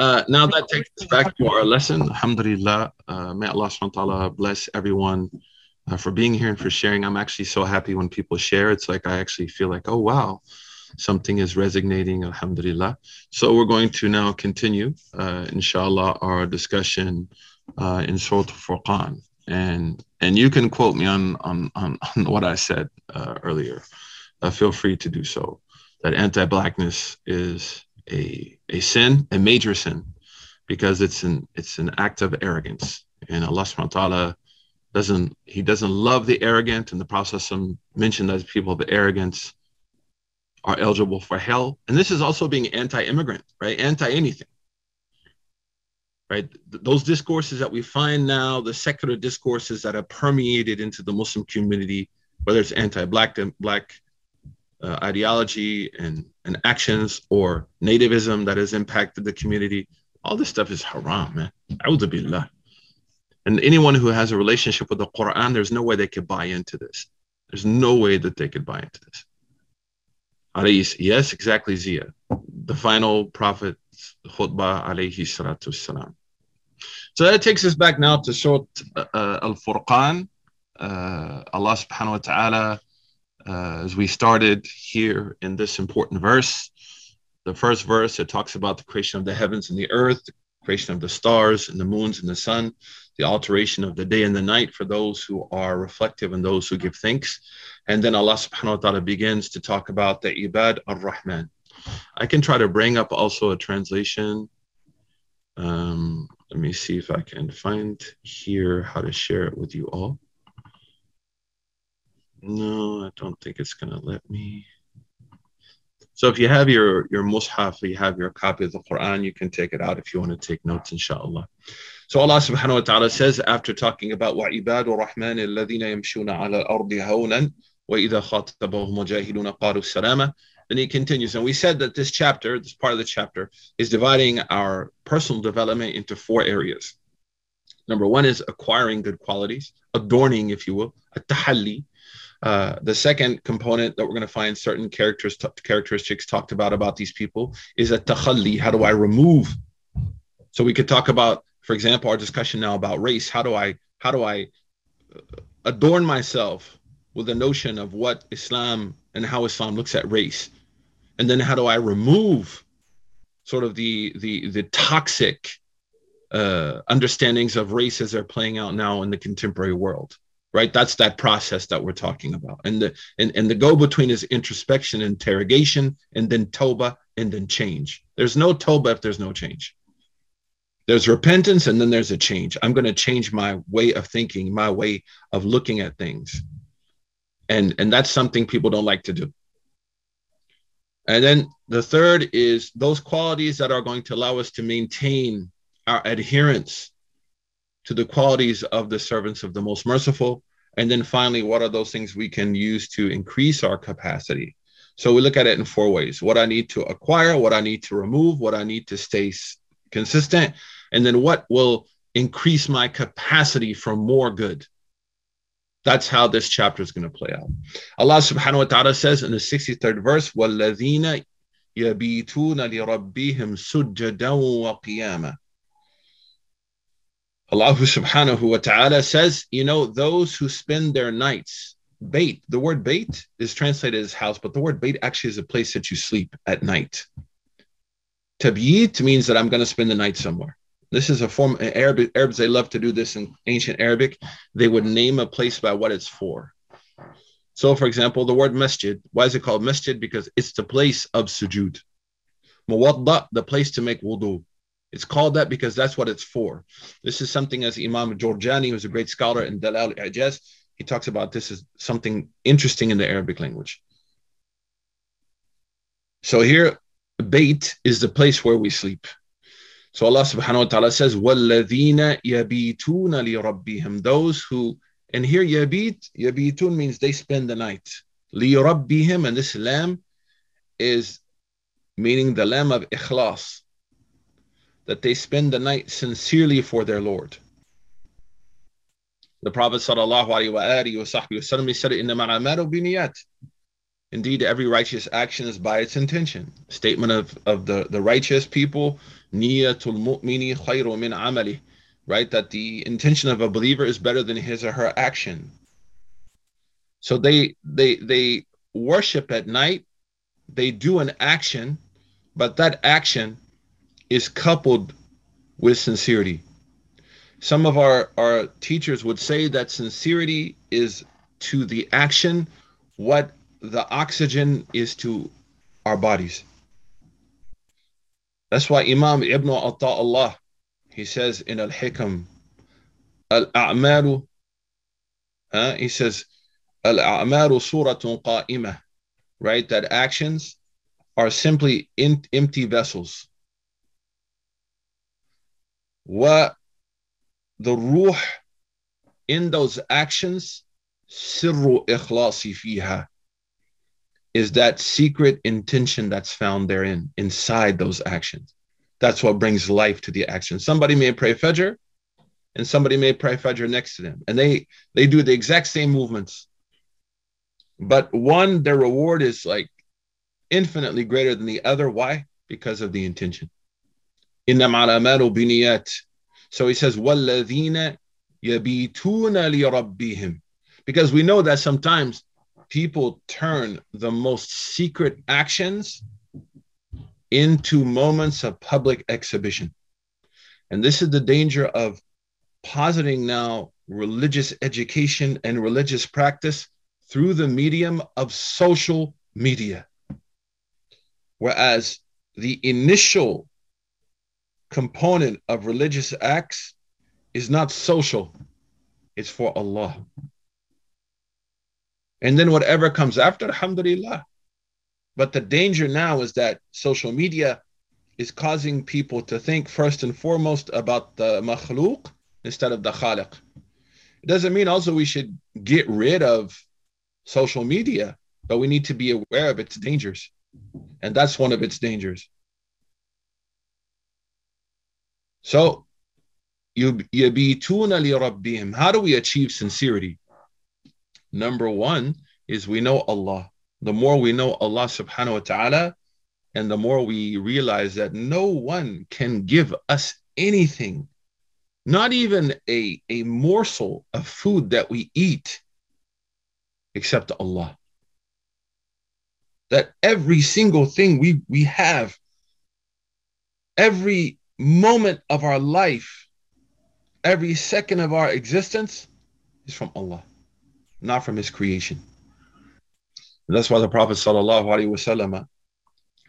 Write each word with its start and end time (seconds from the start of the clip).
Uh, 0.00 0.24
now 0.28 0.46
that 0.46 0.66
takes 0.68 0.88
us 0.98 1.06
back 1.08 1.36
to 1.36 1.46
our 1.46 1.62
lesson. 1.62 2.00
Alhamdulillah. 2.00 2.90
Uh, 3.06 3.34
may 3.34 3.48
Allah 3.48 3.68
subhanahu 3.68 3.96
wa 3.96 4.04
ta'ala 4.04 4.30
bless 4.30 4.66
everyone 4.72 5.28
uh, 5.90 5.98
for 5.98 6.10
being 6.10 6.32
here 6.32 6.48
and 6.48 6.58
for 6.58 6.70
sharing. 6.70 7.04
I'm 7.04 7.18
actually 7.18 7.44
so 7.44 7.64
happy 7.64 7.94
when 7.94 8.08
people 8.08 8.38
share. 8.38 8.70
It's 8.70 8.88
like 8.88 9.06
I 9.06 9.18
actually 9.18 9.48
feel 9.48 9.68
like, 9.68 9.90
oh, 9.90 9.98
wow, 9.98 10.40
something 10.96 11.36
is 11.36 11.54
resonating. 11.54 12.24
Alhamdulillah. 12.24 12.96
So 13.28 13.54
we're 13.54 13.66
going 13.66 13.90
to 14.00 14.08
now 14.08 14.32
continue, 14.32 14.94
uh, 15.12 15.44
inshallah, 15.52 16.16
our 16.22 16.46
discussion 16.46 17.28
uh, 17.76 18.02
in 18.08 18.16
Surah 18.16 18.44
Furqan. 18.44 19.20
And, 19.48 20.02
and 20.22 20.38
you 20.38 20.48
can 20.48 20.70
quote 20.70 20.96
me 20.96 21.04
on, 21.04 21.36
on, 21.40 21.70
on, 21.74 21.98
on 22.16 22.24
what 22.24 22.42
I 22.42 22.54
said 22.54 22.88
uh, 23.12 23.34
earlier. 23.42 23.82
Uh, 24.40 24.48
feel 24.48 24.72
free 24.72 24.96
to 24.96 25.10
do 25.10 25.24
so. 25.24 25.60
That 26.02 26.14
anti 26.14 26.46
blackness 26.46 27.18
is 27.26 27.84
a, 28.10 28.58
a 28.68 28.80
sin, 28.80 29.26
a 29.30 29.38
major 29.38 29.74
sin, 29.74 30.04
because 30.66 31.00
it's 31.00 31.22
an, 31.22 31.46
it's 31.54 31.78
an 31.78 31.90
act 31.98 32.22
of 32.22 32.34
arrogance. 32.42 33.04
And 33.28 33.44
Allah 33.44 33.62
subhanahu 33.62 33.94
wa 33.94 34.08
ta'ala 34.08 34.36
doesn't 34.92 35.36
he 35.44 35.62
doesn't 35.62 35.90
love 35.90 36.26
the 36.26 36.42
arrogant. 36.42 36.92
And 36.92 37.00
the 37.00 37.04
process 37.04 37.52
mentioned 37.94 38.28
that 38.30 38.46
people 38.46 38.72
of 38.72 38.82
arrogance 38.88 39.54
are 40.64 40.78
eligible 40.78 41.20
for 41.20 41.38
hell. 41.38 41.78
And 41.88 41.96
this 41.96 42.10
is 42.10 42.20
also 42.20 42.48
being 42.48 42.68
anti-immigrant 42.68 43.44
right? 43.60 43.78
Anti-anything. 43.78 44.46
Right? 46.28 46.48
Those 46.68 47.02
discourses 47.02 47.58
that 47.58 47.72
we 47.72 47.82
find 47.82 48.26
now 48.26 48.60
the 48.60 48.74
secular 48.74 49.16
discourses 49.16 49.82
that 49.82 49.96
have 49.96 50.08
permeated 50.08 50.80
into 50.80 51.02
the 51.02 51.12
muslim 51.12 51.44
community 51.44 52.08
whether 52.44 52.60
it's 52.60 52.72
anti-black 52.72 53.36
black 53.58 53.94
uh, 54.82 54.98
ideology 55.02 55.90
and, 55.98 56.24
and 56.44 56.60
actions 56.64 57.22
or 57.30 57.68
nativism 57.82 58.44
that 58.46 58.56
has 58.56 58.72
impacted 58.72 59.24
the 59.24 59.32
community 59.32 59.88
all 60.24 60.36
this 60.36 60.48
stuff 60.48 60.70
is 60.70 60.82
haram 60.82 61.34
man 61.34 61.52
billah 62.08 62.50
and 63.46 63.60
anyone 63.60 63.94
who 63.94 64.08
has 64.08 64.32
a 64.32 64.36
relationship 64.36 64.90
with 64.90 64.98
the 64.98 65.06
Quran, 65.06 65.54
there's 65.54 65.72
no 65.72 65.82
way 65.82 65.96
they 65.96 66.06
could 66.06 66.28
buy 66.28 66.44
into 66.44 66.76
this. 66.76 67.06
There's 67.50 67.64
no 67.64 67.96
way 67.96 68.18
that 68.18 68.36
they 68.36 68.48
could 68.48 68.64
buy 68.64 68.80
into 68.80 69.00
this. 69.06 69.24
Alayhi, 70.56 70.96
yes, 70.98 71.32
exactly, 71.32 71.76
Zia. 71.76 72.06
The 72.66 72.74
final 72.74 73.26
prophet, 73.26 73.76
khutbah, 74.26 74.86
alayhi 74.86 75.20
salatu 75.20 75.72
salam. 75.74 76.16
So 77.14 77.24
that 77.24 77.42
takes 77.42 77.64
us 77.64 77.74
back 77.74 77.98
now 77.98 78.18
to 78.18 78.32
Surah 78.32 78.64
uh, 78.96 79.04
uh, 79.14 79.38
Al 79.42 79.54
Furqan. 79.54 80.28
Uh, 80.78 81.42
Allah 81.52 81.74
subhanahu 81.74 82.10
wa 82.10 82.18
ta'ala, 82.18 82.80
uh, 83.50 83.82
as 83.84 83.96
we 83.96 84.06
started 84.06 84.64
here 84.64 85.36
in 85.42 85.56
this 85.56 85.80
important 85.80 86.20
verse, 86.20 86.70
the 87.44 87.54
first 87.54 87.84
verse, 87.84 88.20
it 88.20 88.28
talks 88.28 88.54
about 88.54 88.78
the 88.78 88.84
creation 88.84 89.18
of 89.18 89.24
the 89.24 89.34
heavens 89.34 89.70
and 89.70 89.78
the 89.78 89.90
earth, 89.90 90.24
the 90.24 90.32
creation 90.64 90.94
of 90.94 91.00
the 91.00 91.08
stars 91.08 91.68
and 91.68 91.80
the 91.80 91.84
moons 91.84 92.20
and 92.20 92.28
the 92.28 92.36
sun, 92.36 92.72
the 93.18 93.24
alteration 93.24 93.82
of 93.82 93.96
the 93.96 94.04
day 94.04 94.22
and 94.22 94.36
the 94.36 94.40
night 94.42 94.72
for 94.72 94.84
those 94.84 95.24
who 95.24 95.48
are 95.50 95.78
reflective 95.78 96.32
and 96.32 96.44
those 96.44 96.68
who 96.68 96.76
give 96.76 96.94
thanks. 96.94 97.40
And 97.88 98.00
then 98.00 98.14
Allah 98.14 98.34
subhanahu 98.34 98.76
wa 98.76 98.76
ta'ala 98.76 99.00
begins 99.00 99.48
to 99.50 99.60
talk 99.60 99.88
about 99.88 100.22
the 100.22 100.30
ibad 100.46 100.78
ar-Rahman. 100.86 101.50
I 102.16 102.26
can 102.26 102.40
try 102.40 102.56
to 102.56 102.68
bring 102.68 102.98
up 102.98 103.10
also 103.10 103.50
a 103.50 103.56
translation. 103.56 104.48
Um, 105.56 106.28
let 106.52 106.60
me 106.60 106.72
see 106.72 106.98
if 106.98 107.10
I 107.10 107.22
can 107.22 107.50
find 107.50 108.00
here 108.22 108.82
how 108.82 109.00
to 109.00 109.10
share 109.10 109.46
it 109.48 109.58
with 109.58 109.74
you 109.74 109.86
all. 109.86 110.20
No, 112.41 113.05
I 113.05 113.09
don't 113.15 113.39
think 113.41 113.59
it's 113.59 113.73
going 113.73 113.91
to 113.91 113.99
let 113.99 114.27
me. 114.29 114.65
So 116.13 116.29
if 116.29 116.39
you 116.39 116.47
have 116.47 116.69
your 116.69 117.07
your 117.11 117.23
mushaf, 117.23 117.81
you 117.81 117.97
have 117.97 118.17
your 118.17 118.29
copy 118.29 118.65
of 118.65 118.71
the 118.71 118.79
Quran, 118.79 119.23
you 119.23 119.33
can 119.33 119.49
take 119.49 119.73
it 119.73 119.81
out 119.81 119.99
if 119.99 120.13
you 120.13 120.19
want 120.21 120.39
to 120.39 120.47
take 120.47 120.63
notes, 120.63 120.91
inshallah. 120.91 121.47
So 122.07 122.19
Allah 122.19 122.37
subhanahu 122.37 122.73
wa 122.75 122.81
ta'ala 122.81 123.09
says 123.09 123.39
after 123.39 123.73
talking 123.73 124.11
about 124.11 124.35
وَعِبَادُ 124.35 124.85
الرَّحْمَنِ 124.85 125.39
الَّذِينَ 125.39 125.81
يَمْشُونَ 125.81 126.29
عَلَى 126.29 126.65
الْأَرْضِ 126.65 126.93
هَوْنًا 126.93 127.51
وَإِذَا 127.91 128.21
خَاطَبَهُمْ 128.21 128.95
وَجَاهِلُونَ 128.95 129.57
قَالُوا 129.59 129.81
السَّلَامَ 129.81 130.31
Then 130.69 130.77
he 130.77 130.87
continues, 130.87 131.35
and 131.35 131.43
we 131.43 131.53
said 131.53 131.79
that 131.79 131.95
this 131.95 132.11
chapter, 132.11 132.59
this 132.59 132.73
part 132.73 132.93
of 132.93 132.99
the 132.99 133.05
chapter, 133.05 133.49
is 133.77 133.89
dividing 133.89 134.39
our 134.39 134.91
personal 135.03 135.41
development 135.41 135.95
into 135.95 136.15
four 136.15 136.43
areas. 136.43 136.93
Number 137.87 138.07
one 138.07 138.25
is 138.25 138.43
acquiring 138.47 139.01
good 139.01 139.19
qualities, 139.19 139.73
adorning, 139.93 140.51
if 140.51 140.67
you 140.67 140.75
will, 140.75 140.95
a 141.15 141.19
tahalli, 141.19 141.83
uh, 142.42 142.76
the 142.82 142.94
second 142.94 143.42
component 143.44 143.96
that 143.96 144.04
we're 144.04 144.14
going 144.14 144.22
to 144.22 144.28
find 144.28 144.56
certain 144.56 144.88
characters 144.88 145.36
t- 145.36 145.48
characteristics 145.62 146.24
talked 146.24 146.52
about 146.52 146.72
about 146.72 146.96
these 146.96 147.12
people 147.12 147.54
is 147.76 147.90
a 147.90 147.98
takhalli. 147.98 148.58
How 148.58 148.70
do 148.70 148.82
I 148.82 148.90
remove? 148.90 149.54
So 150.52 150.64
we 150.64 150.72
could 150.72 150.88
talk 150.88 151.08
about, 151.08 151.44
for 151.60 151.74
example, 151.74 152.10
our 152.10 152.16
discussion 152.16 152.60
now 152.60 152.74
about 152.74 153.00
race. 153.02 153.28
How 153.28 153.42
do 153.42 153.54
I 153.54 153.74
how 153.98 154.10
do 154.10 154.24
I 154.24 154.46
uh, 155.14 155.20
adorn 155.66 156.04
myself 156.04 156.78
with 157.12 157.26
the 157.26 157.34
notion 157.34 157.78
of 157.78 157.92
what 157.92 158.24
Islam 158.30 158.94
and 159.14 159.26
how 159.26 159.44
Islam 159.44 159.74
looks 159.74 159.94
at 159.94 160.10
race, 160.10 160.48
and 161.18 161.28
then 161.28 161.40
how 161.40 161.54
do 161.54 161.66
I 161.66 161.74
remove 161.74 162.64
sort 163.44 163.64
of 163.64 163.74
the 163.74 164.14
the 164.18 164.48
the 164.48 164.62
toxic 164.62 165.50
uh, 166.30 166.80
understandings 166.88 167.56
of 167.56 167.72
race 167.72 168.00
as 168.00 168.12
they're 168.12 168.24
playing 168.24 168.56
out 168.56 168.74
now 168.74 169.02
in 169.02 169.10
the 169.10 169.18
contemporary 169.18 169.74
world? 169.74 170.16
Right? 170.52 170.72
That's 170.72 170.96
that 170.96 171.18
process 171.18 171.66
that 171.66 171.82
we're 171.82 171.92
talking 171.92 172.34
about. 172.34 172.60
And 172.64 172.82
the 172.82 172.94
and, 173.18 173.32
and 173.34 173.48
the 173.48 173.54
go 173.54 173.76
between 173.76 174.10
is 174.10 174.24
introspection 174.24 175.00
interrogation 175.00 175.96
and 176.14 176.28
then 176.28 176.46
toba 176.46 176.98
and 177.16 177.30
then 177.30 177.46
change. 177.46 178.02
There's 178.16 178.36
no 178.36 178.52
toba 178.52 178.90
if 178.90 179.00
there's 179.00 179.20
no 179.20 179.32
change. 179.32 179.76
There's 180.86 181.08
repentance 181.08 181.68
and 181.68 181.80
then 181.80 181.90
there's 181.90 182.10
a 182.10 182.16
change. 182.16 182.56
I'm 182.62 182.72
going 182.72 182.84
to 182.84 182.92
change 182.92 183.32
my 183.32 183.60
way 183.70 183.92
of 183.94 184.06
thinking 184.08 184.52
my 184.52 184.70
way 184.70 185.04
of 185.32 185.44
looking 185.44 185.80
at 185.80 185.96
things. 185.98 186.42
And 187.48 187.74
and 187.78 187.92
that's 187.92 188.10
something 188.10 188.46
people 188.46 188.70
don't 188.70 188.84
like 188.84 189.04
to 189.04 189.12
do. 189.12 189.32
And 191.06 191.24
then 191.24 191.48
the 191.68 191.82
third 191.82 192.30
is 192.32 192.72
those 192.74 193.00
qualities 193.00 193.58
that 193.58 193.72
are 193.72 193.80
going 193.80 194.02
to 194.04 194.14
allow 194.14 194.38
us 194.38 194.50
to 194.52 194.62
maintain 194.62 195.50
our 195.86 196.02
adherence 196.04 196.90
to 197.89 197.93
the 197.93 198.05
qualities 198.05 198.63
of 198.63 198.89
the 198.89 198.99
servants 198.99 199.43
of 199.43 199.53
the 199.53 199.61
most 199.61 199.85
merciful. 199.85 200.43
And 200.77 200.89
then 200.91 201.03
finally, 201.03 201.43
what 201.43 201.61
are 201.61 201.69
those 201.69 201.91
things 201.91 202.15
we 202.15 202.29
can 202.29 202.53
use 202.53 202.89
to 202.89 203.09
increase 203.09 203.63
our 203.63 203.77
capacity? 203.77 204.55
So 204.97 205.13
we 205.13 205.21
look 205.21 205.37
at 205.37 205.47
it 205.47 205.59
in 205.59 205.65
four 205.65 205.91
ways 205.91 206.21
what 206.21 206.37
I 206.37 206.45
need 206.45 206.69
to 206.71 206.81
acquire, 206.83 207.37
what 207.37 207.53
I 207.53 207.61
need 207.61 207.83
to 207.83 207.95
remove, 207.95 208.39
what 208.39 208.55
I 208.55 208.63
need 208.63 208.87
to 208.87 208.97
stay 208.97 209.33
consistent, 209.91 210.53
and 210.91 211.05
then 211.05 211.21
what 211.21 211.45
will 211.49 211.87
increase 212.13 212.69
my 212.69 212.87
capacity 212.87 213.73
for 213.73 213.95
more 213.95 214.31
good. 214.31 214.65
That's 215.83 216.07
how 216.07 216.27
this 216.27 216.49
chapter 216.49 216.81
is 216.81 216.91
going 216.91 217.03
to 217.03 217.09
play 217.09 217.33
out. 217.33 217.47
Allah 217.97 218.17
subhanahu 218.17 218.57
wa 218.57 218.63
ta'ala 218.65 218.93
says 218.93 219.21
in 219.21 219.31
the 219.31 219.37
63rd 219.37 220.01
verse, 220.01 220.31
وَالَّذِينَ 220.31 221.23
يَبِيتُونَ 221.77 222.57
لِرَبِّهِمْ 222.57 223.55
سُجَّدًا 223.55 224.31
وَقِيَامًا 224.31 225.35
Allah 227.52 227.74
subhanahu 227.74 228.42
wa 228.42 228.58
ta'ala 228.58 229.02
says, 229.02 229.46
you 229.50 229.64
know, 229.64 229.86
those 229.86 230.36
who 230.36 230.48
spend 230.48 230.94
their 230.94 231.10
nights, 231.10 231.74
bait, 231.98 232.44
the 232.48 232.60
word 232.60 232.84
bait 232.84 233.26
is 233.40 233.54
translated 233.54 234.00
as 234.00 234.12
house, 234.12 234.38
but 234.38 234.54
the 234.54 234.60
word 234.60 234.80
bait 234.80 234.98
actually 235.02 235.30
is 235.30 235.38
a 235.38 235.42
place 235.42 235.72
that 235.74 235.90
you 235.90 235.96
sleep 235.96 236.36
at 236.46 236.62
night. 236.62 237.06
Tabyit 238.40 239.00
means 239.00 239.26
that 239.26 239.36
I'm 239.36 239.48
going 239.48 239.60
to 239.60 239.66
spend 239.66 239.90
the 239.90 239.96
night 239.96 240.16
somewhere. 240.16 240.56
This 240.92 241.10
is 241.10 241.22
a 241.22 241.28
form, 241.28 241.56
Arab, 241.60 242.10
Arabs, 242.14 242.36
they 242.36 242.46
love 242.46 242.70
to 242.70 242.78
do 242.78 242.92
this 242.92 243.16
in 243.16 243.34
ancient 243.46 243.80
Arabic. 243.80 244.16
They 244.54 244.68
would 244.68 244.84
name 244.84 245.18
a 245.18 245.26
place 245.26 245.58
by 245.58 245.72
what 245.72 245.92
it's 245.92 246.08
for. 246.08 246.52
So, 247.54 247.74
for 247.74 247.86
example, 247.86 248.24
the 248.24 248.34
word 248.34 248.54
masjid, 248.54 249.02
why 249.12 249.26
is 249.26 249.34
it 249.34 249.42
called 249.42 249.62
masjid? 249.62 249.98
Because 249.98 250.28
it's 250.36 250.52
the 250.52 250.62
place 250.62 251.06
of 251.06 251.26
sujud. 251.26 251.80
Muwadda, 252.70 253.26
the 253.32 253.42
place 253.42 253.72
to 253.72 253.82
make 253.82 254.02
wudu. 254.02 254.44
It's 254.91 255.05
called 255.05 255.33
that 255.33 255.49
because 255.49 255.75
that's 255.75 255.97
what 255.97 256.07
it's 256.07 256.23
for. 256.23 256.63
This 257.03 257.19
is 257.21 257.29
something 257.29 257.63
as 257.65 257.77
Imam 257.77 258.17
Jurjani, 258.17 258.69
who's 258.69 258.85
a 258.85 258.89
great 258.89 259.09
scholar 259.09 259.43
in 259.43 259.59
Dalal 259.59 259.93
Ijaz, 259.93 260.39
he 260.75 260.83
talks 260.83 261.07
about 261.07 261.31
this 261.31 261.51
as 261.51 261.65
something 261.77 262.29
interesting 262.43 262.91
in 262.91 262.97
the 262.97 263.07
Arabic 263.07 263.39
language. 263.39 263.81
So 266.23 266.41
here, 266.41 266.79
bait 267.17 267.75
is 267.83 267.99
the 267.99 268.09
place 268.09 268.43
where 268.43 268.57
we 268.57 268.69
sleep. 268.69 269.07
So 269.93 270.05
Allah 270.05 270.23
subhanahu 270.23 270.57
wa 270.57 270.65
ta'ala 270.65 270.91
says, 270.91 271.15
وَالَّذِينَ 271.15 272.21
يَبِيتُونَ 272.25 273.13
لِرَبِّهِمْ 273.13 274.03
Those 274.03 274.43
who, 274.43 274.77
and 275.13 275.25
here 275.25 275.43
yabit, 275.43 276.09
yabitun 276.17 276.75
means 276.75 276.99
they 276.99 277.13
spend 277.13 277.49
the 277.49 277.55
night. 277.55 277.89
لِرَبِّهِمْ 278.33 279.27
And 279.27 279.37
this 279.37 279.55
lam 279.55 280.03
is 280.77 281.19
meaning 281.95 282.33
the 282.33 282.45
lam 282.45 282.73
of 282.73 282.89
ikhlas, 282.89 283.61
that 284.90 285.02
they 285.02 285.14
spend 285.14 285.52
the 285.52 285.58
night 285.60 285.88
sincerely 285.88 286.60
for 286.60 286.84
their 286.84 287.00
Lord. 287.00 287.36
The 289.40 289.52
Prophet 289.52 289.78
said. 289.78 289.98
Indeed, 294.10 294.42
every 294.42 294.66
righteous 294.66 295.08
action 295.12 295.46
is 295.46 295.58
by 295.58 295.78
its 295.78 295.94
intention. 295.94 296.50
Statement 296.70 297.12
of, 297.12 297.38
of 297.46 297.66
the, 297.66 297.86
the 297.88 298.02
righteous 298.02 298.44
people, 298.44 298.98
niyatul 299.32 299.96
mu'mini 299.96 300.56
khayru 300.56 300.98
min 300.98 301.12
amali, 301.12 301.60
right? 302.08 302.28
That 302.28 302.50
the 302.50 302.84
intention 302.84 303.30
of 303.30 303.40
a 303.40 303.48
believer 303.48 303.84
is 303.84 303.96
better 303.96 304.24
than 304.24 304.36
his 304.36 304.64
or 304.64 304.72
her 304.72 304.92
action. 304.96 305.52
So 306.98 307.16
they 307.16 307.54
they 307.62 307.94
they 307.94 308.44
worship 308.74 309.30
at 309.30 309.46
night, 309.46 309.84
they 310.52 310.72
do 310.72 310.98
an 310.98 311.12
action, 311.20 311.78
but 312.34 312.56
that 312.56 312.80
action 312.82 313.36
is 314.10 314.28
coupled 314.28 314.92
with 315.58 315.78
sincerity. 315.78 316.42
Some 317.40 317.64
of 317.64 317.78
our, 317.78 318.10
our 318.18 318.48
teachers 318.60 319.04
would 319.04 319.18
say 319.18 319.48
that 319.48 319.70
sincerity 319.70 320.56
is 320.70 321.04
to 321.40 321.64
the 321.64 321.88
action 321.92 322.46
what 322.96 323.30
the 323.62 323.88
oxygen 323.90 324.66
is 324.74 324.94
to 324.96 325.30
our 325.86 325.96
bodies. 325.96 326.44
That's 328.50 328.68
why 328.68 328.82
Imam 328.84 329.22
Ibn 329.22 329.48
Ata'illah 329.48 330.34
he 330.92 331.04
says 331.04 331.40
in 331.40 331.60
Al 331.60 331.68
Hikam, 331.68 332.24
Al 333.30 333.46
A'malu, 333.46 334.26
uh, 335.52 335.74
he 335.74 335.88
says, 335.88 336.24
Al 336.84 336.96
A'malu 336.96 337.58
suratun 337.60 338.22
qa'imah, 338.22 338.80
right? 339.38 339.68
That 339.68 339.92
actions 339.92 340.56
are 341.16 341.30
simply 341.30 341.90
in, 341.96 342.22
empty 342.32 342.66
vessels. 342.66 343.28
What 346.04 346.54
the 347.58 347.76
ruh 347.76 348.18
in 349.28 349.50
those 349.50 349.78
actions, 349.88 350.64
sirru 351.08 351.86
ikhlasi 351.86 352.54
fiha, 352.54 353.06
is 354.34 354.52
that 354.52 354.80
secret 354.80 355.40
intention 355.44 356.08
that's 356.08 356.32
found 356.32 356.68
therein, 356.68 357.12
inside 357.16 357.78
those 357.78 358.00
actions. 358.04 358.54
That's 359.00 359.22
what 359.22 359.38
brings 359.38 359.70
life 359.70 360.00
to 360.02 360.10
the 360.10 360.26
action. 360.26 360.58
Somebody 360.58 360.94
may 360.94 361.12
pray 361.12 361.34
Fajr 361.34 361.76
and 362.54 362.66
somebody 362.66 362.96
may 362.96 363.12
pray 363.12 363.36
Fajr 363.36 363.68
next 363.68 363.96
to 363.96 364.02
them, 364.02 364.22
and 364.28 364.38
they 364.38 364.66
they 364.94 365.06
do 365.06 365.22
the 365.22 365.32
exact 365.32 365.66
same 365.66 365.90
movements. 365.90 366.48
But 367.78 368.12
one, 368.12 368.62
their 368.62 368.76
reward 368.76 369.22
is 369.22 369.46
like 369.46 369.70
infinitely 370.50 371.04
greater 371.04 371.34
than 371.34 371.46
the 371.46 371.64
other. 371.64 371.88
Why? 371.88 372.26
Because 372.48 372.80
of 372.82 372.92
the 372.92 373.06
intention 373.06 373.50
So 374.49 376.67
he 376.67 376.73
says, 376.73 376.97
وَالَّذِينَ 376.97 377.97
يَبِيتُونَ 378.43 378.93
لِرَبِّهِمْ 378.93 380.41
Because 380.85 381.11
we 381.11 381.23
know 381.23 381.41
that 381.41 381.59
sometimes 381.59 382.23
people 382.69 383.21
turn 383.27 383.79
the 383.93 384.11
most 384.11 384.51
secret 384.51 385.19
actions 385.27 386.03
into 387.31 387.83
moments 387.83 388.43
of 388.43 388.59
public 388.59 389.03
exhibition. 389.09 389.73
And 390.69 390.83
this 390.83 391.01
is 391.01 391.09
the 391.09 391.19
danger 391.19 391.65
of 391.65 392.01
positing 392.63 393.25
now 393.25 393.71
religious 393.87 394.53
education 394.61 395.39
and 395.43 395.61
religious 395.61 396.05
practice 396.05 396.67
through 397.09 397.35
the 397.35 397.47
medium 397.47 398.01
of 398.17 398.33
social 398.33 399.15
media. 399.35 399.85
Whereas 401.37 401.99
the 402.35 402.59
initial 402.63 403.47
component 404.70 405.40
of 405.48 405.66
religious 405.66 406.14
acts 406.20 406.74
is 407.34 407.50
not 407.50 407.70
social, 407.70 408.34
it's 409.16 409.30
for 409.30 409.56
Allah. 409.56 410.04
And 412.22 412.38
then 412.38 412.50
whatever 412.50 412.90
comes 412.90 413.18
after, 413.18 413.46
alhamdulillah. 413.46 414.24
But 415.16 415.32
the 415.32 415.40
danger 415.40 415.88
now 415.88 416.20
is 416.20 416.32
that 416.34 416.60
social 416.70 417.12
media 417.12 417.62
is 418.18 418.30
causing 418.30 418.84
people 418.84 419.22
to 419.22 419.38
think 419.38 419.68
first 419.68 420.02
and 420.02 420.16
foremost 420.16 420.70
about 420.72 421.16
the 421.16 421.40
makhluk 421.40 422.10
instead 422.44 422.72
of 422.72 422.82
the 422.82 422.92
khaliq. 422.92 423.32
It 424.22 424.26
doesn't 424.26 424.52
mean 424.52 424.68
also 424.68 424.94
we 424.94 425.06
should 425.06 425.36
get 425.64 425.88
rid 425.88 426.22
of 426.22 426.56
social 427.24 427.64
media, 427.64 428.16
but 428.46 428.58
we 428.58 428.66
need 428.66 428.84
to 428.86 428.94
be 428.94 429.10
aware 429.12 429.50
of 429.50 429.58
its 429.58 429.76
dangers. 429.76 430.30
And 431.02 431.14
that's 431.14 431.38
one 431.38 431.52
of 431.52 431.62
its 431.62 431.78
dangers. 431.78 432.28
So. 435.42 435.86
How 436.76 436.92
do 438.92 439.00
we 439.00 439.14
achieve 439.14 439.50
sincerity? 439.50 440.18
Number 441.32 441.70
one 441.70 442.14
is 442.48 442.68
we 442.68 442.80
know 442.80 443.00
Allah. 443.00 443.50
The 443.82 443.92
more 443.92 444.20
we 444.20 444.32
know 444.32 444.54
Allah 444.54 444.86
subhanahu 444.86 445.32
wa 445.32 445.40
ta'ala, 445.40 445.96
and 446.54 446.70
the 446.70 446.76
more 446.76 447.04
we 447.04 447.36
realize 447.36 447.94
that 447.94 448.12
no 448.12 448.46
one 448.46 449.06
can 449.10 449.46
give 449.46 449.74
us 449.88 450.14
anything, 450.36 451.08
not 451.86 452.12
even 452.12 452.54
a, 452.68 453.00
a 453.08 453.22
morsel 453.22 454.04
of 454.12 454.26
food 454.26 454.70
that 454.70 454.90
we 454.90 455.10
eat, 455.14 455.62
except 456.94 457.32
Allah. 457.38 457.78
That 459.70 459.92
every 460.02 460.40
single 460.40 460.86
thing 460.86 461.20
we, 461.20 461.40
we 461.48 461.64
have, 461.64 462.18
every 463.76 464.39
moment 464.60 465.20
of 465.30 465.42
our 465.42 465.58
life, 465.58 466.28
every 467.24 467.54
second 467.54 468.00
of 468.00 468.12
our 468.12 468.30
existence 468.30 469.08
is 469.66 469.74
from 469.74 469.90
Allah, 469.96 470.22
not 471.00 471.24
from 471.24 471.36
His 471.36 471.50
creation. 471.50 472.00
And 473.48 473.56
that's 473.56 473.70
why 473.70 473.80
the 473.80 473.88
Prophet 473.88 474.12
wasallam, 474.12 475.46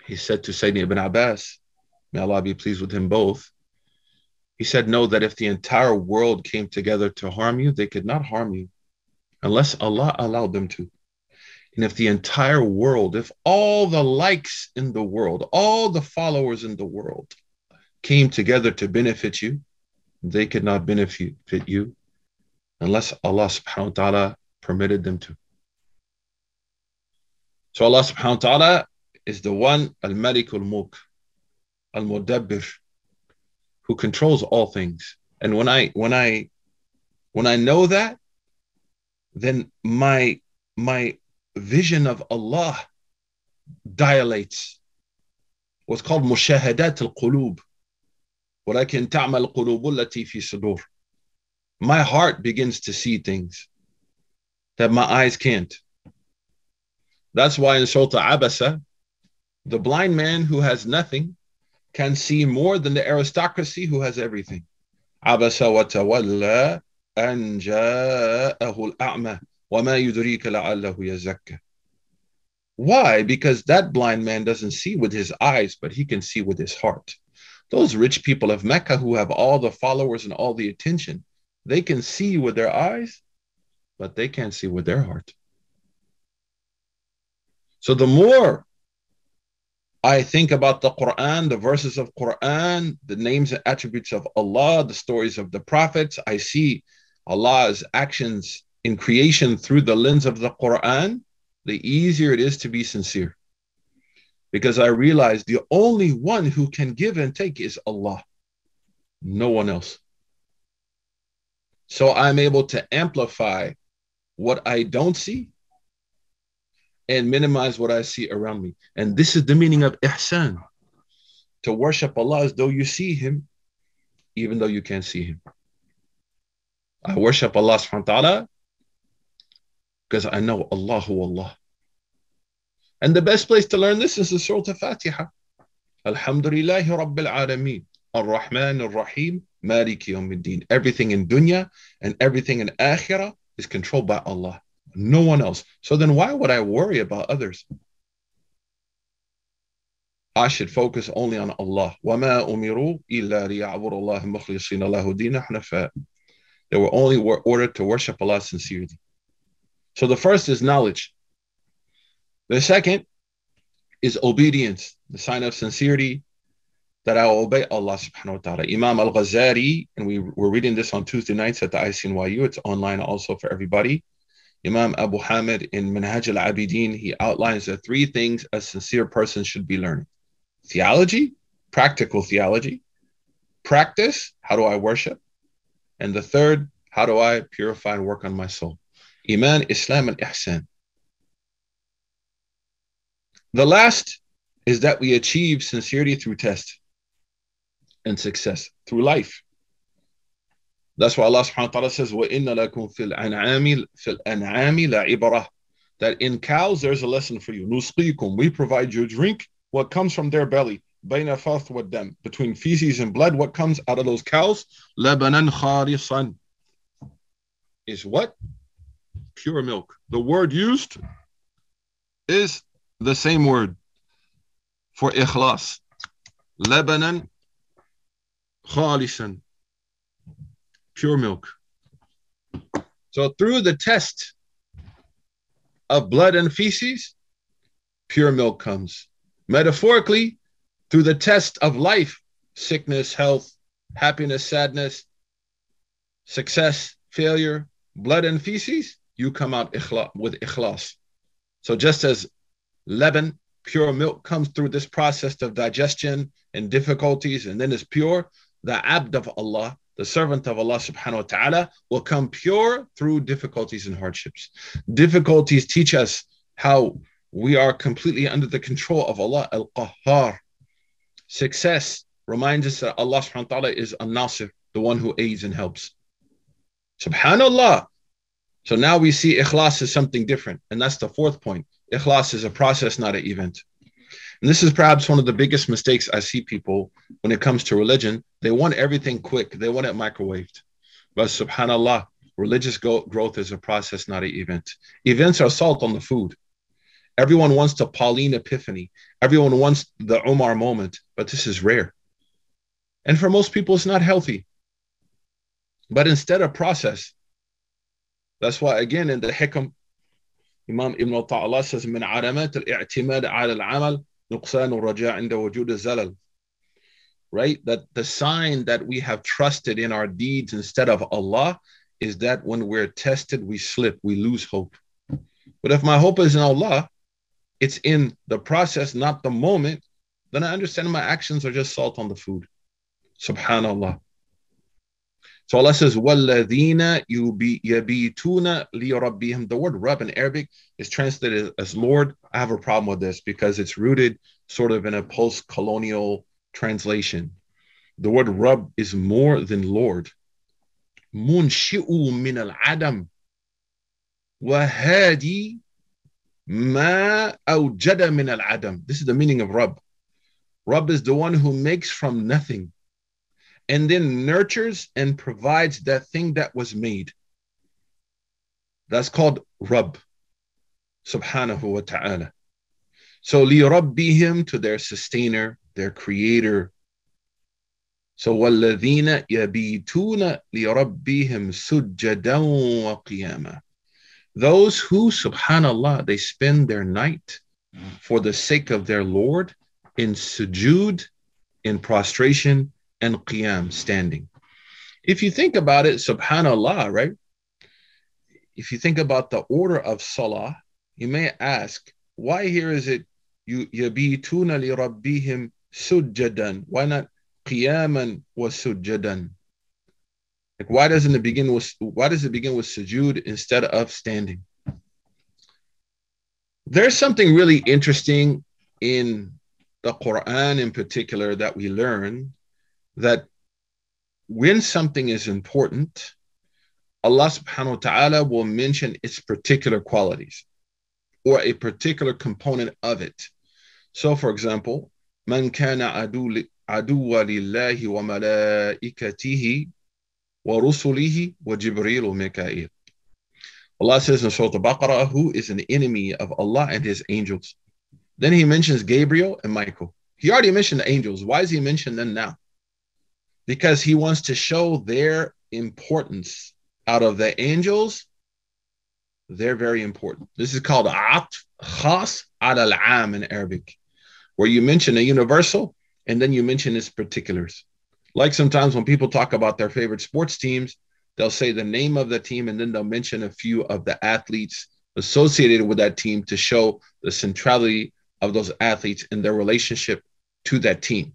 he 0.07 0.15
said 0.15 0.43
to 0.43 0.51
Sayyidina 0.51 0.83
ibn 0.83 0.97
Abbas, 0.97 1.59
may 2.13 2.21
Allah 2.21 2.41
be 2.41 2.53
pleased 2.53 2.81
with 2.81 2.91
him 2.91 3.09
both, 3.09 3.51
he 4.57 4.63
said, 4.63 4.87
know 4.87 5.07
that 5.07 5.23
if 5.23 5.35
the 5.35 5.47
entire 5.47 5.93
world 5.93 6.43
came 6.43 6.67
together 6.67 7.09
to 7.09 7.29
harm 7.29 7.59
you, 7.59 7.71
they 7.71 7.87
could 7.87 8.05
not 8.05 8.25
harm 8.25 8.53
you 8.53 8.69
unless 9.43 9.79
Allah 9.79 10.15
allowed 10.19 10.53
them 10.53 10.67
to. 10.69 10.89
And 11.75 11.85
if 11.85 11.95
the 11.95 12.07
entire 12.07 12.63
world, 12.63 13.15
if 13.15 13.31
all 13.43 13.87
the 13.87 14.03
likes 14.03 14.69
in 14.75 14.93
the 14.93 15.03
world, 15.03 15.47
all 15.51 15.89
the 15.89 16.01
followers 16.01 16.63
in 16.63 16.75
the 16.75 16.85
world 16.85 17.33
came 18.03 18.29
together 18.29 18.71
to 18.71 18.87
benefit 18.87 19.41
you, 19.41 19.61
they 20.23 20.45
could 20.45 20.63
not 20.63 20.85
benefit 20.85 21.35
you 21.67 21.95
unless 22.79 23.13
Allah 23.23 23.45
subhanahu 23.45 23.85
wa 23.85 23.91
ta'ala 23.91 24.35
permitted 24.61 25.03
them 25.03 25.19
to. 25.19 25.35
So 27.73 27.85
Allah 27.85 28.01
subhanahu 28.01 28.43
wa 28.43 28.57
ta'ala 28.57 28.87
is 29.25 29.41
the 29.41 29.53
one 29.53 29.95
Al-Malik 30.03 30.53
al-Mulk, 30.53 30.97
Al-Mudabbir, 31.93 32.65
who 33.83 33.95
controls 33.95 34.43
all 34.43 34.67
things. 34.67 35.17
And 35.39 35.57
when 35.57 35.69
I 35.69 35.87
when 35.93 36.13
I 36.13 36.49
when 37.31 37.47
I 37.47 37.55
know 37.55 37.87
that, 37.87 38.17
then 39.33 39.71
my 39.83 40.41
my 40.75 41.17
vision 41.55 42.07
of 42.07 42.23
Allah 42.29 42.77
dilates. 43.87 44.79
What's 45.85 46.01
called 46.01 46.23
mushahadat 46.23 47.01
al-qulub. 47.01 47.59
ولكن 48.70 49.08
تعمل 49.08 49.40
القلوب 49.40 49.88
التي 49.88 50.24
في 50.24 50.40
صدور. 50.40 50.82
My 51.80 52.02
heart 52.02 52.42
begins 52.42 52.80
to 52.80 52.92
see 52.92 53.18
things 53.18 53.68
that 54.78 54.90
my 54.90 55.04
eyes 55.04 55.36
can't. 55.36 55.74
That's 57.34 57.58
why 57.58 57.76
in 57.76 57.86
Surah 57.86 58.36
Abasa, 58.36 58.80
the 59.66 59.78
blind 59.78 60.16
man 60.16 60.42
who 60.42 60.60
has 60.60 60.86
nothing 60.86 61.36
can 61.92 62.16
see 62.16 62.44
more 62.44 62.78
than 62.78 62.94
the 62.94 63.06
aristocracy 63.06 63.84
who 63.86 64.00
has 64.00 64.18
everything. 64.18 64.64
Abasa 65.24 65.72
wa 65.72 65.84
tawalla 65.84 66.80
an 67.16 67.60
ja'ahu 67.60 68.94
al-a'ma 69.00 69.40
wa 69.70 69.82
ma 69.82 69.92
yudrika 69.92 70.44
la'allahu 70.44 70.98
yazakka. 70.98 71.58
Why? 72.76 73.22
Because 73.22 73.62
that 73.64 73.92
blind 73.92 74.24
man 74.24 74.44
doesn't 74.44 74.72
see 74.72 74.96
with 74.96 75.12
his 75.12 75.32
eyes, 75.40 75.76
but 75.80 75.92
he 75.92 76.04
can 76.04 76.20
see 76.20 76.42
with 76.42 76.58
his 76.58 76.74
heart. 76.74 77.16
Those 77.71 77.95
rich 77.95 78.23
people 78.23 78.51
of 78.51 78.63
Mecca 78.63 78.97
who 78.97 79.15
have 79.15 79.31
all 79.31 79.57
the 79.57 79.71
followers 79.71 80.25
and 80.25 80.33
all 80.33 80.53
the 80.53 80.69
attention, 80.69 81.23
they 81.65 81.81
can 81.81 82.01
see 82.01 82.37
with 82.37 82.55
their 82.55 82.73
eyes, 82.73 83.21
but 83.97 84.15
they 84.15 84.27
can't 84.27 84.53
see 84.53 84.67
with 84.67 84.85
their 84.85 85.01
heart. 85.01 85.33
So 87.79 87.93
the 87.93 88.07
more 88.07 88.65
I 90.03 90.23
think 90.23 90.51
about 90.51 90.81
the 90.81 90.91
Quran, 90.91 91.49
the 91.49 91.57
verses 91.57 91.97
of 91.97 92.13
Quran, 92.15 92.97
the 93.05 93.15
names 93.15 93.51
and 93.51 93.61
attributes 93.65 94.11
of 94.11 94.27
Allah, 94.35 94.83
the 94.83 94.93
stories 94.93 95.37
of 95.37 95.51
the 95.51 95.59
prophets, 95.59 96.19
I 96.27 96.37
see 96.37 96.83
Allah's 97.25 97.83
actions 97.93 98.63
in 98.83 98.97
creation 98.97 99.57
through 99.57 99.81
the 99.81 99.95
lens 99.95 100.25
of 100.25 100.39
the 100.39 100.51
Quran, 100.51 101.21
the 101.65 101.87
easier 101.87 102.33
it 102.33 102.39
is 102.39 102.57
to 102.57 102.69
be 102.69 102.83
sincere. 102.83 103.37
Because 104.51 104.79
I 104.79 104.87
realize 104.87 105.43
the 105.43 105.61
only 105.71 106.11
one 106.11 106.45
who 106.45 106.69
can 106.69 106.93
give 106.93 107.17
and 107.17 107.33
take 107.33 107.59
is 107.59 107.79
Allah, 107.85 108.23
no 109.21 109.49
one 109.49 109.69
else. 109.69 109.97
So 111.87 112.13
I'm 112.13 112.39
able 112.39 112.63
to 112.67 112.87
amplify 112.93 113.73
what 114.35 114.67
I 114.67 114.83
don't 114.83 115.15
see 115.15 115.49
and 117.07 117.29
minimize 117.29 117.77
what 117.77 117.91
I 117.91 118.01
see 118.01 118.29
around 118.31 118.61
me. 118.61 118.75
And 118.95 119.15
this 119.15 119.35
is 119.35 119.45
the 119.45 119.55
meaning 119.55 119.83
of 119.83 119.99
ihsan. 120.01 120.57
To 121.63 121.73
worship 121.73 122.17
Allah 122.17 122.45
as 122.45 122.53
though 122.53 122.69
you 122.69 122.85
see 122.85 123.13
Him, 123.13 123.47
even 124.35 124.57
though 124.57 124.71
you 124.71 124.81
can't 124.81 125.05
see 125.05 125.25
Him. 125.25 125.41
I 127.03 127.17
worship 127.17 127.55
Allah 127.55 127.77
subhanahu 127.77 128.07
wa 128.07 128.13
ta'ala 128.13 128.47
because 130.09 130.25
I 130.25 130.39
know 130.39 130.67
Allahu 130.71 131.21
Allah. 131.21 131.57
And 133.00 133.14
the 133.14 133.22
best 133.22 133.46
place 133.46 133.66
to 133.66 133.76
learn 133.76 133.98
this 133.98 134.18
is 134.18 134.30
the 134.30 134.38
Surah 134.38 134.62
Al-Fatiha. 134.68 135.26
Alhamdulillahi 136.06 136.86
Rabbil 136.86 137.30
Alameen. 137.30 137.84
Ar-Rahman 138.14 138.80
Ar-Rahim. 138.80 139.42
Maliki 139.64 140.14
Yawmiddin. 140.14 140.64
Everything 140.70 141.10
in 141.10 141.26
dunya 141.26 141.68
and 142.00 142.16
everything 142.20 142.60
in 142.60 142.68
akhirah 142.78 143.34
is 143.58 143.66
controlled 143.66 144.06
by 144.06 144.18
Allah. 144.18 144.62
No 144.94 145.22
one 145.22 145.42
else. 145.42 145.64
So 145.82 145.96
then 145.96 146.14
why 146.14 146.32
would 146.32 146.50
I 146.50 146.60
worry 146.60 147.00
about 147.00 147.30
others? 147.30 147.66
I 150.34 150.48
should 150.48 150.70
focus 150.70 151.10
only 151.14 151.38
on 151.38 151.50
Allah. 151.58 151.96
وَمَا 152.04 152.46
أُمِرُوا 152.48 153.00
إِلَّا 153.10 153.48
لِيَعْبُرُوا 153.48 154.00
اللَّهِ 154.00 154.24
مُخْلِصِينَ 154.24 154.80
لَهُ 154.80 155.14
دِينَ 155.14 155.42
حُنَفَاءَ 155.42 155.90
They 156.70 156.76
were 156.76 156.94
only 156.94 157.16
ordered 157.16 157.74
to 157.76 157.84
worship 157.84 158.16
Allah 158.20 158.40
sincerely. 158.40 158.98
So 159.96 160.06
the 160.06 160.16
first 160.16 160.50
is 160.50 160.60
knowledge. 160.60 161.14
The 162.51 162.59
second 162.59 163.05
is 164.01 164.19
obedience, 164.21 164.97
the 165.09 165.17
sign 165.17 165.43
of 165.43 165.53
sincerity 165.53 166.21
that 167.05 167.17
I 167.17 167.23
obey 167.23 167.63
Allah 167.71 167.95
subhanahu 167.95 168.33
wa 168.33 168.37
ta'ala. 168.39 168.63
Imam 168.69 168.99
Al 168.99 169.13
Ghazali, 169.13 169.87
and 169.95 170.05
we 170.05 170.19
were 170.19 170.51
reading 170.51 170.75
this 170.75 170.93
on 170.93 171.05
Tuesday 171.05 171.33
nights 171.33 171.63
at 171.63 171.71
the 171.71 171.77
ICNYU, 171.77 172.43
it's 172.43 172.59
online 172.65 172.99
also 172.99 173.37
for 173.37 173.49
everybody. 173.53 174.03
Imam 174.67 174.95
Abu 174.97 175.17
Hamid 175.17 175.69
in 175.71 175.93
Minhaj 175.93 176.27
al 176.27 176.51
Abidin, 176.51 176.93
he 176.93 177.15
outlines 177.21 177.67
the 177.67 177.77
three 177.77 178.05
things 178.05 178.45
a 178.51 178.59
sincere 178.59 179.05
person 179.05 179.45
should 179.45 179.65
be 179.65 179.77
learning 179.77 180.07
theology, 180.65 181.31
practical 181.71 182.21
theology, 182.21 182.81
practice, 183.63 184.33
how 184.41 184.57
do 184.57 184.65
I 184.65 184.75
worship? 184.75 185.21
And 186.01 186.13
the 186.13 186.21
third, 186.21 186.69
how 186.89 187.05
do 187.05 187.17
I 187.17 187.43
purify 187.49 187.93
and 187.93 188.05
work 188.05 188.25
on 188.25 188.33
my 188.33 188.47
soul? 188.47 188.77
Iman, 189.29 189.67
Islam, 189.69 190.09
and 190.09 190.17
Ihsan. 190.17 190.67
The 193.52 193.66
last 193.66 194.20
is 194.66 194.80
that 194.80 195.00
we 195.00 195.14
achieve 195.14 195.62
sincerity 195.62 196.16
through 196.16 196.36
test 196.36 196.78
and 198.04 198.18
success 198.18 198.68
through 198.86 199.02
life. 199.02 199.42
That's 200.98 201.16
why 201.16 201.24
Allah 201.24 201.42
subhanahu 201.42 201.66
wa 201.66 201.66
ta'ala 201.68 201.90
says, 201.90 202.12
وَإِنَّ 202.12 202.44
لَكُمْ 202.44 202.94
فِي 202.94 203.12
الْأَنْعَامِ 203.12 203.84
فِي 203.96 204.18
الْأَنْعَامِ 204.18 204.88
لَعِبَرَةً 204.88 205.46
That 206.00 206.20
in 206.22 206.38
cows, 206.38 206.80
there's 206.80 207.02
a 207.02 207.06
lesson 207.06 207.38
for 207.38 207.52
you. 207.52 207.66
نُسْقِيكُم 207.66 208.36
We 208.36 208.50
provide 208.50 208.94
you 208.94 209.06
drink 209.06 209.46
what 209.70 209.90
comes 209.90 210.14
from 210.14 210.30
their 210.30 210.46
belly. 210.46 210.82
بَيْنَ 211.06 211.26
فَرْث 211.36 211.70
وَالدَّمِ 211.70 212.16
Between 212.22 212.54
feces 212.54 213.00
and 213.00 213.12
blood, 213.12 213.34
what 213.34 213.52
comes 213.52 213.80
out 213.88 213.98
of 213.98 214.06
those 214.06 214.22
cows? 214.22 214.64
لَبَنًا 214.98 215.50
خَالِصًا 215.50 216.34
Is 217.86 218.06
what? 218.06 218.34
Pure 219.34 219.62
milk. 219.62 219.94
The 220.08 220.20
word 220.20 220.52
used 220.52 220.96
is 222.26 222.62
the 223.01 223.15
same 223.15 223.45
word 223.45 223.75
for 224.93 225.09
ikhlas. 225.11 225.79
labanan, 226.59 227.27
khalisan, 228.67 229.41
pure 230.93 231.17
milk. 231.17 231.47
So 233.09 233.29
through 233.29 233.61
the 233.61 233.75
test 233.75 234.35
of 235.89 236.11
blood 236.11 236.35
and 236.35 236.53
feces, 236.53 237.15
pure 238.07 238.31
milk 238.31 238.59
comes. 238.59 239.07
Metaphorically, 239.47 240.37
through 240.91 241.03
the 241.03 241.15
test 241.15 241.57
of 241.63 241.75
life, 241.75 242.21
sickness, 242.55 243.15
health, 243.15 243.51
happiness, 243.95 244.45
sadness, 244.45 245.05
success, 246.25 246.95
failure, 247.09 247.67
blood 247.95 248.25
and 248.25 248.39
feces, 248.39 248.97
you 249.15 249.31
come 249.31 249.55
out 249.55 249.73
ikhla- 249.73 250.11
with 250.15 250.39
ikhlas. 250.39 250.93
So 251.63 251.75
just 251.75 252.03
as 252.03 252.29
leban, 252.89 253.37
pure 253.63 253.93
milk 253.93 254.23
comes 254.23 254.49
through 254.49 254.69
this 254.69 254.85
process 254.85 255.41
of 255.41 255.53
digestion 255.53 256.31
and 256.53 256.69
difficulties 256.69 257.45
and 257.45 257.59
then 257.59 257.71
is 257.71 257.83
pure, 257.83 258.29
the 258.63 258.85
abd 258.85 259.15
of 259.15 259.29
Allah, 259.37 259.77
the 259.97 260.05
servant 260.05 260.47
of 260.47 260.57
Allah 260.57 260.77
subhanahu 260.77 261.15
wa 261.15 261.21
ta'ala, 261.21 261.69
will 261.89 262.01
come 262.01 262.29
pure 262.29 262.87
through 262.97 263.21
difficulties 263.21 263.87
and 263.87 263.97
hardships. 263.97 264.49
Difficulties 264.93 265.67
teach 265.67 265.93
us 265.93 266.23
how 266.55 266.99
we 267.31 267.55
are 267.55 267.73
completely 267.73 268.27
under 268.27 268.47
the 268.47 268.59
control 268.59 269.05
of 269.07 269.19
Allah, 269.19 269.47
Al 269.51 269.71
Qahhar. 269.75 270.39
Success 271.27 272.03
reminds 272.27 272.67
us 272.67 272.79
that 272.81 272.95
Allah 272.97 273.19
subhanahu 273.19 273.49
wa 273.49 273.59
ta'ala 273.59 273.71
is 273.71 273.95
Al 273.99 274.07
Nasir, 274.07 274.51
the 274.73 274.81
one 274.81 274.99
who 274.99 275.15
aids 275.17 275.43
and 275.43 275.53
helps. 275.53 275.91
Subhanallah. 277.01 277.87
So 278.65 278.75
now 278.75 278.97
we 278.97 279.11
see 279.11 279.37
ikhlas 279.37 279.81
is 279.81 279.91
something 279.91 280.25
different. 280.25 280.61
And 280.69 280.81
that's 280.81 280.97
the 280.97 281.09
fourth 281.09 281.41
point. 281.41 281.65
Ikhlas 281.91 282.33
is 282.33 282.43
a 282.43 282.49
process, 282.49 282.97
not 282.99 283.15
an 283.15 283.25
event. 283.25 283.59
And 284.41 284.49
this 284.49 284.63
is 284.63 284.73
perhaps 284.73 285.07
one 285.07 285.19
of 285.19 285.25
the 285.25 285.33
biggest 285.33 285.69
mistakes 285.69 286.09
I 286.11 286.19
see 286.19 286.41
people 286.41 286.91
when 287.21 287.31
it 287.31 287.41
comes 287.41 287.63
to 287.65 287.75
religion. 287.75 288.23
They 288.41 288.51
want 288.51 288.73
everything 288.73 289.19
quick, 289.19 289.51
they 289.51 289.69
want 289.69 289.85
it 289.85 289.95
microwaved. 289.95 290.61
But 291.15 291.27
subhanAllah, 291.27 292.07
religious 292.37 292.77
go- 292.77 293.01
growth 293.01 293.37
is 293.37 293.51
a 293.51 293.57
process, 293.57 294.07
not 294.07 294.23
an 294.23 294.31
event. 294.31 294.71
Events 295.05 295.41
are 295.41 295.49
salt 295.49 295.83
on 295.83 295.93
the 295.93 296.01
food. 296.01 296.33
Everyone 297.17 297.55
wants 297.55 297.75
the 297.75 297.85
Pauline 297.85 298.33
epiphany, 298.33 298.89
everyone 299.21 299.59
wants 299.59 299.85
the 299.99 300.23
Omar 300.23 300.55
moment, 300.55 300.99
but 301.15 301.27
this 301.27 301.45
is 301.45 301.61
rare. 301.61 301.93
And 303.05 303.19
for 303.19 303.29
most 303.29 303.51
people, 303.51 303.75
it's 303.75 303.85
not 303.85 304.01
healthy. 304.01 304.45
But 305.89 306.07
instead 306.07 306.41
of 306.41 306.53
process, 306.53 307.13
that's 308.39 308.61
why, 308.61 308.79
again, 308.79 309.09
in 309.09 309.19
the 309.19 309.31
Hikam, 309.31 309.73
Imam 310.68 310.94
Ibn 310.98 311.14
al-Ta'ala 311.14 311.62
says, 311.62 311.86
من 311.86 312.02
علامات 312.02 312.56
الاعتماد 312.56 313.24
على 313.24 313.52
العمل 313.52 314.02
نقصان 314.32 314.72
الرجاء 314.72 315.12
عند 315.12 315.32
وجود 315.32 315.70
الزلل 315.70 316.14
right 317.32 317.64
that 317.64 317.82
the 317.94 318.04
sign 318.04 318.64
that 318.64 318.86
we 318.86 319.00
have 319.00 319.22
trusted 319.22 319.78
in 319.78 319.92
our 319.92 320.06
deeds 320.06 320.52
instead 320.52 320.88
of 320.88 321.02
Allah 321.12 321.60
is 322.00 322.18
that 322.18 322.44
when 322.44 322.66
we're 322.66 322.86
tested 322.86 323.44
we 323.44 323.58
slip 323.58 323.98
we 324.02 324.16
lose 324.16 324.44
hope 324.44 324.76
but 325.62 325.72
if 325.72 325.82
my 325.82 325.98
hope 325.98 326.18
is 326.18 326.34
in 326.34 326.42
Allah 326.42 326.88
it's 327.60 327.78
in 327.78 328.16
the 328.28 328.38
process 328.38 328.94
not 328.94 329.22
the 329.22 329.30
moment 329.30 329.82
then 330.32 330.42
I 330.44 330.52
understand 330.52 330.90
my 330.90 331.00
actions 331.00 331.44
are 331.44 331.52
just 331.52 331.74
salt 331.74 331.98
on 331.98 332.08
the 332.08 332.16
food 332.16 332.46
subhanallah 333.20 333.98
So 335.51 335.57
Allah 335.57 335.73
says, 335.73 335.97
وَالَّذِينَ 335.97 337.07
يَبِيتُونَ 337.11 338.67
لِيَرَبِّهِمْ 338.73 339.49
The 339.49 339.57
word 339.57 339.75
"Rabb" 339.75 340.01
in 340.01 340.17
Arabic 340.17 340.47
is 340.77 340.87
translated 340.87 341.51
as 341.59 341.75
Lord. 341.75 342.15
I 342.31 342.39
have 342.39 342.51
a 342.51 342.57
problem 342.57 342.85
with 342.85 343.01
this 343.01 343.19
because 343.19 343.59
it's 343.59 343.77
rooted 343.77 344.17
sort 344.47 344.71
of 344.71 344.85
in 344.85 344.93
a 344.93 345.03
post-colonial 345.03 346.25
translation. 346.53 347.31
The 347.97 348.09
word 348.09 348.29
"Rabb" 348.29 348.71
is 348.77 348.95
more 348.95 349.41
than 349.41 349.63
Lord. 349.63 350.09
mu'ni 351.13 352.37
al-adam 352.37 353.09
wahadi 354.41 355.59
ma 356.47 357.33
مَا 357.45 358.13
min 358.15 358.29
al-Adam. 358.29 358.83
This 358.85 359.01
is 359.01 359.05
the 359.05 359.13
meaning 359.13 359.41
of 359.41 359.49
"Rabb." 359.49 359.81
Rabb 360.65 360.89
is 360.89 361.03
the 361.03 361.13
one 361.13 361.33
who 361.33 361.51
makes 361.51 361.91
from 361.91 362.25
nothing 362.25 362.71
and 363.71 363.89
then 363.89 364.25
nurtures 364.25 364.89
and 364.97 365.17
provides 365.17 365.79
that 365.83 366.05
thing 366.07 366.33
that 366.33 366.53
was 366.53 366.75
made. 366.75 367.13
That's 368.89 369.07
called 369.07 369.39
Rabb, 369.61 369.97
subhanahu 371.07 371.63
wa 371.63 371.79
ta'ala. 371.79 372.33
So 373.21 373.43
li 373.43 373.59
rabbihim 373.59 374.45
to 374.47 374.59
their 374.59 374.77
sustainer, 374.77 375.57
their 375.75 375.89
creator. 375.89 376.73
So 378.17 378.35
walladhina 378.35 379.25
yabituna 379.31 380.39
li 380.51 380.63
rabbihim 380.63 381.53
sujjadan 381.55 382.83
wa 382.83 382.97
qiyama. 383.05 383.61
Those 384.35 384.79
who, 384.79 385.11
subhanallah, 385.11 386.05
they 386.05 386.17
spend 386.17 386.67
their 386.67 386.83
night 386.83 387.39
for 388.01 388.19
the 388.19 388.33
sake 388.33 388.69
of 388.69 388.85
their 388.85 389.05
Lord 389.05 389.55
in 389.95 390.11
sujud, 390.13 391.07
in 391.63 391.79
prostration, 391.79 392.73
and 393.01 393.15
qiyam, 393.25 393.71
standing. 393.71 394.29
If 395.03 395.23
you 395.23 395.31
think 395.31 395.55
about 395.55 395.85
it, 395.85 395.95
subhanallah, 395.95 396.91
right? 396.91 397.13
If 398.55 398.71
you 398.71 398.77
think 398.77 398.99
about 398.99 399.31
the 399.31 399.39
order 399.39 399.79
of 399.79 400.01
salah, 400.01 400.57
you 400.95 401.07
may 401.07 401.31
ask, 401.39 401.91
why 402.15 402.47
here 402.47 402.71
is 402.71 402.87
it 402.87 403.05
yabituna 403.49 404.59
li 404.59 404.69
rabbihim 404.69 405.51
sujjadan? 405.73 406.65
Why 406.67 406.85
not 406.85 407.07
qiyaman 407.45 408.21
wa 408.35 408.49
sujjadan? 408.49 409.31
Like 410.59 410.69
why 410.69 410.87
doesn't 410.87 411.15
it 411.15 411.23
begin 411.23 411.53
with 411.53 411.73
why 411.79 412.07
does 412.07 412.23
it 412.23 412.31
begin 412.31 412.55
with 412.55 412.67
sujood 412.67 413.23
instead 413.23 413.63
of 413.63 413.91
standing? 413.91 414.43
There's 416.67 416.95
something 416.95 417.33
really 417.33 417.63
interesting 417.65 418.43
in 418.79 419.33
the 419.81 419.93
Quran 419.93 420.59
in 420.59 420.69
particular 420.69 421.33
that 421.35 421.57
we 421.57 421.69
learn 421.69 422.33
that 422.96 423.26
when 424.28 424.60
something 424.60 425.08
is 425.08 425.28
important, 425.28 426.14
Allah 427.04 427.26
subhanahu 427.26 427.70
wa 427.70 427.76
ta'ala 427.76 428.24
will 428.24 428.44
mention 428.44 428.96
its 429.02 429.20
particular 429.20 429.80
qualities 429.80 430.44
or 431.24 431.40
a 431.40 431.52
particular 431.52 432.12
component 432.12 432.76
of 432.82 433.02
it. 433.02 433.30
So, 433.92 434.16
for 434.16 434.30
example, 434.30 434.90
من 435.28 435.50
كان 435.50 435.82
عدو 435.82 436.44
عدو 436.68 437.22
لله 437.22 437.88
وملائكته 437.88 439.66
ورسله 440.44 441.34
وجبريل 441.44 442.04
وميكائيل. 442.04 442.68
Allah 443.78 444.00
says 444.00 444.24
in 444.24 444.30
Surah 444.30 444.50
Al-Baqarah, 444.54 445.08
who 445.08 445.32
is 445.32 445.50
an 445.50 445.60
enemy 445.68 446.14
of 446.14 446.32
Allah 446.38 446.68
and 446.70 446.84
his 446.84 447.02
angels. 447.08 447.54
Then 448.18 448.32
he 448.32 448.44
mentions 448.44 448.82
Gabriel 448.82 449.38
and 449.44 449.52
Michael. 449.52 449.94
He 450.16 450.30
already 450.30 450.50
mentioned 450.50 450.80
the 450.80 450.90
angels. 450.90 451.24
Why 451.24 451.42
does 451.42 451.50
he 451.50 451.60
mention 451.60 451.94
them 451.94 452.14
now? 452.14 452.36
Because 453.51 453.81
he 453.81 453.95
wants 453.95 454.21
to 454.21 454.33
show 454.33 454.77
their 454.77 455.33
importance 455.51 456.53
out 456.87 457.03
of 457.03 457.17
the 457.17 457.31
angels. 457.49 458.05
They're 459.27 459.57
very 459.57 459.81
important. 459.83 460.29
This 460.37 460.53
is 460.53 460.61
called 460.61 460.85
atf 460.87 461.27
khas 461.61 462.23
al 462.39 462.73
am 462.73 463.13
in 463.13 463.25
Arabic, 463.25 463.75
where 464.37 464.47
you 464.47 464.61
mention 464.61 464.95
a 464.95 465.01
universal 465.01 465.75
and 466.07 466.21
then 466.21 466.31
you 466.31 466.43
mention 466.43 466.77
its 466.77 466.87
particulars. 466.87 467.65
Like 468.15 468.33
sometimes 468.33 468.73
when 468.73 468.85
people 468.85 469.09
talk 469.09 469.33
about 469.33 469.57
their 469.57 469.69
favorite 469.69 469.99
sports 469.99 470.37
teams, 470.37 470.77
they'll 471.17 471.29
say 471.29 471.51
the 471.51 471.71
name 471.79 471.97
of 471.97 472.07
the 472.07 472.19
team 472.19 472.47
and 472.47 472.57
then 472.57 472.71
they'll 472.71 472.85
mention 472.85 473.23
a 473.23 473.29
few 473.43 473.63
of 473.63 473.83
the 473.83 474.01
athletes 474.01 474.67
associated 474.95 475.67
with 475.67 475.79
that 475.79 475.97
team 475.97 476.23
to 476.23 476.37
show 476.37 476.79
the 477.03 477.11
centrality 477.11 477.91
of 478.21 478.33
those 478.33 478.53
athletes 478.61 479.05
and 479.11 479.25
their 479.25 479.33
relationship 479.33 480.01
to 480.45 480.57
that 480.59 480.81
team. 480.81 481.13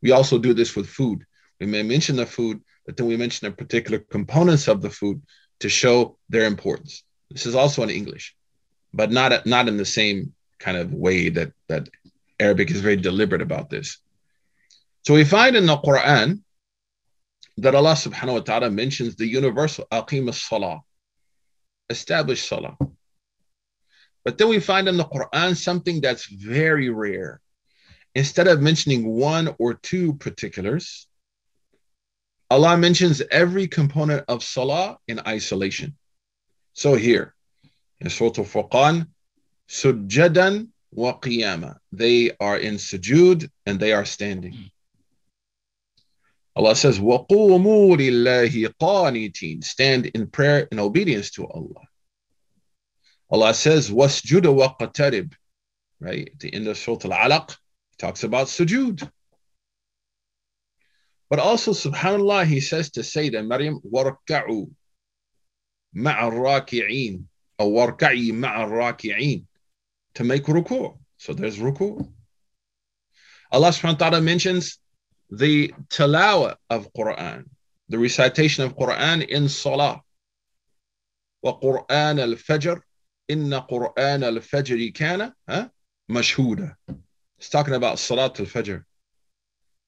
We 0.00 0.12
also 0.12 0.38
do 0.38 0.54
this 0.54 0.74
with 0.74 0.88
food. 0.88 1.26
We 1.60 1.66
may 1.66 1.82
mention 1.82 2.16
the 2.16 2.26
food, 2.26 2.60
but 2.86 2.96
then 2.96 3.06
we 3.06 3.16
mention 3.16 3.48
the 3.48 3.56
particular 3.56 3.98
components 3.98 4.68
of 4.68 4.82
the 4.82 4.90
food 4.90 5.22
to 5.60 5.68
show 5.68 6.18
their 6.28 6.46
importance. 6.46 7.04
This 7.30 7.46
is 7.46 7.54
also 7.54 7.82
in 7.82 7.90
English, 7.90 8.34
but 8.92 9.10
not 9.10 9.46
not 9.46 9.68
in 9.68 9.76
the 9.76 9.84
same 9.84 10.34
kind 10.58 10.76
of 10.76 10.92
way 10.92 11.28
that 11.30 11.52
that 11.68 11.88
Arabic 12.40 12.70
is 12.70 12.80
very 12.80 12.96
deliberate 12.96 13.42
about 13.42 13.70
this. 13.70 13.98
So 15.06 15.14
we 15.14 15.24
find 15.24 15.56
in 15.56 15.66
the 15.66 15.76
Quran 15.76 16.42
that 17.58 17.74
Allah 17.74 17.92
subhanahu 17.92 18.32
wa 18.32 18.40
ta'ala 18.40 18.70
mentions 18.70 19.16
the 19.16 19.26
universal 19.26 19.86
aqim 19.92 20.28
as-salah, 20.28 20.80
establish 21.88 22.48
salah. 22.48 22.76
But 24.24 24.38
then 24.38 24.48
we 24.48 24.58
find 24.58 24.88
in 24.88 24.96
the 24.96 25.04
Quran 25.04 25.56
something 25.56 26.00
that's 26.00 26.26
very 26.26 26.88
rare. 26.88 27.40
Instead 28.14 28.48
of 28.48 28.62
mentioning 28.62 29.06
one 29.06 29.54
or 29.58 29.74
two 29.74 30.14
particulars, 30.14 31.06
Allah 32.53 32.77
mentions 32.77 33.21
every 33.31 33.67
component 33.67 34.25
of 34.27 34.43
salah 34.43 34.97
in 35.07 35.19
isolation. 35.27 35.95
So 36.73 36.95
here 36.95 37.35
in 37.99 38.09
Surah 38.09 38.33
Al-Furqan, 38.39 39.07
sujjadan 39.67 40.69
wa 40.91 41.19
qiyama. 41.19 41.77
They 41.91 42.31
are 42.39 42.57
in 42.57 42.75
sujud 42.75 43.49
and 43.65 43.79
they 43.79 43.93
are 43.93 44.05
standing. 44.05 44.71
Allah 46.55 46.75
says, 46.75 46.99
وَقُومُوا 46.99 47.95
لِلَّهِ 47.97 48.73
قَانِتِينَ 48.81 49.63
Stand 49.63 50.07
in 50.07 50.27
prayer 50.27 50.67
and 50.71 50.79
obedience 50.79 51.31
to 51.31 51.47
Allah. 51.47 51.87
Allah 53.31 53.53
says, 53.53 53.89
وَاسْجُدَ 53.89 54.41
وَقَتَرِبْ 54.41 55.33
Right? 56.01 56.29
At 56.33 56.39
the 56.39 56.53
end 56.53 56.67
of 56.67 56.77
Surah 56.77 56.99
Al-Alaq, 57.03 57.51
he 57.51 57.95
talks 57.97 58.23
about 58.23 58.47
sujood. 58.47 59.09
But 61.34 61.42
also, 61.42 61.72
subhanAllah, 61.72 62.46
he 62.46 62.60
says 62.60 62.90
to 62.90 63.00
Sayyidah 63.00 63.44
Maryam, 63.44 63.80
"Warka'u 63.80 64.70
مَعَ 65.96 66.22
or 67.58 67.66
Warka'i 67.66 68.30
وَارْكَعِي 68.38 69.44
to 70.14 70.22
make 70.22 70.44
ruku. 70.44 70.96
So 71.16 71.32
there's 71.32 71.58
ruku. 71.58 72.08
Allah 73.50 73.70
subhanahu 73.70 74.00
wa 74.00 74.10
ta'ala 74.10 74.20
mentions 74.20 74.78
the 75.28 75.74
tilawa 75.88 76.54
of 76.70 76.92
Quran, 76.92 77.46
the 77.88 77.98
recitation 77.98 78.62
of 78.62 78.76
Quran 78.76 79.26
in 79.26 79.48
salah. 79.48 80.02
Wa 81.42 81.58
Quran 81.58 82.20
al-fajr, 82.20 82.80
Quran 83.28 84.22
al 84.22 84.36
fajr 84.36 84.78
الْفَجْرِ 84.78 84.94
kana 84.94 85.34
mashhuda. 86.08 86.76
It's 87.38 87.48
talking 87.48 87.74
about 87.74 87.98
Salat 87.98 88.38
al-Fajr. 88.38 88.84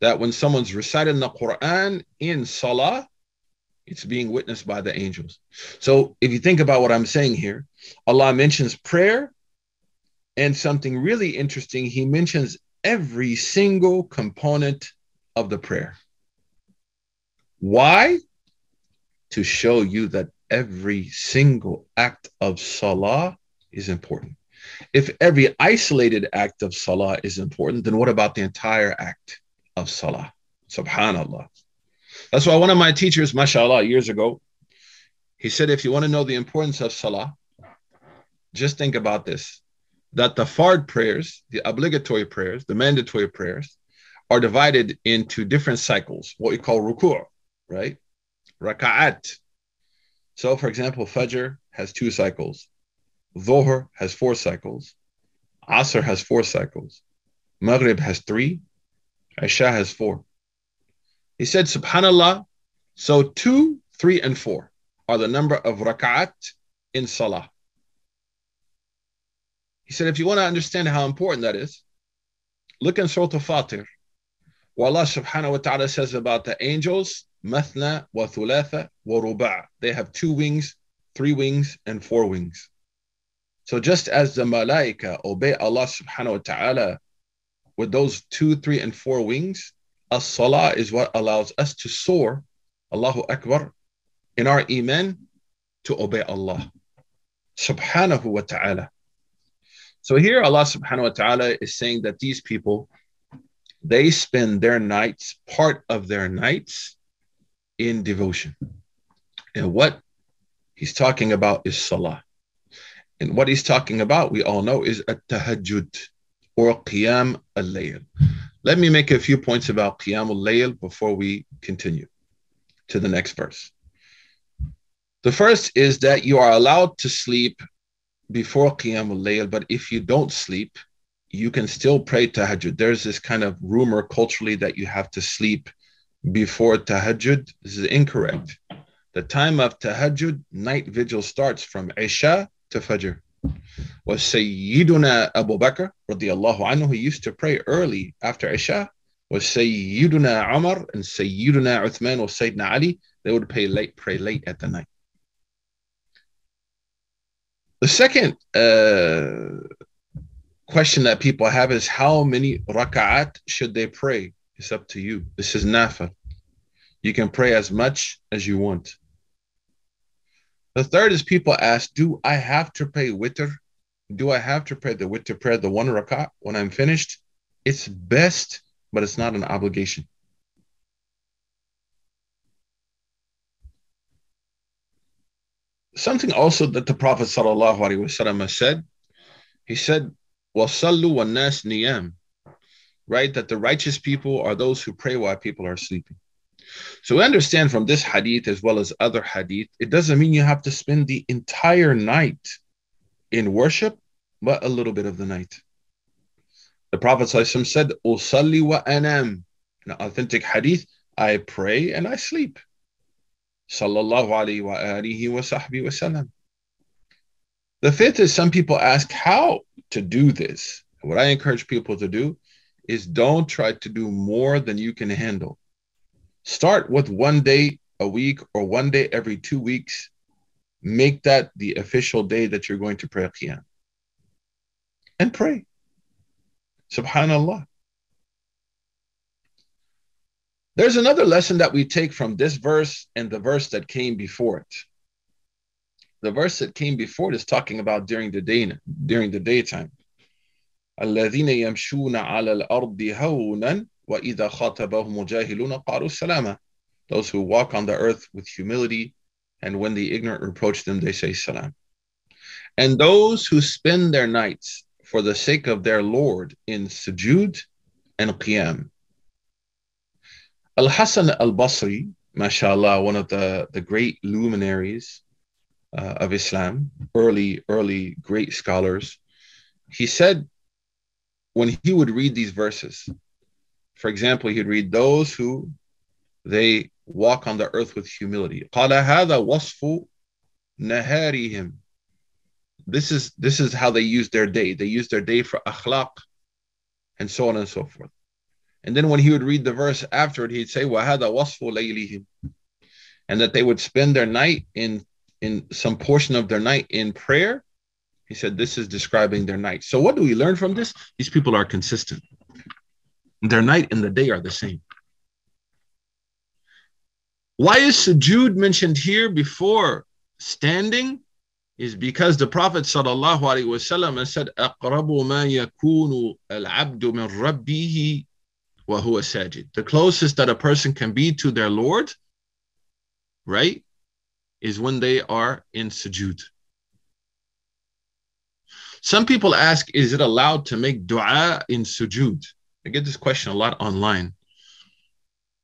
That 0.01 0.19
when 0.19 0.33
someone's 0.33 0.75
reciting 0.75 1.21
the 1.21 1.31
Quran 1.31 2.05
in 2.21 2.45
Salah, 2.45 3.09
it's 3.87 4.05
being 4.05 4.31
witnessed 4.31 4.67
by 4.67 4.81
the 4.81 4.99
angels. 4.99 5.39
So 5.79 6.17
if 6.21 6.33
you 6.33 6.39
think 6.39 6.61
about 6.61 6.83
what 6.83 6.93
I'm 6.93 7.07
saying 7.07 7.35
here, 7.35 7.65
Allah 8.07 8.33
mentions 8.35 8.77
prayer 8.77 9.33
and 10.37 10.57
something 10.57 10.99
really 10.99 11.31
interesting, 11.31 11.87
He 11.87 12.05
mentions 12.05 12.59
every 12.85 13.37
single 13.37 14.05
component 14.05 14.93
of 15.35 15.49
the 15.51 15.59
prayer. 15.59 15.97
Why? 17.59 18.19
To 19.31 19.43
show 19.43 19.83
you 19.83 20.09
that 20.09 20.29
every 20.51 21.09
single 21.09 21.87
act 21.97 22.29
of 22.41 22.61
salah 22.61 23.37
is 23.73 23.89
important. 23.89 24.37
If 24.93 25.17
every 25.21 25.55
isolated 25.59 26.29
act 26.33 26.63
of 26.63 26.75
salah 26.75 27.19
is 27.23 27.39
important, 27.39 27.85
then 27.85 27.97
what 27.97 28.09
about 28.09 28.35
the 28.35 28.43
entire 28.43 28.95
act 28.99 29.41
of 29.77 29.91
salah? 29.91 30.33
Subhanallah. 30.69 31.49
That's 32.33 32.47
why 32.47 32.57
one 32.57 32.71
of 32.71 32.79
my 32.79 32.93
teachers, 32.93 33.35
mashallah, 33.35 33.83
years 33.83 34.09
ago, 34.09 34.41
he 35.37 35.49
said, 35.49 35.71
if 35.71 35.85
you 35.85 35.93
want 35.93 36.05
to 36.05 36.11
know 36.11 36.25
the 36.25 36.35
importance 36.35 36.81
of 36.81 36.93
salah, 36.93 37.35
just 38.55 38.79
think 38.79 38.95
about 38.95 39.27
this 39.27 39.61
that 40.15 40.35
the 40.35 40.45
fard 40.45 40.89
prayers, 40.89 41.43
the 41.51 41.61
obligatory 41.69 42.25
prayers, 42.25 42.65
the 42.65 42.75
mandatory 42.75 43.29
prayers, 43.29 43.77
are 44.31 44.41
divided 44.41 44.99
into 45.05 45.45
different 45.45 45.79
cycles, 45.79 46.35
what 46.39 46.51
we 46.51 46.59
call 46.59 46.81
ruku', 46.81 47.23
right? 47.69 47.99
Raka'at, 48.63 49.37
so, 50.37 50.55
for 50.57 50.69
example, 50.69 51.07
Fajr 51.07 51.57
has 51.71 51.95
two 51.95 52.11
cycles, 52.11 52.69
Dhuhr 53.35 53.89
has 53.95 54.13
four 54.13 54.35
cycles, 54.35 54.95
Asr 55.67 56.03
has 56.03 56.23
four 56.23 56.43
cycles, 56.43 57.01
Maghrib 57.61 57.99
has 57.99 58.21
three, 58.21 58.61
Isha 59.43 59.71
has 59.71 59.93
four. 59.93 60.25
He 61.39 61.45
said, 61.45 61.67
Subhanallah, 61.67 62.45
so 62.95 63.23
two, 63.23 63.81
three, 63.99 64.21
and 64.21 64.37
four 64.37 64.71
are 65.09 65.19
the 65.19 65.29
number 65.29 65.57
of 65.57 65.79
rak'at 65.79 66.33
in 66.95 67.07
Salah. 67.07 67.51
He 69.85 69.93
said, 69.93 70.09
if 70.09 70.19
you 70.19 70.27
want 70.27 70.39
to 70.39 70.45
understand 70.45 70.89
how 70.89 71.07
important 71.07 71.43
that 71.43 71.55
is, 71.55 71.83
look 72.81 72.99
in 72.99 73.07
Surah 73.07 73.29
Al-Fatir, 73.35 73.85
where 74.75 74.89
Allah 74.89 75.03
subhanahu 75.03 75.53
wa 75.53 75.59
ta'ala 75.59 75.89
says 75.89 76.15
about 76.15 76.45
the 76.45 76.57
angels, 76.61 77.25
Mathna 77.45 78.07
wa 78.13 78.27
thulatha 78.27 78.89
wa 79.05 79.21
ruba'. 79.21 79.67
They 79.81 79.93
have 79.93 80.13
two 80.13 80.33
wings, 80.33 80.75
three 81.15 81.33
wings, 81.33 81.79
and 81.87 82.05
four 82.05 82.27
wings. 82.27 82.69
So 83.65 83.79
just 83.79 84.09
as 84.09 84.35
the 84.35 84.45
malaika 84.45 85.21
obey 85.25 85.55
Allah 85.55 85.87
subhanahu 85.87 86.33
wa 86.33 86.39
ta'ala 86.39 87.01
with 87.77 87.93
those 87.93 88.25
two, 88.31 88.57
three, 88.57 88.81
and 88.81 88.95
four 88.95 89.23
wings, 89.25 89.73
as-salah 90.11 90.73
is 90.77 90.93
what 90.93 91.11
allows 91.15 91.53
us 91.59 91.75
to 91.77 91.89
soar, 91.89 92.43
Allahu 92.93 93.23
Akbar, 93.29 93.73
in 94.37 94.47
our 94.47 94.65
iman 94.71 95.19
to 95.85 96.01
obey 96.01 96.23
Allah 96.23 96.71
subhanahu 97.57 98.25
wa 98.25 98.43
ta'ala. 98.43 98.91
So 100.03 100.17
here 100.17 100.43
Allah 100.43 100.63
subhanahu 100.63 101.03
wa 101.03 101.11
ta'ala 101.11 101.57
is 101.61 101.77
saying 101.77 102.03
that 102.03 102.19
these 102.19 102.41
people, 102.41 102.89
they 103.83 104.11
spend 104.11 104.61
their 104.61 104.79
nights, 104.79 105.39
part 105.49 105.85
of 105.89 106.07
their 106.07 106.29
nights, 106.29 106.97
in 107.79 108.03
devotion. 108.03 108.57
And 109.55 109.73
what 109.73 110.01
he's 110.75 110.95
talking 110.95 111.33
about 111.33 111.63
is 111.67 111.77
salah. 111.77 112.23
And 113.21 113.37
what 113.37 113.49
he's 113.49 113.63
talking 113.63 114.01
about, 114.01 114.33
we 114.33 114.43
all 114.43 114.63
know, 114.63 114.83
is 114.83 115.03
at 115.09 115.27
tahajjud 115.29 115.91
or 116.57 116.83
qiyam 116.85 117.41
al-layl. 117.57 118.05
Let 118.65 118.79
me 118.79 118.89
make 118.89 119.11
a 119.11 119.19
few 119.19 119.39
points 119.39 119.69
about 119.69 119.99
qiyam 119.99 120.29
al-layl 120.31 120.79
before 120.81 121.15
we 121.15 121.47
continue 121.61 122.07
to 122.89 122.99
the 122.99 123.09
next 123.09 123.33
verse. 123.33 123.71
The 125.23 125.33
first 125.33 125.73
is 125.77 125.99
that 126.01 126.25
you 126.25 126.39
are 126.39 126.53
allowed 126.53 126.99
to 126.99 127.09
sleep 127.09 127.61
before 128.31 128.77
qiyam 128.77 129.11
al-layl, 129.11 129.51
but 129.51 129.67
if 129.69 129.93
you 129.93 130.01
don't 130.01 130.33
sleep, 130.33 130.79
you 131.31 131.51
can 131.51 131.69
still 131.69 132.01
pray 132.01 132.29
tahajjud. 132.29 132.79
There's 132.79 133.03
this 133.03 133.19
kind 133.19 133.43
of 133.43 133.57
rumor 133.61 134.03
culturally 134.03 134.55
that 134.57 134.77
you 134.77 134.87
have 134.87 135.11
to 135.13 135.21
sleep 135.21 135.69
before 136.33 136.77
tahajjud. 136.77 137.53
This 137.63 137.77
is 137.77 137.85
incorrect. 137.87 138.59
The 139.15 139.23
time 139.23 139.61
of 139.61 139.79
tahajjud, 139.79 140.43
night 140.53 140.89
vigil 140.89 141.23
starts 141.23 141.63
from 141.63 141.91
Isha 141.97 142.49
to 142.71 142.81
Fajr. 142.81 143.21
Was 144.07 144.21
Sayyiduna 144.21 145.33
Abu 145.35 145.59
Bakr 145.59 145.91
radiallahu 146.11 146.61
anhu, 146.61 146.95
he 146.95 147.01
used 147.01 147.25
to 147.25 147.33
pray 147.33 147.59
early 147.67 148.15
after 148.23 148.49
Isha, 148.49 148.89
was 149.31 149.43
Sayyiduna 149.43 150.55
Umar 150.57 150.87
and 150.95 151.03
Sayyiduna 151.03 151.85
Uthman 151.85 152.21
or 152.21 152.29
Sayyidina 152.29 152.71
Ali, 152.71 153.01
they 153.25 153.33
would 153.33 153.49
pray 153.49 153.67
late, 153.67 153.97
pray 153.97 154.17
late 154.19 154.45
at 154.47 154.61
the 154.61 154.69
night. 154.69 154.87
The 157.81 157.89
second 157.89 158.37
uh, 158.55 159.67
question 160.69 161.03
that 161.03 161.19
people 161.19 161.49
have 161.49 161.73
is 161.73 161.89
how 161.89 162.23
many 162.23 162.61
raka'at 162.61 163.37
should 163.49 163.75
they 163.75 163.89
pray? 163.89 164.33
It's 164.55 164.71
up 164.71 164.87
to 164.89 165.01
you. 165.01 165.27
This 165.37 165.57
is 165.57 165.65
nafil. 165.65 166.11
You 167.03 167.13
can 167.13 167.29
pray 167.29 167.55
as 167.55 167.73
much 167.73 168.21
as 168.31 168.47
you 168.47 168.57
want. 168.57 168.95
The 170.77 170.85
third 170.85 171.13
is 171.13 171.23
people 171.23 171.57
ask, 171.59 171.93
do 171.93 172.21
I 172.23 172.35
have 172.35 172.73
to 172.75 172.87
pray 172.87 173.11
witr? 173.11 173.51
Do 174.14 174.32
I 174.32 174.38
have 174.40 174.66
to 174.66 174.76
pray 174.76 174.94
the 174.94 175.06
witr 175.06 175.40
prayer, 175.40 175.58
the 175.58 175.70
one 175.70 175.88
rak'at 175.88 176.30
when 176.40 176.56
I'm 176.56 176.70
finished? 176.70 177.20
It's 177.64 177.88
best, 177.88 178.62
but 178.92 179.04
it's 179.04 179.18
not 179.18 179.36
an 179.36 179.44
obligation. 179.44 180.08
Something 185.96 186.32
also 186.32 186.66
that 186.68 186.86
the 186.86 186.94
Prophet 186.94 187.26
ﷺ 187.26 188.40
has 188.42 188.58
said, 188.58 188.84
he 189.66 189.76
said, 189.76 190.12
وَصَلُّوا 190.58 191.14
وَالنَّاسِ 191.14 191.66
niyam, 191.66 192.14
right? 193.08 193.34
That 193.34 193.48
the 193.48 193.58
righteous 193.58 194.00
people 194.00 194.42
are 194.42 194.56
those 194.56 194.82
who 194.82 194.94
pray 194.94 195.16
while 195.16 195.36
people 195.36 195.68
are 195.68 195.78
sleeping. 195.78 196.18
So 197.04 197.18
we 197.18 197.24
understand 197.24 197.72
from 197.72 197.86
this 197.86 198.04
hadith 198.04 198.48
as 198.48 198.64
well 198.64 198.80
as 198.80 198.94
other 199.00 199.22
hadith, 199.22 199.68
it 199.80 199.90
doesn't 199.90 200.18
mean 200.18 200.34
you 200.34 200.44
have 200.44 200.62
to 200.64 200.72
spend 200.72 201.08
the 201.08 201.26
entire 201.28 201.94
night 201.94 202.48
in 203.31 203.53
worship, 203.53 203.99
but 204.43 204.65
a 204.65 204.69
little 204.69 204.93
bit 204.93 205.07
of 205.07 205.17
the 205.17 205.27
night. 205.27 205.61
The 206.93 206.99
Prophet 206.99 207.29
said, 207.29 207.93
Usalli 208.05 208.63
wa 208.63 208.83
anam. 208.87 209.45
An 209.87 209.93
authentic 209.93 210.43
hadith, 210.43 210.87
I 211.17 211.39
pray 211.39 211.93
and 211.93 212.09
I 212.09 212.17
sleep. 212.17 212.59
Sallallahu 213.71 214.29
alayhi 214.29 214.63
wa 214.63 215.41
sahbihi 215.41 215.85
wa 215.85 215.91
sallam. 215.91 216.31
The 217.83 217.93
fifth 217.93 218.21
is 218.21 218.33
some 218.33 218.51
people 218.51 218.79
ask 218.79 219.11
how 219.13 219.61
to 219.91 220.03
do 220.03 220.33
this. 220.33 220.83
What 221.03 221.19
I 221.19 221.27
encourage 221.27 221.67
people 221.67 221.97
to 221.97 222.09
do 222.09 222.37
is 222.89 223.07
don't 223.07 223.49
try 223.49 223.73
to 223.73 223.89
do 223.89 224.11
more 224.11 224.61
than 224.61 224.79
you 224.79 224.95
can 224.95 225.11
handle. 225.11 225.59
Start 226.45 226.91
with 226.91 227.09
one 227.09 227.41
day 227.41 227.79
a 228.01 228.09
week 228.09 228.41
or 228.55 228.65
one 228.65 228.91
day 228.91 229.09
every 229.11 229.37
two 229.37 229.61
weeks. 229.61 230.11
Make 230.82 231.24
that 231.24 231.52
the 231.56 231.76
official 231.76 232.24
day 232.24 232.48
that 232.48 232.68
you're 232.68 232.78
going 232.78 232.98
to 232.98 233.08
pray 233.08 233.28
Qiyam. 233.28 233.64
And 235.20 235.34
pray. 235.34 235.66
Subhanallah. 236.92 237.66
There's 240.76 240.98
another 240.98 241.26
lesson 241.26 241.60
that 241.60 241.74
we 241.74 241.86
take 241.86 242.14
from 242.14 242.36
this 242.36 242.56
verse 242.56 243.08
and 243.16 243.30
the 243.30 243.40
verse 243.40 243.70
that 243.70 243.88
came 243.88 244.16
before 244.16 244.60
it. 244.60 244.76
The 246.22 246.32
verse 246.32 246.60
that 246.60 246.74
came 246.74 246.96
before 246.96 247.32
it 247.32 247.36
is 247.36 247.46
talking 247.46 247.80
about 247.80 248.08
during 248.08 248.32
the 248.32 248.42
day, 248.42 248.72
during 249.06 249.32
the 249.32 249.40
daytime. 249.40 249.92
الذين 251.02 251.50
يمشون 251.50 252.16
على 252.16 252.52
الأرض 252.52 253.02
هونا 253.02 253.86
وإذا 254.08 254.48
خاطبهم 254.48 255.20
الجاهلون 255.20 255.74
قالوا 255.74 256.08
سلاما. 256.08 256.58
Those 257.10 257.30
who 257.30 257.42
walk 257.42 257.74
on 257.74 257.86
the 257.86 257.96
earth 257.96 258.28
with 258.34 258.48
humility, 258.48 259.14
and 259.67 259.81
when 259.81 259.95
the 259.95 260.13
ignorant 260.15 260.43
reproach 260.43 260.85
them, 260.85 261.01
they 261.01 261.11
say 261.11 261.33
salam. 261.33 261.75
And 262.79 262.97
those 262.97 263.49
who 263.49 263.61
spend 263.61 264.15
their 264.15 264.29
nights 264.29 264.85
for 265.05 265.23
the 265.23 265.35
sake 265.35 265.67
of 265.67 265.83
their 265.83 266.05
Lord 266.05 266.55
in 266.69 266.87
sujud 266.87 267.59
and 268.17 268.31
qiyam. 268.43 268.91
Al 270.77 270.89
Hassan 270.89 271.31
al 271.31 271.53
Basri, 271.53 272.13
mashallah, 272.35 273.03
one 273.03 273.17
of 273.17 273.27
the, 273.27 273.67
the 273.73 273.81
great 273.81 274.21
luminaries 274.23 275.23
uh, 275.99 276.15
of 276.25 276.33
Islam, 276.33 276.93
early, 277.17 277.65
early 277.69 278.15
great 278.21 278.53
scholars, 278.53 279.19
he 279.91 280.07
said 280.07 280.49
when 281.55 281.77
he 281.83 281.93
would 281.93 282.11
read 282.11 282.37
these 282.37 282.53
verses, 282.53 283.09
for 283.97 284.11
example, 284.11 284.49
he'd 284.51 284.69
read 284.69 284.93
those 284.93 285.33
who 285.35 285.71
they 286.45 286.91
walk 287.06 287.48
on 287.48 287.58
the 287.58 287.70
earth 287.74 287.96
with 287.96 288.08
humility. 288.08 288.68
قال 288.72 288.90
هذا 288.90 289.38
وصف 289.38 290.06
نهارهم 290.80 291.74
this 292.88 293.12
is 293.12 293.32
this 293.38 293.60
is 293.60 293.74
how 293.74 293.92
they 293.92 294.02
use 294.02 294.30
their 294.30 294.48
day. 294.48 294.74
They 294.74 294.86
use 294.86 295.08
their 295.08 295.22
day 295.22 295.44
for 295.44 295.62
akhlaq 295.68 296.10
and 297.20 297.30
so 297.30 297.50
on 297.50 297.58
and 297.58 297.68
so 297.68 297.86
forth. 297.86 298.10
And 298.84 298.96
then 298.96 299.10
when 299.10 299.20
he 299.20 299.30
would 299.30 299.44
read 299.44 299.64
the 299.64 299.74
verse 299.74 300.04
after 300.12 300.44
it, 300.46 300.52
he'd 300.52 300.70
say, 300.70 300.86
وَهَذَا 300.86 301.20
وَصْفُ 301.20 301.62
لَيْلِهِمْ 301.62 302.26
And 303.30 303.40
that 303.40 303.54
they 303.54 303.62
would 303.62 303.80
spend 303.80 304.16
their 304.16 304.26
night 304.26 304.66
in 304.74 305.06
in 305.40 305.68
some 305.72 305.98
portion 305.98 306.36
of 306.36 306.48
their 306.48 306.60
night 306.60 306.88
in 306.90 307.14
prayer. 307.14 307.64
He 308.28 308.36
said, 308.36 308.58
This 308.58 308.78
is 308.78 308.88
describing 308.88 309.46
their 309.46 309.58
night. 309.58 309.84
So 309.84 310.00
what 310.02 310.16
do 310.16 310.24
we 310.24 310.36
learn 310.36 310.56
from 310.56 310.74
this? 310.74 310.94
These 311.18 311.30
people 311.30 311.56
are 311.56 311.66
consistent. 311.66 312.24
Their 313.42 313.62
night 313.62 313.92
and 313.92 314.04
the 314.04 314.10
day 314.10 314.30
are 314.30 314.40
the 314.40 314.52
same. 314.52 314.82
Why 317.59 317.79
is 317.79 317.97
sujood 317.97 318.57
mentioned 318.57 318.99
here 318.99 319.31
before 319.31 320.05
standing? 320.39 321.21
Is 321.79 321.95
because 321.95 322.37
the 322.37 322.47
Prophet 322.47 322.85
sallallahu 322.85 323.41
alaihi 323.41 323.67
wasallam 323.67 324.27
said, 324.27 324.49
"Aqrabu 324.59 325.27
ma 325.27 325.45
yakunu 325.45 326.37
al-abdu 326.49 327.13
min 327.13 327.29
rabbihi 327.29 328.27
wa 328.87 329.01
sajid." 329.01 329.73
The 329.75 329.83
closest 329.83 330.37
that 330.37 330.49
a 330.49 330.55
person 330.55 330.95
can 330.95 331.13
be 331.13 331.35
to 331.35 331.51
their 331.51 331.69
Lord, 331.69 332.13
right, 333.45 333.85
is 334.61 334.81
when 334.81 335.01
they 335.01 335.21
are 335.21 335.65
in 335.75 335.91
sujood. 335.91 336.43
Some 339.03 339.27
people 339.27 339.55
ask, 339.55 339.89
is 339.95 340.13
it 340.15 340.21
allowed 340.21 340.67
to 340.67 340.77
make 340.77 341.07
dua 341.07 341.63
in 341.69 341.85
sujood? 341.85 342.45
I 342.85 342.89
get 342.89 343.05
this 343.05 343.17
question 343.17 343.53
a 343.53 343.55
lot 343.55 343.81
online. 343.81 344.35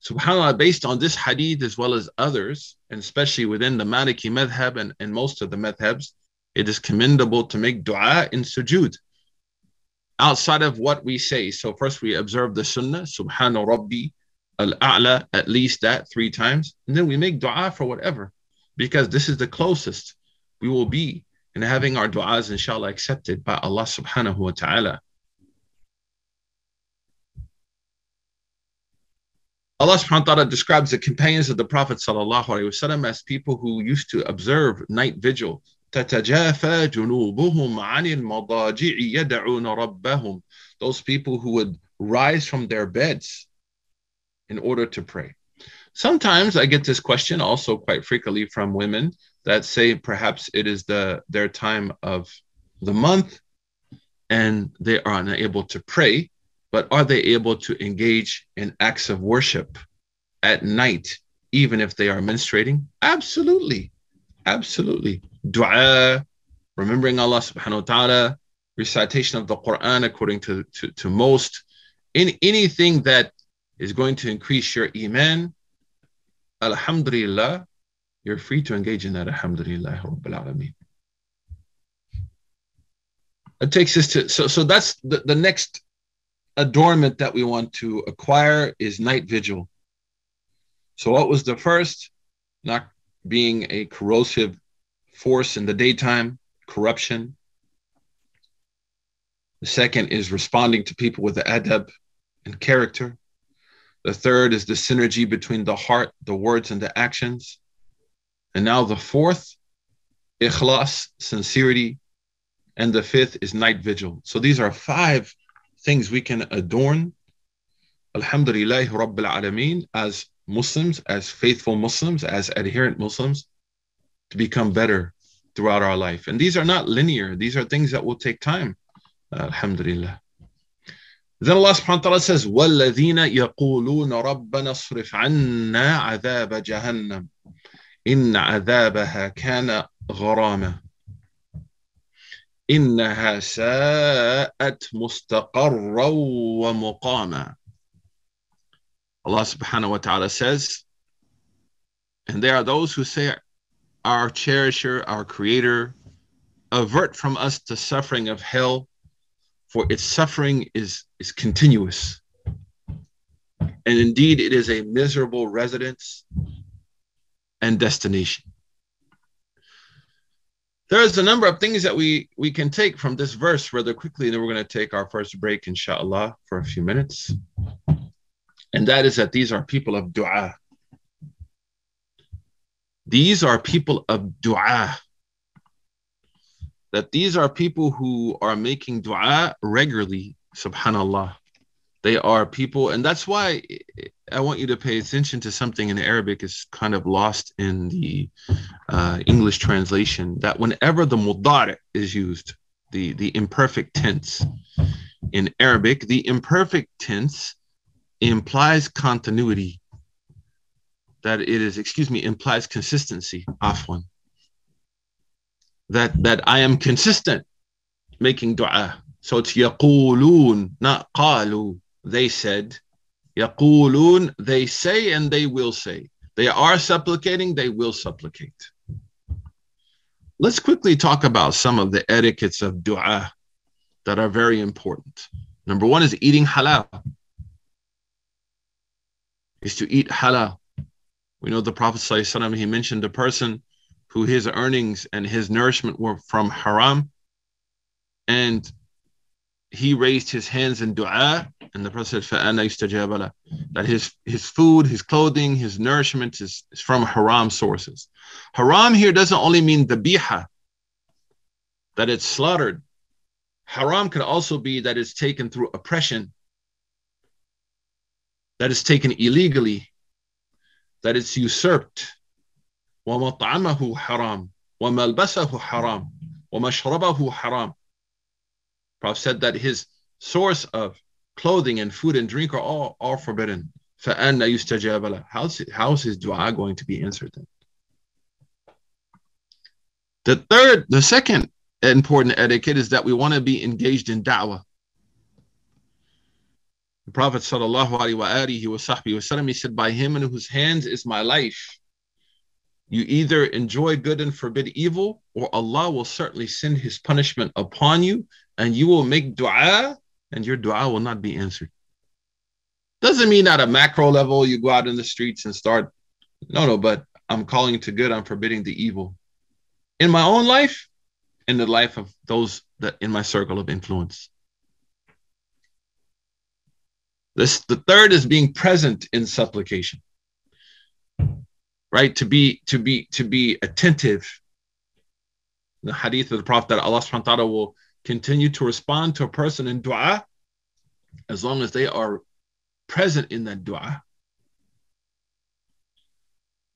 SubhanAllah, 0.02 0.58
based 0.58 0.84
on 0.84 0.98
this 0.98 1.14
hadith 1.14 1.62
as 1.62 1.78
well 1.78 1.94
as 1.94 2.10
others, 2.18 2.76
and 2.90 2.98
especially 2.98 3.46
within 3.46 3.78
the 3.78 3.84
Maliki 3.84 4.30
madhab 4.30 4.76
and, 4.76 4.92
and 4.98 5.14
most 5.14 5.42
of 5.42 5.50
the 5.50 5.56
madhabs, 5.56 6.12
it 6.54 6.68
is 6.68 6.78
commendable 6.78 7.44
to 7.44 7.58
make 7.58 7.84
dua 7.84 8.28
in 8.32 8.40
sujood 8.42 8.96
outside 10.18 10.62
of 10.62 10.78
what 10.78 11.04
we 11.04 11.18
say. 11.18 11.50
So 11.50 11.72
first 11.74 12.02
we 12.02 12.16
observe 12.16 12.54
the 12.54 12.64
sunnah, 12.64 13.02
subhana 13.02 13.66
rabbi 13.66 14.08
al-a'la, 14.58 15.26
at 15.32 15.48
least 15.48 15.80
that 15.82 16.10
three 16.10 16.30
times, 16.30 16.74
and 16.86 16.96
then 16.96 17.06
we 17.06 17.16
make 17.16 17.38
dua 17.38 17.70
for 17.70 17.84
whatever, 17.84 18.32
because 18.76 19.08
this 19.08 19.28
is 19.28 19.36
the 19.36 19.46
closest 19.46 20.14
we 20.60 20.68
will 20.68 20.86
be 20.86 21.24
in 21.54 21.62
having 21.62 21.96
our 21.96 22.08
du'as 22.08 22.50
inshallah 22.50 22.88
accepted 22.88 23.44
by 23.44 23.56
Allah 23.62 23.82
subhanahu 23.82 24.36
wa 24.36 24.50
ta'ala. 24.50 25.00
Allah 29.81 29.97
subhanahu 29.97 30.27
wa 30.27 30.35
ta'ala 30.35 30.45
describes 30.45 30.91
the 30.91 30.97
companions 30.97 31.49
of 31.49 31.57
the 31.57 31.65
Prophet 31.65 31.99
sallallahu 31.99 32.45
alaihi 32.45 32.67
wasallam 32.67 33.07
as 33.07 33.21
people 33.21 33.57
who 33.57 33.83
used 33.83 34.09
to 34.09 34.27
observe 34.27 34.83
night 34.89 35.17
vigil. 35.17 35.61
تتجافى 35.91 36.87
جنوبهم 36.87 37.79
عن 37.79 38.05
المضاجع 38.05 38.97
يدعون 38.99 39.65
ربهم. 39.65 40.41
Those 40.79 41.01
people 41.01 41.39
who 41.39 41.51
would 41.51 41.77
rise 41.99 42.45
from 42.47 42.67
their 42.67 42.85
beds 42.85 43.47
in 44.49 44.59
order 44.59 44.85
to 44.85 45.01
pray. 45.01 45.35
Sometimes 45.93 46.57
I 46.57 46.65
get 46.65 46.83
this 46.83 46.99
question 46.99 47.41
also 47.41 47.77
quite 47.77 48.05
frequently 48.05 48.45
from 48.47 48.73
women 48.73 49.13
that 49.45 49.65
say 49.65 49.95
perhaps 49.95 50.49
it 50.53 50.67
is 50.67 50.83
the 50.83 51.23
their 51.29 51.47
time 51.47 51.93
of 52.03 52.29
the 52.81 52.93
month 52.93 53.39
and 54.29 54.75
they 54.79 55.01
are 55.01 55.19
unable 55.19 55.63
to 55.63 55.81
pray 55.83 56.29
but 56.72 56.88
are 56.90 57.04
they 57.04 57.20
able 57.20 57.56
to 57.56 57.84
engage 57.84 58.46
in 58.56 58.74
acts 58.80 59.10
of 59.10 59.20
worship 59.20 59.78
at 60.42 60.64
night, 60.64 61.18
even 61.52 61.80
if 61.80 61.94
they 61.94 62.08
are 62.08 62.20
menstruating? 62.20 62.86
Absolutely. 63.02 63.92
Absolutely. 64.46 65.22
Dua, 65.48 66.26
remembering 66.76 67.18
Allah 67.18 67.38
subhanahu 67.38 67.74
wa 67.74 67.80
ta'ala, 67.80 68.38
recitation 68.76 69.38
of 69.38 69.46
the 69.46 69.56
Quran 69.56 70.04
according 70.04 70.40
to, 70.40 70.64
to, 70.64 70.90
to 70.92 71.10
most, 71.10 71.62
in 72.14 72.36
anything 72.42 73.02
that 73.02 73.32
is 73.78 73.92
going 73.92 74.16
to 74.16 74.30
increase 74.30 74.74
your 74.74 74.88
iman, 74.96 75.54
alhamdulillah, 76.62 77.66
you're 78.24 78.38
free 78.38 78.62
to 78.62 78.74
engage 78.74 79.04
in 79.04 79.12
that. 79.12 79.28
Alhamdulillah, 79.28 80.00
Rabbil 80.04 80.34
Alameen. 80.40 80.74
It 83.60 83.70
takes 83.70 83.96
us 83.96 84.08
to 84.08 84.28
so 84.28 84.48
so 84.48 84.64
that's 84.64 84.94
the, 85.02 85.22
the 85.24 85.34
next 85.34 85.82
adornment 86.56 87.18
that 87.18 87.34
we 87.34 87.42
want 87.42 87.72
to 87.74 88.00
acquire 88.00 88.74
is 88.78 89.00
night 89.00 89.24
vigil. 89.24 89.68
So, 90.96 91.10
what 91.10 91.28
was 91.28 91.44
the 91.44 91.56
first? 91.56 92.10
Not 92.64 92.88
being 93.26 93.66
a 93.70 93.86
corrosive 93.86 94.58
force 95.14 95.56
in 95.56 95.66
the 95.66 95.74
daytime, 95.74 96.38
corruption. 96.66 97.36
The 99.60 99.66
second 99.66 100.08
is 100.08 100.32
responding 100.32 100.84
to 100.84 100.94
people 100.94 101.24
with 101.24 101.36
the 101.36 101.42
adab 101.42 101.90
and 102.44 102.58
character. 102.58 103.16
The 104.04 104.12
third 104.12 104.52
is 104.52 104.64
the 104.64 104.74
synergy 104.74 105.28
between 105.28 105.64
the 105.64 105.76
heart, 105.76 106.12
the 106.24 106.34
words, 106.34 106.70
and 106.72 106.80
the 106.80 106.96
actions. 106.98 107.58
And 108.54 108.64
now 108.64 108.84
the 108.84 108.96
fourth, 108.96 109.56
ikhlas, 110.40 111.08
sincerity. 111.20 111.98
And 112.76 112.92
the 112.92 113.02
fifth 113.02 113.38
is 113.42 113.54
night 113.54 113.80
vigil. 113.80 114.20
So 114.24 114.38
these 114.38 114.58
are 114.58 114.72
five 114.72 115.32
things 115.81 116.11
we 116.11 116.21
can 116.21 116.45
adorn, 116.51 117.13
Alhamdulillah 118.15 118.85
Rabbil 118.85 119.25
Alameen, 119.25 119.85
as 119.93 120.25
Muslims, 120.47 121.01
as 121.07 121.29
faithful 121.29 121.75
Muslims, 121.75 122.23
as 122.23 122.49
adherent 122.55 122.97
Muslims, 122.97 123.47
to 124.31 124.37
become 124.37 124.71
better 124.71 125.13
throughout 125.55 125.81
our 125.81 125.97
life. 125.97 126.27
And 126.27 126.39
these 126.39 126.57
are 126.57 126.65
not 126.65 126.87
linear, 126.87 127.35
these 127.35 127.57
are 127.57 127.63
things 127.63 127.91
that 127.91 128.03
will 128.03 128.15
take 128.15 128.39
time. 128.39 128.75
Alhamdulillah. 129.33 130.21
Then 131.39 131.57
Allah 131.57 131.73
subhanahu 131.73 131.97
wa 131.97 132.17
ta'ala 132.17 132.19
says, 132.19 132.47
وَالَّذِينَ 132.47 133.19
يَقُولُونَ 133.29 134.09
رَبَّنَا 134.09 134.71
اصْرِفْ 134.71 135.13
عَنَّا 135.13 135.97
عَذَابَ 135.99 136.63
جَهَنَّمَ 136.63 137.27
إِنَّ 138.07 138.35
عَذَابَهَا 138.35 139.35
كَانَ 139.35 139.85
غَرَامًا 140.11 140.79
إنها 142.71 143.39
ساءت 143.39 144.89
مستقرا 144.93 146.07
ومقاما 146.61 147.55
Allah 149.25 149.41
subhanahu 149.41 149.89
wa 149.89 149.97
ta'ala 149.97 150.29
says, 150.29 150.85
and 152.27 152.41
there 152.41 152.55
are 152.55 152.63
those 152.63 152.93
who 152.93 153.03
say, 153.03 153.35
Our 154.05 154.29
cherisher, 154.29 155.03
our 155.05 155.25
creator, 155.25 155.95
avert 156.71 157.13
from 157.13 157.35
us 157.35 157.59
the 157.59 157.75
suffering 157.75 158.29
of 158.29 158.41
hell, 158.41 158.87
for 159.67 159.85
its 159.89 160.03
suffering 160.03 160.69
is, 160.73 161.03
is 161.19 161.33
continuous. 161.33 162.21
And 163.59 163.99
indeed, 163.99 164.39
it 164.39 164.53
is 164.53 164.69
a 164.69 164.81
miserable 164.83 165.47
residence 165.47 166.23
and 167.61 167.79
destination. 167.79 168.50
There's 170.92 171.16
a 171.16 171.22
number 171.22 171.46
of 171.46 171.58
things 171.58 171.82
that 171.84 171.96
we, 171.96 172.28
we 172.36 172.50
can 172.50 172.68
take 172.68 172.98
from 172.98 173.16
this 173.16 173.32
verse 173.32 173.72
rather 173.72 173.94
quickly, 173.94 174.26
and 174.26 174.34
then 174.34 174.42
we're 174.42 174.52
going 174.52 174.62
to 174.62 174.78
take 174.78 174.92
our 174.92 175.08
first 175.08 175.40
break, 175.40 175.66
inshallah, 175.66 176.36
for 176.44 176.58
a 176.58 176.64
few 176.64 176.82
minutes. 176.82 177.32
And 178.74 178.86
that 178.88 179.06
is 179.06 179.16
that 179.16 179.32
these 179.32 179.52
are 179.52 179.64
people 179.64 179.96
of 179.96 180.12
dua. 180.12 180.54
These 183.06 183.42
are 183.42 183.58
people 183.58 184.04
of 184.06 184.38
dua. 184.42 184.98
That 186.92 187.10
these 187.10 187.38
are 187.38 187.48
people 187.48 187.90
who 187.90 188.36
are 188.42 188.54
making 188.54 189.00
dua 189.00 189.56
regularly, 189.62 190.36
subhanallah. 190.54 191.34
They 192.02 192.16
are 192.16 192.44
people, 192.44 192.90
and 192.90 193.04
that's 193.04 193.28
why 193.28 193.62
I 194.30 194.40
want 194.40 194.58
you 194.58 194.66
to 194.68 194.76
pay 194.76 194.98
attention 194.98 195.40
to 195.40 195.52
something 195.52 195.88
in 195.88 195.98
Arabic 195.98 196.42
is 196.42 196.66
kind 196.72 196.94
of 196.94 197.06
lost 197.06 197.54
in 197.58 197.88
the 197.88 198.28
uh, 198.88 199.20
English 199.26 199.58
translation. 199.58 200.38
That 200.40 200.58
whenever 200.58 201.06
the 201.06 201.16
mudari 201.16 201.76
is 201.94 202.12
used, 202.14 202.54
the 202.90 203.12
the 203.12 203.36
imperfect 203.36 203.94
tense 203.94 204.44
in 205.32 205.54
Arabic, 205.60 206.06
the 206.08 206.26
imperfect 206.26 206.88
tense 206.98 207.54
implies 208.20 208.88
continuity. 208.88 209.80
That 211.22 211.40
it 211.40 211.48
is, 211.48 211.78
excuse 211.78 212.10
me, 212.10 212.24
implies 212.24 212.66
consistency. 212.66 213.44
Afwan. 213.62 214.02
That 215.90 216.20
that 216.24 216.48
I 216.48 216.60
am 216.60 216.78
consistent 216.78 217.46
making 218.18 218.56
dua. 218.56 219.02
So 219.20 219.38
it's 219.38 219.52
yaqulun, 219.52 220.72
not 220.80 221.08
qalu. 221.16 221.78
They 222.04 222.28
said, 222.28 222.78
yaqulun, 223.36 224.34
they 224.38 224.66
say 224.66 225.12
and 225.12 225.30
they 225.30 225.46
will 225.46 225.72
say. 225.72 226.10
They 226.34 226.48
are 226.48 226.78
supplicating, 226.78 227.54
they 227.54 227.68
will 227.68 227.92
supplicate. 227.92 228.54
Let's 230.38 230.58
quickly 230.58 230.96
talk 230.96 231.24
about 231.24 231.54
some 231.54 231.78
of 231.78 231.92
the 231.92 232.10
etiquettes 232.10 232.62
of 232.62 232.82
dua 232.82 233.32
that 234.04 234.18
are 234.18 234.28
very 234.28 234.60
important. 234.60 235.28
Number 235.66 235.86
one 235.86 236.02
is 236.02 236.16
eating 236.20 236.44
halal 236.44 236.88
is 239.62 239.76
to 239.76 239.90
eat 239.90 240.08
halal. 240.08 240.58
We 241.40 241.50
know 241.50 241.60
the 241.60 241.72
Prophet 241.72 242.00
ﷺ, 242.00 242.56
he 242.56 242.66
mentioned 242.66 243.04
a 243.04 243.08
person 243.08 243.62
who 244.08 244.24
his 244.24 244.46
earnings 244.46 245.06
and 245.12 245.26
his 245.26 245.48
nourishment 245.48 245.98
were 245.98 246.18
from 246.18 246.50
haram. 246.50 247.10
And 248.28 248.70
he 249.70 249.94
raised 249.94 250.30
his 250.30 250.46
hands 250.46 250.82
in 250.82 250.94
dua, 250.94 251.51
and 251.73 251.85
the 251.85 251.91
Prophet 251.91 252.23
said, 252.23 252.41
that 253.73 253.85
his, 253.85 254.13
his 254.25 254.49
food, 254.49 254.87
his 254.87 255.01
clothing, 255.01 255.55
his 255.55 255.79
nourishment 255.79 256.41
is, 256.41 256.63
is 256.71 256.81
from 256.81 257.03
haram 257.03 257.49
sources. 257.49 258.07
Haram 258.53 258.93
here 258.93 259.11
doesn't 259.11 259.37
only 259.37 259.61
mean 259.61 259.87
the 259.87 259.97
biha, 259.97 260.45
that 261.95 262.09
it's 262.09 262.25
slaughtered. 262.25 262.81
Haram 263.65 264.09
can 264.09 264.21
also 264.21 264.57
be 264.57 264.81
that 264.81 264.97
it's 264.97 265.13
taken 265.13 265.49
through 265.49 265.69
oppression 265.73 266.33
that 268.59 268.71
is 268.71 268.83
taken 268.83 269.11
illegally, 269.11 269.87
that 271.03 271.15
it's 271.15 271.37
usurped. 271.37 272.07
وَمَطْعَمَهُ 273.07 273.95
حَرَامٌ 273.95 274.49
وَمَلْبَسَهُ 274.81 275.59
حَرَامٌ 275.59 276.11
وَمَشْرَبَهُ 276.53 277.31
حَرَامٌ 277.31 277.73
Prophet 278.99 279.21
said 279.21 279.41
that 279.41 279.55
his 279.55 279.85
source 280.19 280.65
of 280.65 280.99
clothing 281.35 281.79
and 281.79 281.93
food 281.93 282.15
and 282.15 282.27
drink 282.27 282.53
are 282.53 282.59
all, 282.59 282.97
all 282.99 283.17
forbidden. 283.17 283.71
فَأَنَّ 284.03 284.39
يُسْتَجَابَ 284.39 285.01
لَهُ 285.01 285.25
how's, 285.29 285.61
how's 285.71 286.03
his 286.03 286.17
dua 286.17 286.51
going 286.51 286.75
to 286.75 286.85
be 286.85 287.01
answered 287.01 287.31
then? 287.35 287.47
The 290.25 290.35
third, 290.49 290.85
the 290.89 291.01
second 291.01 291.49
important 291.81 292.37
etiquette 292.37 292.77
is 292.77 292.89
that 292.89 293.05
we 293.05 293.13
want 293.13 293.33
to 293.33 293.41
be 293.41 293.63
engaged 293.63 294.09
in 294.09 294.23
da'wah. 294.23 294.61
The 297.05 297.11
Prophet 297.11 297.41
sallallahu 297.41 297.97
alaihi 297.97 298.65
wasallam, 298.65 299.47
he 299.47 299.53
said, 299.53 299.75
by 299.75 299.91
him 299.91 300.17
in 300.17 300.23
whose 300.23 300.49
hands 300.49 300.85
is 300.85 301.05
my 301.05 301.21
life. 301.21 301.79
You 302.89 303.05
either 303.07 303.45
enjoy 303.45 303.95
good 303.95 304.19
and 304.19 304.35
forbid 304.35 304.67
evil, 304.69 305.21
or 305.33 305.53
Allah 305.55 305.89
will 305.89 306.05
certainly 306.05 306.47
send 306.47 306.77
his 306.77 306.99
punishment 306.99 307.53
upon 307.55 308.03
you, 308.03 308.27
and 308.57 308.75
you 308.75 308.87
will 308.87 309.03
make 309.03 309.35
dua, 309.35 309.97
and 310.32 310.46
your 310.46 310.56
dua 310.56 310.88
will 310.88 311.00
not 311.00 311.22
be 311.22 311.36
answered. 311.36 311.70
Doesn't 313.00 313.28
mean 313.28 313.48
at 313.48 313.60
a 313.60 313.66
macro 313.66 314.10
level 314.10 314.46
you 314.46 314.60
go 314.60 314.70
out 314.70 314.86
in 314.86 314.96
the 314.96 315.04
streets 315.04 315.44
and 315.44 315.54
start. 315.54 315.92
No, 316.48 316.66
no, 316.66 316.78
but 316.78 317.04
I'm 317.28 317.44
calling 317.44 317.78
to 317.80 317.92
good, 317.92 318.12
I'm 318.12 318.24
forbidding 318.24 318.62
the 318.62 318.84
evil. 318.84 319.14
In 320.00 320.10
my 320.10 320.22
own 320.22 320.46
life, 320.46 320.88
in 321.48 321.56
the 321.56 321.66
life 321.66 321.96
of 321.96 322.12
those 322.26 322.62
that 322.78 322.96
in 323.00 323.10
my 323.10 323.22
circle 323.22 323.58
of 323.58 323.68
influence. 323.68 324.28
This 327.34 327.60
the 327.60 327.76
third 327.76 328.12
is 328.12 328.26
being 328.26 328.52
present 328.52 329.08
in 329.12 329.26
supplication. 329.26 330.00
Right? 331.90 332.14
To 332.16 332.24
be 332.24 332.62
to 332.66 332.78
be 332.78 333.06
to 333.12 333.24
be 333.24 333.58
attentive. 333.62 334.28
The 335.82 335.92
hadith 335.92 336.30
of 336.30 336.38
the 336.38 336.44
Prophet 336.44 336.68
that 336.68 336.78
Allah 336.78 337.00
subhanahu 337.00 337.26
wa 337.26 337.36
ta'ala 337.36 337.46
will 337.46 337.74
continue 338.04 338.48
to 338.50 338.64
respond 338.64 339.16
to 339.16 339.24
a 339.24 339.28
person 339.28 339.66
in 339.68 339.80
dua 339.80 340.24
as 341.28 341.44
long 341.44 341.62
as 341.62 341.72
they 341.72 341.86
are 341.86 342.20
present 342.88 343.32
in 343.32 343.44
that 343.44 343.64
dua. 343.64 344.02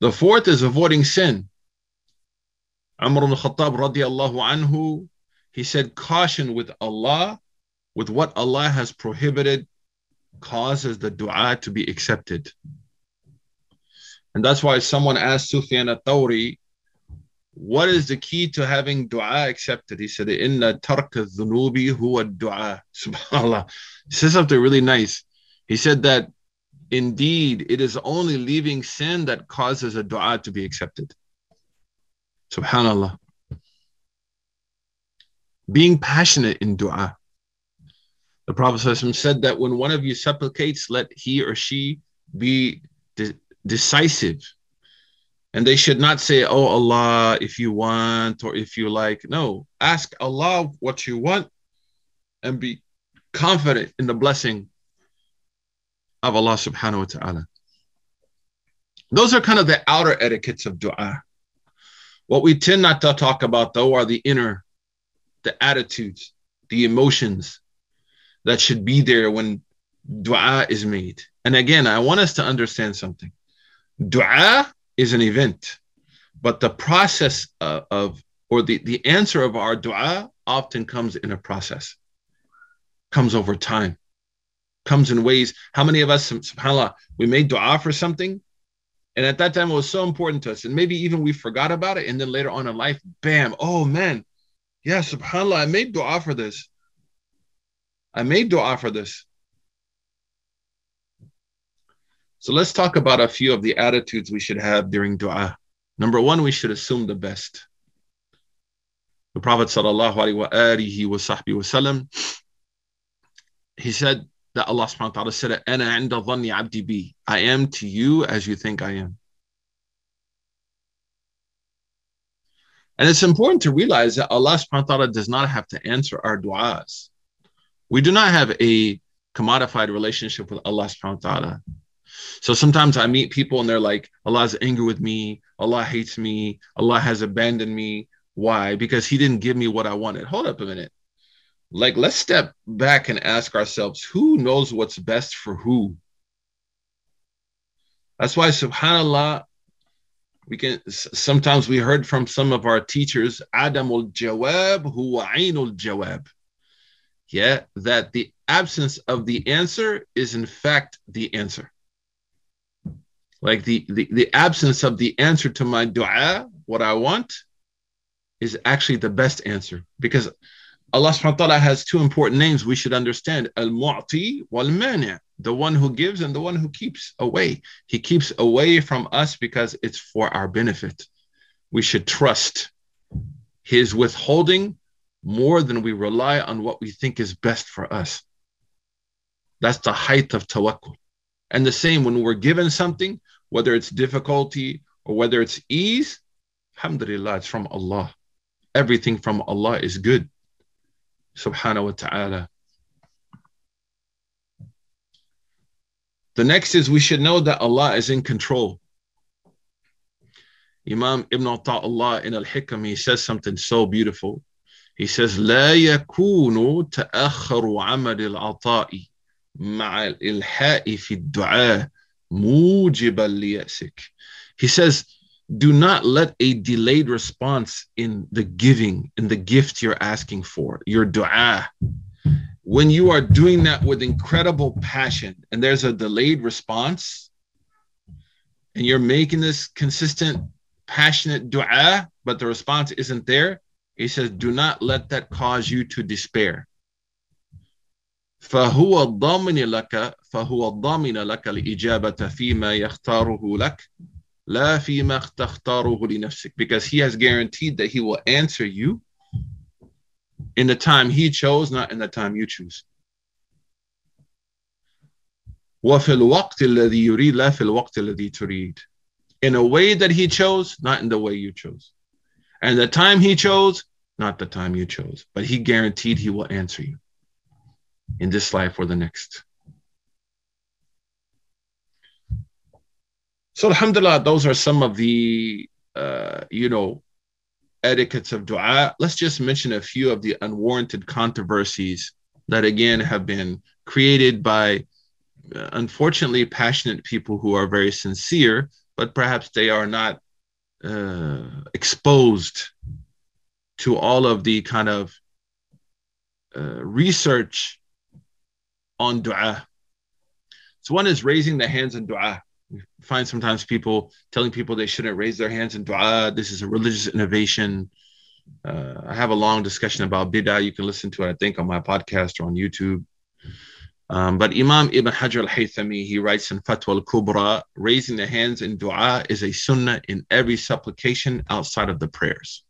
The 0.01 0.13
fourth 0.13 0.47
is 0.47 0.63
avoiding 0.63 1.05
sin. 1.05 1.49
Umar 3.03 3.25
ibn 3.25 3.37
Khattab 3.37 3.77
radiallahu 3.77 4.37
anhu, 4.37 5.09
he 5.53 5.63
said, 5.63 5.95
caution 5.95 6.55
with 6.55 6.71
Allah, 6.81 7.41
with 7.95 8.11
what 8.11 8.37
Allah 8.37 8.69
has 8.69 8.93
prohibited 8.93 9.67
causes 10.41 10.99
the 10.99 11.11
dua 11.11 11.59
to 11.63 11.71
be 11.71 11.85
accepted. 11.85 12.53
And 14.35 14.45
that's 14.45 14.63
why 14.63 14.79
someone 14.81 15.17
asked 15.17 15.49
Sufyan 15.49 15.89
al-Thawri, 15.89 16.59
what 17.57 17.89
is 17.89 18.07
the 18.07 18.19
key 18.19 18.49
to 18.51 18.67
having 18.67 19.09
dua 19.09 19.49
accepted? 19.49 19.99
He 19.99 20.09
said, 20.09 20.29
Inna 20.29 20.79
tark 20.79 21.13
dhunubi 21.13 21.91
huwa 21.91 22.37
dua. 22.37 22.83
SubhanAllah. 22.95 23.71
He 24.11 24.15
said 24.15 24.31
something 24.31 24.61
really 24.61 24.83
nice. 24.83 25.25
He 25.67 25.77
said 25.77 26.03
that 26.03 26.31
indeed 26.91 27.67
it 27.71 27.81
is 27.81 27.97
only 27.97 28.37
leaving 28.37 28.83
sin 28.83 29.25
that 29.25 29.49
causes 29.49 29.97
a 29.97 30.03
dua 30.03 30.39
to 30.45 30.53
be 30.53 30.67
accepted. 30.67 31.15
SubhanAllah. 32.53 33.17
Being 35.73 35.99
passionate 35.99 36.59
in 36.59 36.77
dua. 36.77 37.17
The 38.47 38.55
Prophet 38.55 38.97
said 39.17 39.43
that 39.43 39.59
when 39.59 39.79
one 39.79 39.91
of 39.91 40.05
you 40.05 40.15
supplicates, 40.15 40.91
let 40.91 41.09
he 41.11 41.43
or 41.43 41.55
she 41.55 42.01
be 42.37 42.83
de- 43.17 43.35
decisive. 43.67 44.41
And 45.57 45.67
they 45.67 45.77
should 45.77 45.99
not 45.99 46.21
say, 46.21 46.45
Oh 46.45 46.67
Allah, 46.67 47.39
if 47.41 47.59
you 47.59 47.73
want 47.73 48.45
or 48.45 48.55
if 48.55 48.77
you 48.77 48.91
like. 48.91 49.23
No, 49.27 49.67
ask 49.81 50.13
Allah 50.21 50.71
what 50.81 51.07
you 51.07 51.17
want 51.17 51.49
and 52.43 52.61
be 52.61 52.83
confident 53.33 53.95
in 53.99 54.07
the 54.07 54.13
blessing 54.13 54.69
of 56.23 56.37
Allah 56.37 56.57
subhanahu 56.57 56.99
wa 56.99 57.05
ta'ala. 57.07 57.47
Those 59.11 59.33
are 59.33 59.41
kind 59.41 59.59
of 59.59 59.67
the 59.67 59.83
outer 59.87 60.15
etiquettes 60.23 60.67
of 60.67 60.79
dua. 60.79 61.23
What 62.27 62.43
we 62.43 62.59
tend 62.59 62.83
not 62.83 63.01
to 63.01 63.15
talk 63.15 63.43
about, 63.43 63.73
though, 63.73 63.95
are 63.95 64.05
the 64.05 64.21
inner, 64.27 64.63
the 65.43 65.57
attitudes, 65.65 66.35
the 66.69 66.85
emotions 66.85 67.61
that 68.45 68.61
should 68.61 68.85
be 68.85 69.01
there 69.01 69.31
when 69.31 69.63
dua 70.21 70.67
is 70.69 70.85
made. 70.85 71.23
And 71.47 71.57
again, 71.57 71.87
I 71.87 72.01
want 72.01 72.21
us 72.21 72.35
to 72.35 72.43
understand 72.43 72.95
something. 72.95 73.33
Dua 74.07 74.71
is 74.97 75.13
an 75.13 75.23
event, 75.23 75.79
but 76.41 76.61
the 76.61 76.71
process 76.71 77.49
of, 77.61 77.85
of 77.91 78.23
or 78.49 78.63
the, 78.63 78.79
the 78.79 79.05
answer 79.05 79.43
of 79.43 79.57
our 79.57 79.77
dua 79.77 80.31
often 80.47 80.85
comes 80.85 81.17
in 81.17 81.33
a 81.33 81.37
process, 81.37 81.97
comes 83.11 83.35
over 83.35 83.57
time, 83.57 83.99
comes 84.85 85.11
in 85.11 85.25
ways. 85.25 85.55
How 85.73 85.85
many 85.85 86.01
of 86.01 86.11
us, 86.11 86.31
subhanAllah, 86.31 86.95
we 87.19 87.27
made 87.27 87.49
dua 87.49 87.79
for 87.79 87.93
something 87.93 88.41
and 89.17 89.25
at 89.25 89.39
that 89.39 89.55
time, 89.55 89.71
it 89.71 89.75
was 89.75 89.89
so 89.89 90.05
important 90.05 90.43
to 90.43 90.53
us. 90.53 90.67
And 90.67 90.75
maybe 90.75 90.95
even 91.05 91.23
we 91.23 91.33
forgot 91.33 91.73
about 91.73 91.97
it. 91.97 92.07
And 92.07 92.21
then 92.21 92.31
later 92.31 92.51
on 92.51 92.67
in 92.67 92.77
life, 92.77 93.01
bam, 93.23 93.57
oh 93.59 93.85
man, 93.85 94.25
yeah, 94.85 95.01
subhanAllah, 95.01 95.57
I 95.57 95.67
made 95.67 95.93
dua 95.93 96.21
for 96.21 96.35
this. 96.35 96.69
I 98.13 98.23
made 98.23 98.51
dua 98.51 98.77
for 98.77 98.91
this. 98.91 99.25
So 102.39 102.53
let's 102.53 102.73
talk 102.73 102.97
about 102.97 103.21
a 103.21 103.29
few 103.29 103.53
of 103.53 103.63
the 103.63 103.77
attitudes 103.77 104.31
we 104.31 104.41
should 104.41 104.61
have 104.61 104.91
during 104.91 105.17
dua. 105.17 105.57
Number 105.99 106.21
one, 106.21 106.43
we 106.43 106.53
should 106.53 106.71
assume 106.71 107.07
the 107.07 107.15
best. 107.15 107.67
The 109.35 109.41
Prophet 109.41 109.69
wasallam, 109.69 112.09
he 113.77 113.93
said, 113.93 114.27
that 114.55 114.69
Allah 114.69 114.87
subhanahu 114.87 115.01
wa 115.01 115.11
ta'ala 115.11 115.33
said, 115.33 115.63
Ana 115.67 115.85
inda 115.85 116.25
dhanni 116.25 116.51
abdi. 116.51 117.15
I 117.27 117.41
am 117.41 117.67
to 117.73 117.87
you 117.87 118.25
as 118.25 118.47
you 118.47 118.57
think 118.57 118.81
I 118.81 118.93
am. 118.93 119.19
And 122.99 123.09
it's 123.09 123.23
important 123.23 123.63
to 123.63 123.73
realize 123.73 124.17
that 124.17 124.31
Allah 124.31 124.57
subhanahu 124.57 124.89
wa 124.89 124.97
ta'ala 124.97 125.13
does 125.13 125.29
not 125.29 125.51
have 125.51 125.67
to 125.69 125.87
answer 125.87 126.19
our 126.25 126.41
du'as. 126.41 127.11
We 127.91 128.01
do 128.01 128.11
not 128.11 128.33
have 128.33 128.57
a 128.59 128.99
commodified 129.35 129.89
relationship 129.89 130.51
with 130.51 130.61
Allah 130.65 130.87
subhanahu 130.87 131.23
wa 131.23 131.31
ta'ala. 131.31 131.63
So 132.41 132.55
sometimes 132.55 132.97
I 132.97 133.07
meet 133.07 133.31
people 133.31 133.61
and 133.61 133.69
they're 133.69 133.81
like, 133.81 134.11
Allah's 134.25 134.57
angry 134.61 134.85
with 134.85 135.01
me, 135.01 135.43
Allah 135.59 135.85
hates 135.85 136.19
me, 136.19 136.61
Allah 136.77 137.01
has 137.01 137.23
abandoned 137.23 137.75
me. 137.75 138.09
Why? 138.35 138.77
Because 138.77 139.07
he 139.07 139.19
didn't 139.19 139.41
give 139.41 139.57
me 139.57 139.69
what 139.69 139.87
I 139.87 139.95
wanted. 139.95 140.25
Hold 140.25 140.47
up 140.47 140.61
a 140.61 140.67
minute 140.67 140.93
like 141.71 141.97
let's 141.97 142.17
step 142.17 142.53
back 142.67 143.09
and 143.09 143.23
ask 143.25 143.55
ourselves 143.55 144.03
who 144.03 144.37
knows 144.37 144.73
what's 144.73 144.99
best 144.99 145.35
for 145.35 145.55
who 145.55 145.97
that's 148.19 148.37
why 148.37 148.49
subhanallah 148.49 149.45
we 150.47 150.57
can 150.57 150.81
sometimes 150.89 151.69
we 151.69 151.79
heard 151.79 152.07
from 152.07 152.27
some 152.27 152.53
of 152.53 152.67
our 152.67 152.81
teachers 152.81 153.43
adamul 153.55 154.13
jawab 154.13 154.85
huwa 154.85 155.27
ainul 155.35 155.75
jawab 155.75 156.27
yeah 157.31 157.61
that 157.75 158.13
the 158.13 158.33
absence 158.47 158.99
of 158.99 159.27
the 159.27 159.49
answer 159.49 160.07
is 160.15 160.37
in 160.37 160.47
fact 160.47 160.99
the 161.09 161.35
answer 161.35 161.73
like 163.43 163.65
the, 163.65 163.85
the 163.89 164.09
the 164.11 164.35
absence 164.35 164.83
of 164.83 164.99
the 164.99 165.19
answer 165.19 165.49
to 165.49 165.65
my 165.65 165.85
dua 165.85 166.49
what 166.67 166.83
i 166.83 166.93
want 166.93 167.33
is 168.41 168.59
actually 168.65 168.97
the 168.97 169.11
best 169.11 169.43
answer 169.47 169.85
because 170.01 170.31
Allah 170.93 171.11
subhanahu 171.11 171.33
wa 171.33 171.47
ta'ala 171.47 171.59
has 171.59 171.85
two 171.85 171.99
important 171.99 172.39
names 172.39 172.65
we 172.65 172.77
should 172.77 172.93
understand 172.93 173.51
Al 173.57 173.71
Mu'ti 173.71 174.45
wal 174.51 174.69
Mani, 174.69 175.15
the 175.39 175.53
one 175.53 175.75
who 175.75 175.93
gives 175.93 176.21
and 176.21 176.35
the 176.35 176.41
one 176.41 176.57
who 176.57 176.69
keeps 176.69 177.15
away. 177.19 177.63
He 177.87 177.99
keeps 177.99 178.33
away 178.39 178.81
from 178.81 179.09
us 179.13 179.37
because 179.37 179.77
it's 179.83 179.99
for 179.99 180.33
our 180.33 180.49
benefit. 180.49 181.03
We 181.71 181.83
should 181.83 182.07
trust 182.07 182.71
his 183.63 183.95
withholding 183.95 184.79
more 185.25 185.63
than 185.63 185.83
we 185.83 185.93
rely 185.93 186.41
on 186.41 186.63
what 186.63 186.81
we 186.81 186.93
think 186.93 187.19
is 187.19 187.35
best 187.35 187.67
for 187.67 187.93
us. 187.93 188.23
That's 189.61 189.79
the 189.79 189.93
height 189.93 190.35
of 190.35 190.47
tawakkul. 190.47 190.95
And 191.51 191.65
the 191.65 191.73
same 191.73 192.05
when 192.05 192.23
we're 192.23 192.35
given 192.35 192.71
something, 192.71 193.21
whether 193.51 193.75
it's 193.75 193.91
difficulty 193.91 194.83
or 195.05 195.15
whether 195.15 195.41
it's 195.41 195.61
ease, 195.69 196.21
alhamdulillah, 196.77 197.37
it's 197.37 197.47
from 197.47 197.67
Allah. 197.69 198.15
Everything 198.75 199.19
from 199.19 199.43
Allah 199.43 199.79
is 199.79 199.99
good. 199.99 200.29
Subhanahu 201.37 201.85
wa 201.85 201.91
ta'ala. 201.93 202.49
The 206.35 206.45
next 206.45 206.75
is 206.75 206.91
we 206.91 207.01
should 207.01 207.21
know 207.21 207.41
that 207.41 207.61
Allah 207.61 207.97
is 207.97 208.11
in 208.11 208.23
control. 208.23 208.81
Imam 210.89 211.27
Ibn 211.31 211.47
Ata'illah 211.47 212.25
in 212.25 212.35
Al-Hikam, 212.35 212.87
he 212.87 212.95
says 212.95 213.25
something 213.25 213.57
so 213.57 213.87
beautiful. 213.87 214.43
He 214.97 215.07
says, 215.07 215.39
لا 215.39 215.75
يكون 215.75 216.91
تأخر 216.91 217.81
عمل 217.81 218.21
العطاء 218.21 219.07
مع 219.60 220.08
الإلحاء 220.08 220.96
في 220.96 221.14
الدعاء 221.14 221.90
موجبا 222.32 223.28
ليأسك. 223.28 224.00
He 224.58 224.68
says, 224.68 225.06
do 225.58 225.74
not 225.74 226.06
let 226.06 226.36
a 226.40 226.54
delayed 226.54 227.10
response 227.10 227.88
in 227.98 228.28
the 228.32 228.44
giving, 228.44 229.12
in 229.18 229.28
the 229.28 229.36
gift 229.36 229.82
you're 229.82 229.98
asking 230.00 230.44
for, 230.44 230.82
your 230.86 231.06
dua. 231.06 231.70
When 232.64 232.90
you 232.90 233.12
are 233.12 233.22
doing 233.22 233.64
that 233.64 233.84
with 233.84 234.02
incredible 234.02 234.78
passion 234.82 235.44
and 235.52 235.62
there's 235.62 235.84
a 235.84 235.92
delayed 235.92 236.42
response, 236.42 237.30
and 238.76 238.86
you're 238.86 239.00
making 239.00 239.42
this 239.42 239.68
consistent, 239.68 240.38
passionate 240.88 241.50
dua, 241.50 242.08
but 242.24 242.40
the 242.40 242.46
response 242.46 242.92
isn't 242.92 243.26
there, 243.26 243.60
he 243.96 244.08
says, 244.08 244.30
do 244.30 244.52
not 244.52 244.82
let 244.82 245.10
that 245.10 245.30
cause 245.30 245.70
you 245.70 245.84
to 245.84 246.02
despair. 246.02 246.66
فهو 248.46 249.04
الضامن 249.04 249.56
لك 249.56 250.16
فهو 250.32 250.68
الضامن 250.68 251.18
لك 251.18 251.48
الإجابة 251.48 252.28
فيما 252.28 252.76
يختاره 252.76 253.58
لك 253.58 253.90
لا 254.48 254.78
فيما 254.80 255.18
تختاره 255.18 256.08
لنفسك 256.08 256.54
because 256.58 256.86
he 256.86 256.98
has 257.00 257.16
guaranteed 257.16 257.78
that 257.78 257.92
he 257.92 258.00
will 258.00 258.20
answer 258.28 258.66
you 258.66 259.02
in 260.58 260.68
the 260.68 260.76
time 260.76 261.10
he 261.10 261.30
chose 261.30 261.72
not 261.72 261.92
in 261.92 262.00
the 262.00 262.08
time 262.08 262.36
you 262.36 262.46
choose 262.46 262.86
وفي 265.84 266.14
الوقت 266.14 266.62
الذي 266.62 267.06
يريد 267.06 267.36
لا 267.36 267.50
في 267.50 267.62
الوقت 267.62 267.98
الذي 267.98 268.30
تريد 268.30 268.80
in 269.42 269.56
a 269.56 269.64
way 269.64 269.94
that 269.94 270.12
he 270.12 270.28
chose 270.28 270.78
not 270.82 271.02
in 271.02 271.10
the 271.10 271.18
way 271.18 271.34
you 271.34 271.52
chose 271.52 271.92
and 272.62 272.78
the 272.78 272.88
time 272.88 273.20
he 273.20 273.36
chose 273.36 273.84
not 274.20 274.38
the 274.40 274.46
time 274.46 274.76
you 274.76 274.86
chose 274.86 275.26
but 275.34 275.46
he 275.46 275.58
guaranteed 275.58 276.20
he 276.20 276.30
will 276.30 276.48
answer 276.52 276.84
you 276.84 276.98
in 278.21 278.31
this 278.31 278.55
life 278.55 278.79
or 278.79 278.87
the 278.87 278.97
next 278.97 279.45
So 283.57 283.69
alhamdulillah, 283.69 284.23
those 284.23 284.45
are 284.45 284.53
some 284.53 284.83
of 284.83 284.97
the 284.97 285.67
uh, 285.95 286.45
you 286.51 286.69
know 286.69 287.03
etiquettes 287.83 288.33
of 288.33 288.45
dua. 288.45 288.95
Let's 288.99 289.15
just 289.15 289.41
mention 289.41 289.73
a 289.73 289.81
few 289.81 290.11
of 290.11 290.21
the 290.21 290.37
unwarranted 290.43 291.07
controversies 291.07 292.13
that 292.49 292.67
again 292.67 293.01
have 293.01 293.25
been 293.25 293.63
created 293.87 294.43
by 294.43 294.85
uh, 295.55 295.71
unfortunately 295.73 296.45
passionate 296.45 297.03
people 297.05 297.39
who 297.39 297.55
are 297.55 297.67
very 297.67 297.91
sincere, 297.91 298.69
but 298.95 299.15
perhaps 299.15 299.49
they 299.55 299.71
are 299.71 299.87
not 299.87 300.21
uh, 300.85 301.49
exposed 301.73 302.69
to 303.79 303.97
all 303.97 304.27
of 304.27 304.45
the 304.45 304.61
kind 304.61 304.91
of 304.91 305.15
uh, 306.55 306.85
research 306.85 307.81
on 308.99 309.23
dua. 309.23 309.67
So 310.83 310.95
one 310.95 311.07
is 311.07 311.25
raising 311.25 311.59
the 311.59 311.69
hands 311.69 311.95
in 311.95 312.07
dua 312.07 312.43
we 312.71 312.83
find 313.01 313.27
sometimes 313.27 313.65
people 313.65 314.13
telling 314.33 314.51
people 314.51 314.75
they 314.75 314.87
shouldn't 314.87 315.17
raise 315.17 315.39
their 315.39 315.49
hands 315.49 315.75
in 315.75 315.85
dua. 315.85 316.33
This 316.35 316.51
is 316.51 316.63
a 316.63 316.69
religious 316.69 317.07
innovation. 317.07 317.91
Uh, 318.65 318.95
I 319.07 319.15
have 319.15 319.31
a 319.31 319.35
long 319.35 319.63
discussion 319.63 320.05
about 320.05 320.33
bid'ah. 320.33 320.63
You 320.63 320.73
can 320.73 320.87
listen 320.87 321.11
to 321.13 321.25
it, 321.25 321.31
I 321.31 321.35
think, 321.35 321.59
on 321.59 321.67
my 321.67 321.81
podcast 321.81 322.41
or 322.41 322.47
on 322.47 322.55
YouTube. 322.55 323.05
Um, 324.09 324.39
but 324.39 324.57
Imam 324.57 324.91
Ibn 324.93 325.13
Hajar 325.13 325.43
al 325.43 325.49
Haythami, 325.49 326.07
he 326.07 326.19
writes 326.19 326.51
in 326.53 326.61
Fatwa 326.61 326.95
al 326.95 327.03
Kubra, 327.03 327.63
raising 327.77 328.17
the 328.17 328.27
hands 328.27 328.63
in 328.63 328.77
dua 328.77 329.25
is 329.29 329.43
a 329.43 329.53
sunnah 329.53 330.01
in 330.09 330.25
every 330.31 330.57
supplication 330.57 331.45
outside 331.51 331.89
of 331.89 331.99
the 331.99 332.09
prayers. 332.09 332.63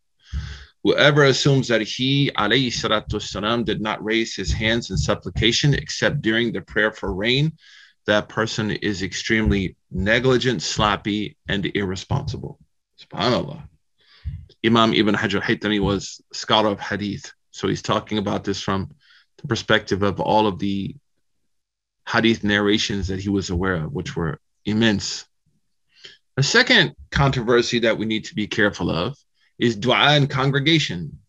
Whoever 0.87 1.25
assumes 1.25 1.67
that 1.67 1.81
he, 1.81 2.31
alayhi 2.39 2.69
salatu 2.69 3.15
wasalam, 3.15 3.65
did 3.65 3.81
not 3.81 4.05
raise 4.05 4.37
his 4.37 4.53
hands 4.53 4.93
in 4.93 4.97
supplication 4.97 5.75
except 5.75 6.23
during 6.23 6.53
the 6.53 6.61
prayer 6.61 6.93
for 6.93 7.13
rain, 7.13 7.55
that 8.07 8.29
person 8.29 8.71
is 8.71 9.03
extremely 9.03 9.75
negligent, 9.91 10.63
sloppy, 10.63 11.37
and 11.49 11.67
irresponsible. 11.75 12.61
SubhanAllah. 13.01 13.69
Imam 14.65 14.95
Ibn 14.95 15.17
Hajar 15.17 15.43
Haytami 15.43 15.81
was 15.81 16.21
scholar 16.33 16.69
of 16.69 16.79
hadith. 16.79 17.33
So 17.51 17.67
he's 17.67 17.83
talking 17.83 18.19
about 18.19 18.45
this 18.45 18.63
from 18.63 18.95
the 19.39 19.49
perspective 19.49 20.05
of 20.05 20.21
all 20.21 20.47
of 20.47 20.61
the 20.61 20.95
hadith 22.09 22.45
narrations 22.45 23.09
that 23.09 23.19
he 23.19 23.29
was 23.29 23.51
aware 23.51 23.75
of, 23.75 23.93
which 23.93 24.15
were 24.15 24.39
immense. 24.65 25.27
A 26.37 26.45
second 26.45 26.95
controversy 27.11 27.81
that 27.81 27.99
we 27.99 28.07
need 28.07 28.27
to 28.27 28.37
be 28.37 28.47
careful 28.47 28.89
of 28.89 29.19
is 29.58 29.76
dua 29.76 30.16
in 30.16 30.28
congregation. 30.28 31.20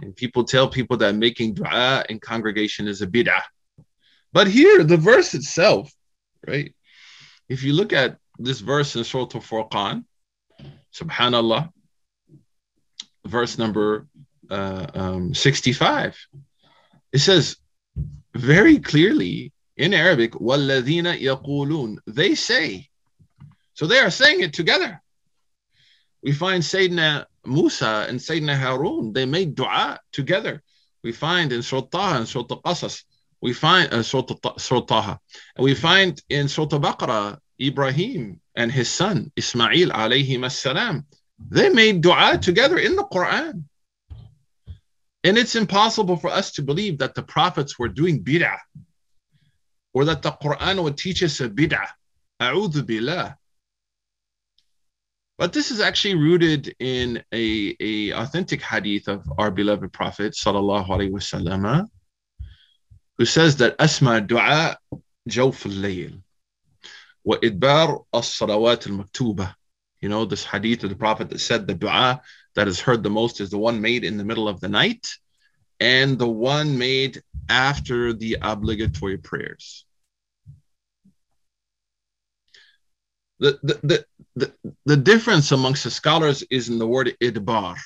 And 0.00 0.14
people 0.14 0.44
tell 0.44 0.68
people 0.68 0.96
that 0.98 1.14
making 1.14 1.54
dua 1.54 2.04
in 2.08 2.20
congregation 2.20 2.86
is 2.86 3.02
a 3.02 3.06
bid'ah. 3.06 3.42
But 4.32 4.46
here, 4.46 4.84
the 4.84 4.96
verse 4.96 5.34
itself, 5.34 5.92
right? 6.46 6.74
If 7.48 7.62
you 7.62 7.72
look 7.72 7.92
at 7.92 8.18
this 8.38 8.60
verse 8.60 8.94
in 8.94 9.04
Surah 9.04 9.28
Al-Furqan, 9.34 10.04
subhanallah, 10.92 11.70
verse 13.26 13.58
number 13.58 14.06
uh, 14.50 14.86
um, 14.94 15.34
65, 15.34 16.16
it 17.12 17.18
says 17.18 17.56
very 18.34 18.78
clearly 18.78 19.52
in 19.76 19.94
Arabic, 19.94 20.32
وَالَّذِينَ 20.32 21.20
يَقُولُونَ 21.20 21.98
They 22.06 22.34
say. 22.34 22.88
So 23.74 23.86
they 23.86 23.98
are 23.98 24.10
saying 24.10 24.40
it 24.40 24.52
together. 24.52 25.00
We 26.22 26.32
find 26.32 26.62
Sayyidina 26.62 27.26
Musa 27.45 28.05
and 28.07 28.19
Sayyidina 28.19 28.57
Harun, 28.57 29.13
they 29.13 29.25
made 29.25 29.55
dua 29.55 29.99
together. 30.11 30.61
We 31.03 31.11
find 31.11 31.51
in 31.51 31.61
Surah 31.61 31.87
Taha 31.91 32.17
and 32.19 32.27
Surah 32.27 32.45
Qasas, 32.45 33.03
we 33.41 33.51
find 33.53 33.93
uh, 33.93 34.03
Surah 34.03 34.81
Taha, 34.81 35.19
and 35.55 35.63
we 35.63 35.75
find 35.75 36.21
in 36.29 36.47
Surah 36.47 36.79
Baqarah, 36.79 37.39
Ibrahim 37.61 38.39
and 38.55 38.71
his 38.71 38.89
son 38.89 39.31
Ismail 39.35 39.89
alayhi 39.89 40.51
salam, 40.51 41.05
they 41.49 41.69
made 41.69 42.01
dua 42.01 42.37
together 42.37 42.77
in 42.77 42.95
the 42.95 43.03
Quran. 43.03 43.65
And 45.23 45.37
it's 45.37 45.55
impossible 45.55 46.17
for 46.17 46.29
us 46.29 46.51
to 46.53 46.61
believe 46.61 46.97
that 46.99 47.15
the 47.15 47.23
prophets 47.23 47.79
were 47.79 47.87
doing 47.87 48.23
bid'ah 48.23 48.59
or 49.93 50.05
that 50.05 50.21
the 50.21 50.31
Quran 50.31 50.83
would 50.83 50.97
teach 50.97 51.23
us 51.23 51.39
a 51.39 51.49
bid'ah. 51.49 51.87
A'udhu 52.41 52.85
billah. 52.85 53.37
But 55.37 55.51
this 55.51 55.71
is 55.71 55.79
actually 55.79 56.15
rooted 56.15 56.75
in 56.79 57.23
a, 57.33 57.75
a 57.79 58.11
authentic 58.11 58.61
hadith 58.61 59.07
of 59.07 59.27
our 59.37 59.49
beloved 59.49 59.91
Prophet 59.91 60.33
sallallahu 60.33 60.87
alaihi 60.87 61.11
wasallam, 61.11 61.89
who 63.17 63.25
says 63.25 63.57
that 63.57 63.75
asma 63.79 64.21
du'a 64.21 64.75
jawf 65.27 65.65
al-layl 65.65 66.21
wa 67.23 67.37
idbar 67.37 68.03
as-salawat 68.13 68.89
al-maktuba. 68.89 69.55
You 70.01 70.09
know, 70.09 70.25
this 70.25 70.43
hadith 70.43 70.83
of 70.83 70.89
the 70.89 70.95
Prophet 70.95 71.29
that 71.29 71.39
said 71.39 71.65
the 71.65 71.73
dua 71.73 72.21
that 72.55 72.67
is 72.67 72.79
heard 72.79 73.01
the 73.01 73.09
most 73.09 73.41
is 73.41 73.49
the 73.49 73.57
one 73.57 73.81
made 73.81 74.03
in 74.03 74.17
the 74.17 74.25
middle 74.25 74.47
of 74.47 74.59
the 74.59 74.69
night 74.69 75.07
and 75.79 76.19
the 76.19 76.27
one 76.27 76.77
made 76.77 77.21
after 77.49 78.13
the 78.13 78.37
obligatory 78.41 79.17
prayers. 79.17 79.85
The, 83.39 83.59
the, 83.63 83.79
the, 83.83 84.05
the, 84.35 84.53
the 84.85 84.97
difference 84.97 85.51
amongst 85.51 85.83
the 85.83 85.91
scholars 85.91 86.43
is 86.49 86.69
in 86.69 86.79
the 86.79 86.87
word 86.87 87.15
idbar. 87.21 87.77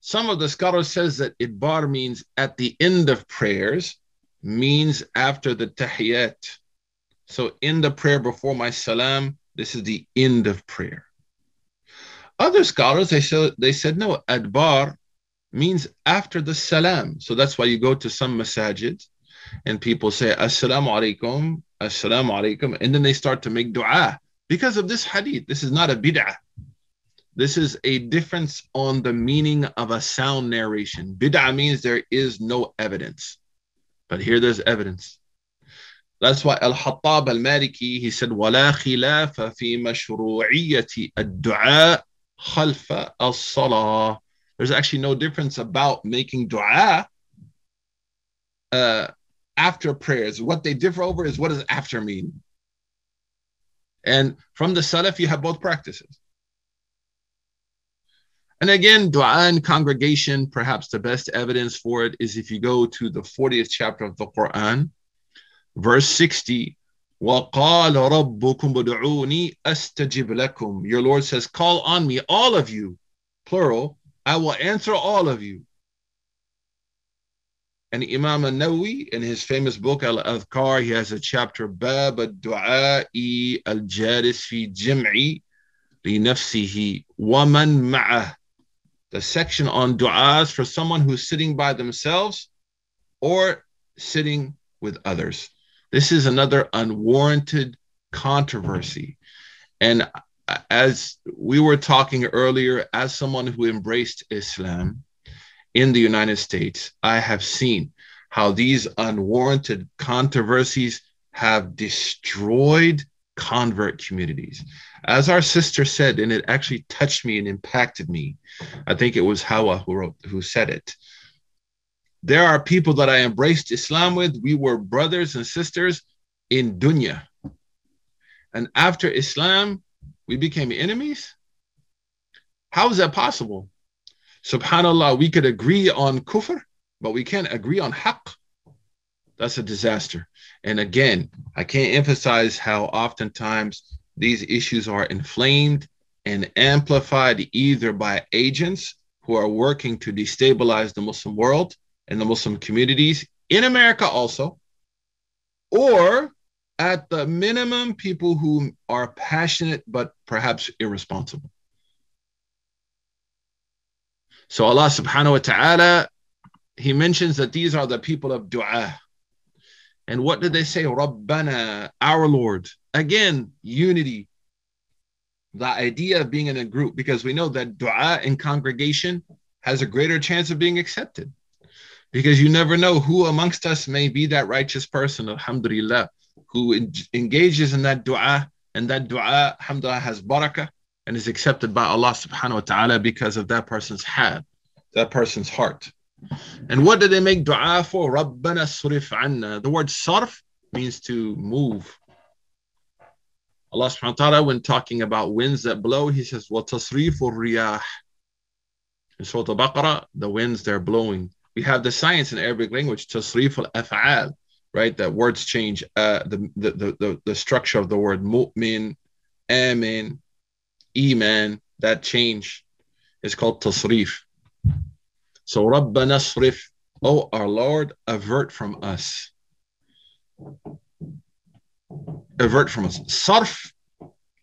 Some 0.00 0.30
of 0.30 0.38
the 0.38 0.48
scholars 0.48 0.88
says 0.88 1.18
that 1.18 1.36
idbar 1.38 1.90
means 1.90 2.24
at 2.36 2.56
the 2.56 2.76
end 2.78 3.08
of 3.10 3.26
prayers, 3.26 3.96
means 4.42 5.02
after 5.14 5.54
the 5.54 5.66
tahiyat. 5.66 6.58
So 7.26 7.52
in 7.60 7.80
the 7.80 7.90
prayer 7.90 8.20
before 8.20 8.54
my 8.54 8.70
salam, 8.70 9.38
this 9.54 9.74
is 9.74 9.82
the 9.82 10.06
end 10.14 10.46
of 10.46 10.66
prayer. 10.66 11.04
Other 12.38 12.64
scholars 12.64 13.10
they 13.10 13.20
said 13.20 13.54
they 13.58 13.72
said 13.72 13.96
no, 13.96 14.22
adbar 14.28 14.96
means 15.52 15.88
after 16.04 16.42
the 16.42 16.54
salam. 16.54 17.20
So 17.20 17.34
that's 17.34 17.56
why 17.56 17.64
you 17.64 17.78
go 17.78 17.94
to 17.94 18.10
some 18.10 18.38
masajid 18.38 19.04
and 19.64 19.80
people 19.80 20.10
say 20.10 20.34
assalamu 20.34 20.88
alaikum, 20.88 21.62
assalamu 21.80 22.30
alaikum, 22.30 22.76
and 22.80 22.94
then 22.94 23.02
they 23.02 23.12
start 23.12 23.42
to 23.42 23.50
make 23.50 23.72
dua 23.72 24.18
because 24.47 24.77
of 24.77 24.87
this 24.87 25.05
hadith. 25.05 25.47
This 25.47 25.63
is 25.63 25.71
not 25.71 25.89
a 25.89 25.95
bid'ah. 25.95 26.35
This 27.35 27.57
is 27.57 27.77
a 27.83 27.99
difference 27.99 28.67
on 28.73 29.01
the 29.01 29.13
meaning 29.13 29.65
of 29.65 29.91
a 29.91 30.01
sound 30.01 30.49
narration. 30.49 31.15
Bid'ah 31.17 31.55
means 31.55 31.81
there 31.81 32.03
is 32.11 32.41
no 32.41 32.73
evidence. 32.77 33.37
But 34.09 34.21
here 34.21 34.39
there's 34.39 34.59
evidence. 34.59 35.19
That's 36.19 36.43
why 36.43 36.57
Al-Hattab 36.61 37.29
al-Maliki, 37.29 38.01
he 38.01 38.11
said, 38.11 38.29
وَلَا 38.29 38.71
خِلَافَ 38.71 39.35
فِي 39.55 39.79
مَشْرُوعِيَّةِ 39.79 41.13
الدُّعَاء 41.17 42.01
خَلْفَ 42.41 43.11
الصَّلَاةِ 43.21 44.17
There's 44.57 44.71
actually 44.71 44.99
no 44.99 45.15
difference 45.15 45.59
about 45.59 46.03
making 46.03 46.49
dua 46.49 47.07
uh, 48.73 49.07
after 49.55 49.93
prayers. 49.93 50.41
What 50.41 50.63
they 50.63 50.73
differ 50.73 51.03
over 51.03 51.25
is 51.25 51.39
what 51.39 51.49
does 51.49 51.63
after 51.69 52.01
mean? 52.01 52.41
And 54.03 54.37
from 54.53 54.73
the 54.73 54.81
Salaf, 54.81 55.19
you 55.19 55.27
have 55.27 55.41
both 55.41 55.61
practices. 55.61 56.19
And 58.61 58.69
again, 58.69 59.09
dua 59.09 59.47
in 59.47 59.61
congregation, 59.61 60.47
perhaps 60.47 60.89
the 60.89 60.99
best 60.99 61.29
evidence 61.29 61.77
for 61.77 62.05
it 62.05 62.15
is 62.19 62.35
if 62.35 62.51
you 62.51 62.59
go 62.59 62.85
to 62.85 63.09
the 63.09 63.21
40th 63.21 63.69
chapter 63.69 64.03
of 64.03 64.17
the 64.17 64.27
Quran, 64.27 64.89
verse 65.75 66.07
60. 66.07 66.75
وَقَالَ 67.21 67.95
رَبُّكُمْ 67.95 68.73
بُدْعُونِي 68.73 69.57
أَسْتَجِبْ 69.65 70.29
لَكُمْ 70.29 70.87
Your 70.87 71.01
Lord 71.01 71.23
says, 71.23 71.47
call 71.47 71.81
on 71.81 72.07
me, 72.07 72.21
all 72.29 72.55
of 72.55 72.69
you, 72.69 72.97
plural, 73.45 73.97
I 74.25 74.37
will 74.37 74.53
answer 74.53 74.93
all 74.93 75.27
of 75.27 75.43
you. 75.43 75.65
And 77.94 78.02
Imam 78.02 78.44
al-Nawawi, 78.44 79.10
in 79.10 79.22
his 79.22 79.44
famous 79.44 79.76
book 79.76 80.02
Al-Adhkar, 80.02 80.82
he 80.82 80.90
has 80.90 81.12
a 81.12 81.20
chapter, 81.20 81.68
Bab 81.68 82.18
al-Du'a'i 82.18 83.62
al-Jalis 83.64 84.40
fi 84.40 84.66
Jim'i 84.66 85.42
li 86.04 86.18
nafsihi 86.18 87.04
wa 87.16 87.44
man 87.44 87.82
ma'ah. 87.82 88.34
The 89.12 89.20
section 89.20 89.68
on 89.68 89.96
du'as 89.96 90.50
for 90.50 90.64
someone 90.64 91.02
who's 91.02 91.28
sitting 91.28 91.54
by 91.54 91.72
themselves 91.72 92.48
or 93.20 93.64
sitting 93.96 94.56
with 94.80 94.98
others. 95.04 95.48
This 95.92 96.10
is 96.10 96.26
another 96.26 96.68
unwarranted 96.72 97.76
controversy. 98.10 99.18
And 99.80 100.10
as 100.68 101.16
we 101.32 101.60
were 101.60 101.76
talking 101.76 102.24
earlier, 102.24 102.86
as 102.92 103.14
someone 103.14 103.46
who 103.46 103.66
embraced 103.66 104.24
Islam, 104.30 105.04
in 105.74 105.92
the 105.92 106.00
United 106.00 106.36
States, 106.36 106.92
I 107.02 107.18
have 107.18 107.44
seen 107.44 107.92
how 108.30 108.52
these 108.52 108.88
unwarranted 108.96 109.88
controversies 109.98 111.02
have 111.32 111.76
destroyed 111.76 113.02
convert 113.36 114.04
communities. 114.04 114.64
As 115.04 115.28
our 115.28 115.42
sister 115.42 115.84
said, 115.84 116.18
and 116.20 116.32
it 116.32 116.44
actually 116.48 116.86
touched 116.88 117.24
me 117.24 117.38
and 117.38 117.48
impacted 117.48 118.08
me. 118.08 118.36
I 118.86 118.94
think 118.94 119.16
it 119.16 119.20
was 119.20 119.42
Hawa 119.42 119.78
who 119.78 119.94
wrote, 119.94 120.16
who 120.28 120.40
said 120.40 120.70
it. 120.70 120.94
There 122.22 122.46
are 122.46 122.62
people 122.62 122.94
that 122.94 123.10
I 123.10 123.18
embraced 123.18 123.72
Islam 123.72 124.14
with. 124.14 124.40
We 124.42 124.54
were 124.54 124.78
brothers 124.78 125.34
and 125.34 125.46
sisters 125.46 126.02
in 126.48 126.78
dunya. 126.78 127.22
And 128.54 128.68
after 128.74 129.10
Islam, 129.10 129.82
we 130.26 130.36
became 130.36 130.72
enemies. 130.72 131.34
How 132.70 132.88
is 132.90 132.96
that 132.96 133.12
possible? 133.12 133.68
Subhanallah, 134.44 135.18
we 135.18 135.30
could 135.30 135.46
agree 135.46 135.90
on 135.90 136.20
kufr, 136.20 136.60
but 137.00 137.12
we 137.12 137.24
can't 137.24 137.52
agree 137.52 137.80
on 137.80 137.92
haqq. 137.92 138.34
That's 139.36 139.58
a 139.58 139.62
disaster. 139.62 140.28
And 140.62 140.78
again, 140.78 141.30
I 141.56 141.64
can't 141.64 141.94
emphasize 141.94 142.56
how 142.58 142.84
oftentimes 142.84 143.82
these 144.16 144.42
issues 144.42 144.86
are 144.88 145.04
inflamed 145.04 145.88
and 146.24 146.50
amplified 146.56 147.48
either 147.52 147.92
by 147.92 148.24
agents 148.32 148.94
who 149.24 149.34
are 149.34 149.48
working 149.48 149.98
to 149.98 150.12
destabilize 150.12 150.94
the 150.94 151.00
Muslim 151.00 151.36
world 151.36 151.74
and 152.08 152.20
the 152.20 152.24
Muslim 152.24 152.58
communities 152.58 153.26
in 153.48 153.64
America 153.64 154.06
also, 154.06 154.58
or 155.70 156.30
at 156.78 157.08
the 157.08 157.26
minimum, 157.26 157.94
people 157.94 158.36
who 158.36 158.72
are 158.88 159.12
passionate 159.12 159.82
but 159.86 160.12
perhaps 160.26 160.70
irresponsible. 160.78 161.50
So 164.54 164.66
Allah 164.66 164.86
subhanahu 164.86 165.32
wa 165.32 165.38
ta'ala, 165.38 166.08
He 166.76 166.92
mentions 166.92 167.38
that 167.38 167.50
these 167.50 167.74
are 167.74 167.88
the 167.88 167.98
people 167.98 168.30
of 168.30 168.48
dua. 168.48 168.94
And 170.06 170.22
what 170.22 170.40
did 170.40 170.52
they 170.52 170.62
say? 170.62 170.84
Rabbana, 170.84 171.90
our 172.00 172.28
Lord. 172.28 172.68
Again, 172.94 173.50
unity. 173.62 174.28
The 175.54 175.66
idea 175.66 176.20
of 176.20 176.30
being 176.30 176.46
in 176.46 176.56
a 176.58 176.64
group, 176.64 176.94
because 176.94 177.24
we 177.24 177.32
know 177.32 177.48
that 177.48 177.78
dua 177.78 178.20
in 178.22 178.36
congregation 178.36 179.24
has 179.62 179.82
a 179.82 179.86
greater 179.86 180.20
chance 180.20 180.52
of 180.52 180.60
being 180.60 180.78
accepted. 180.78 181.32
Because 182.12 182.40
you 182.40 182.48
never 182.48 182.76
know 182.76 183.00
who 183.00 183.26
amongst 183.26 183.66
us 183.66 183.88
may 183.88 184.08
be 184.08 184.26
that 184.26 184.46
righteous 184.46 184.86
person, 184.86 185.28
alhamdulillah, 185.28 186.10
who 186.46 186.78
engages 187.12 187.74
in 187.74 187.82
that 187.82 188.04
dua, 188.04 188.48
and 188.76 188.88
that 188.90 189.08
dua, 189.08 189.56
alhamdulillah, 189.58 189.98
has 189.98 190.22
barakah 190.22 190.68
and 191.06 191.16
is 191.16 191.28
accepted 191.28 191.74
by 191.74 191.84
Allah 191.84 192.10
subhanahu 192.10 192.54
wa 192.54 192.60
ta'ala 192.60 192.98
because 192.98 193.36
of 193.36 193.48
that 193.48 193.66
person's 193.66 194.02
hal, 194.02 194.42
that 194.94 195.10
person's 195.10 195.48
heart. 195.48 195.90
And 196.68 196.86
what 196.86 197.00
do 197.00 197.08
they 197.08 197.20
make 197.20 197.44
dua 197.44 197.84
for? 197.84 198.10
Rabbana 198.10 198.64
surif 198.64 199.12
anna. 199.12 199.60
The 199.60 199.70
word 199.70 199.88
sarf 199.88 200.40
means 200.72 201.00
to 201.02 201.36
move. 201.36 201.98
Allah 203.72 203.88
subhanahu 203.88 204.20
wa 204.20 204.30
ta'ala, 204.30 204.42
when 204.42 204.62
talking 204.62 205.02
about 205.02 205.34
winds 205.34 205.64
that 205.64 205.82
blow, 205.82 206.08
he 206.08 206.24
says, 206.24 206.48
Wa 206.48 206.62
tasrifu 206.62 207.32
riyah. 207.32 207.80
In 209.18 209.24
Surah 209.24 209.44
Al-Baqarah, 209.48 210.04
the 210.14 210.30
winds 210.30 210.62
they're 210.62 210.80
blowing. 210.80 211.30
We 211.54 211.62
have 211.62 211.82
the 211.82 211.92
science 211.92 212.32
in 212.32 212.38
Arabic 212.38 212.72
language, 212.72 213.06
tasrif 213.06 213.58
al-af'al, 213.58 214.32
right? 214.72 214.96
That 214.96 215.12
words 215.12 215.44
change 215.44 215.84
uh, 215.96 216.22
the, 216.24 216.50
the, 216.56 216.70
the, 216.70 217.20
the, 217.24 217.34
structure 217.34 217.78
of 217.78 217.88
the 217.88 217.96
word 217.96 218.24
mu'min, 218.24 218.96
amin, 219.50 220.20
iman, 220.96 221.60
that 221.80 222.02
change 222.02 222.64
is 223.22 223.34
called 223.34 223.62
tasrif. 223.62 224.20
So 225.44 225.64
Rabbanasrif, 225.64 226.58
oh 227.02 227.28
our 227.32 227.48
Lord, 227.48 227.92
avert 228.06 228.52
from 228.52 228.78
us. 228.82 229.30
Avert 232.38 232.70
from 232.70 232.86
us. 232.86 232.98
Sarf 233.00 233.72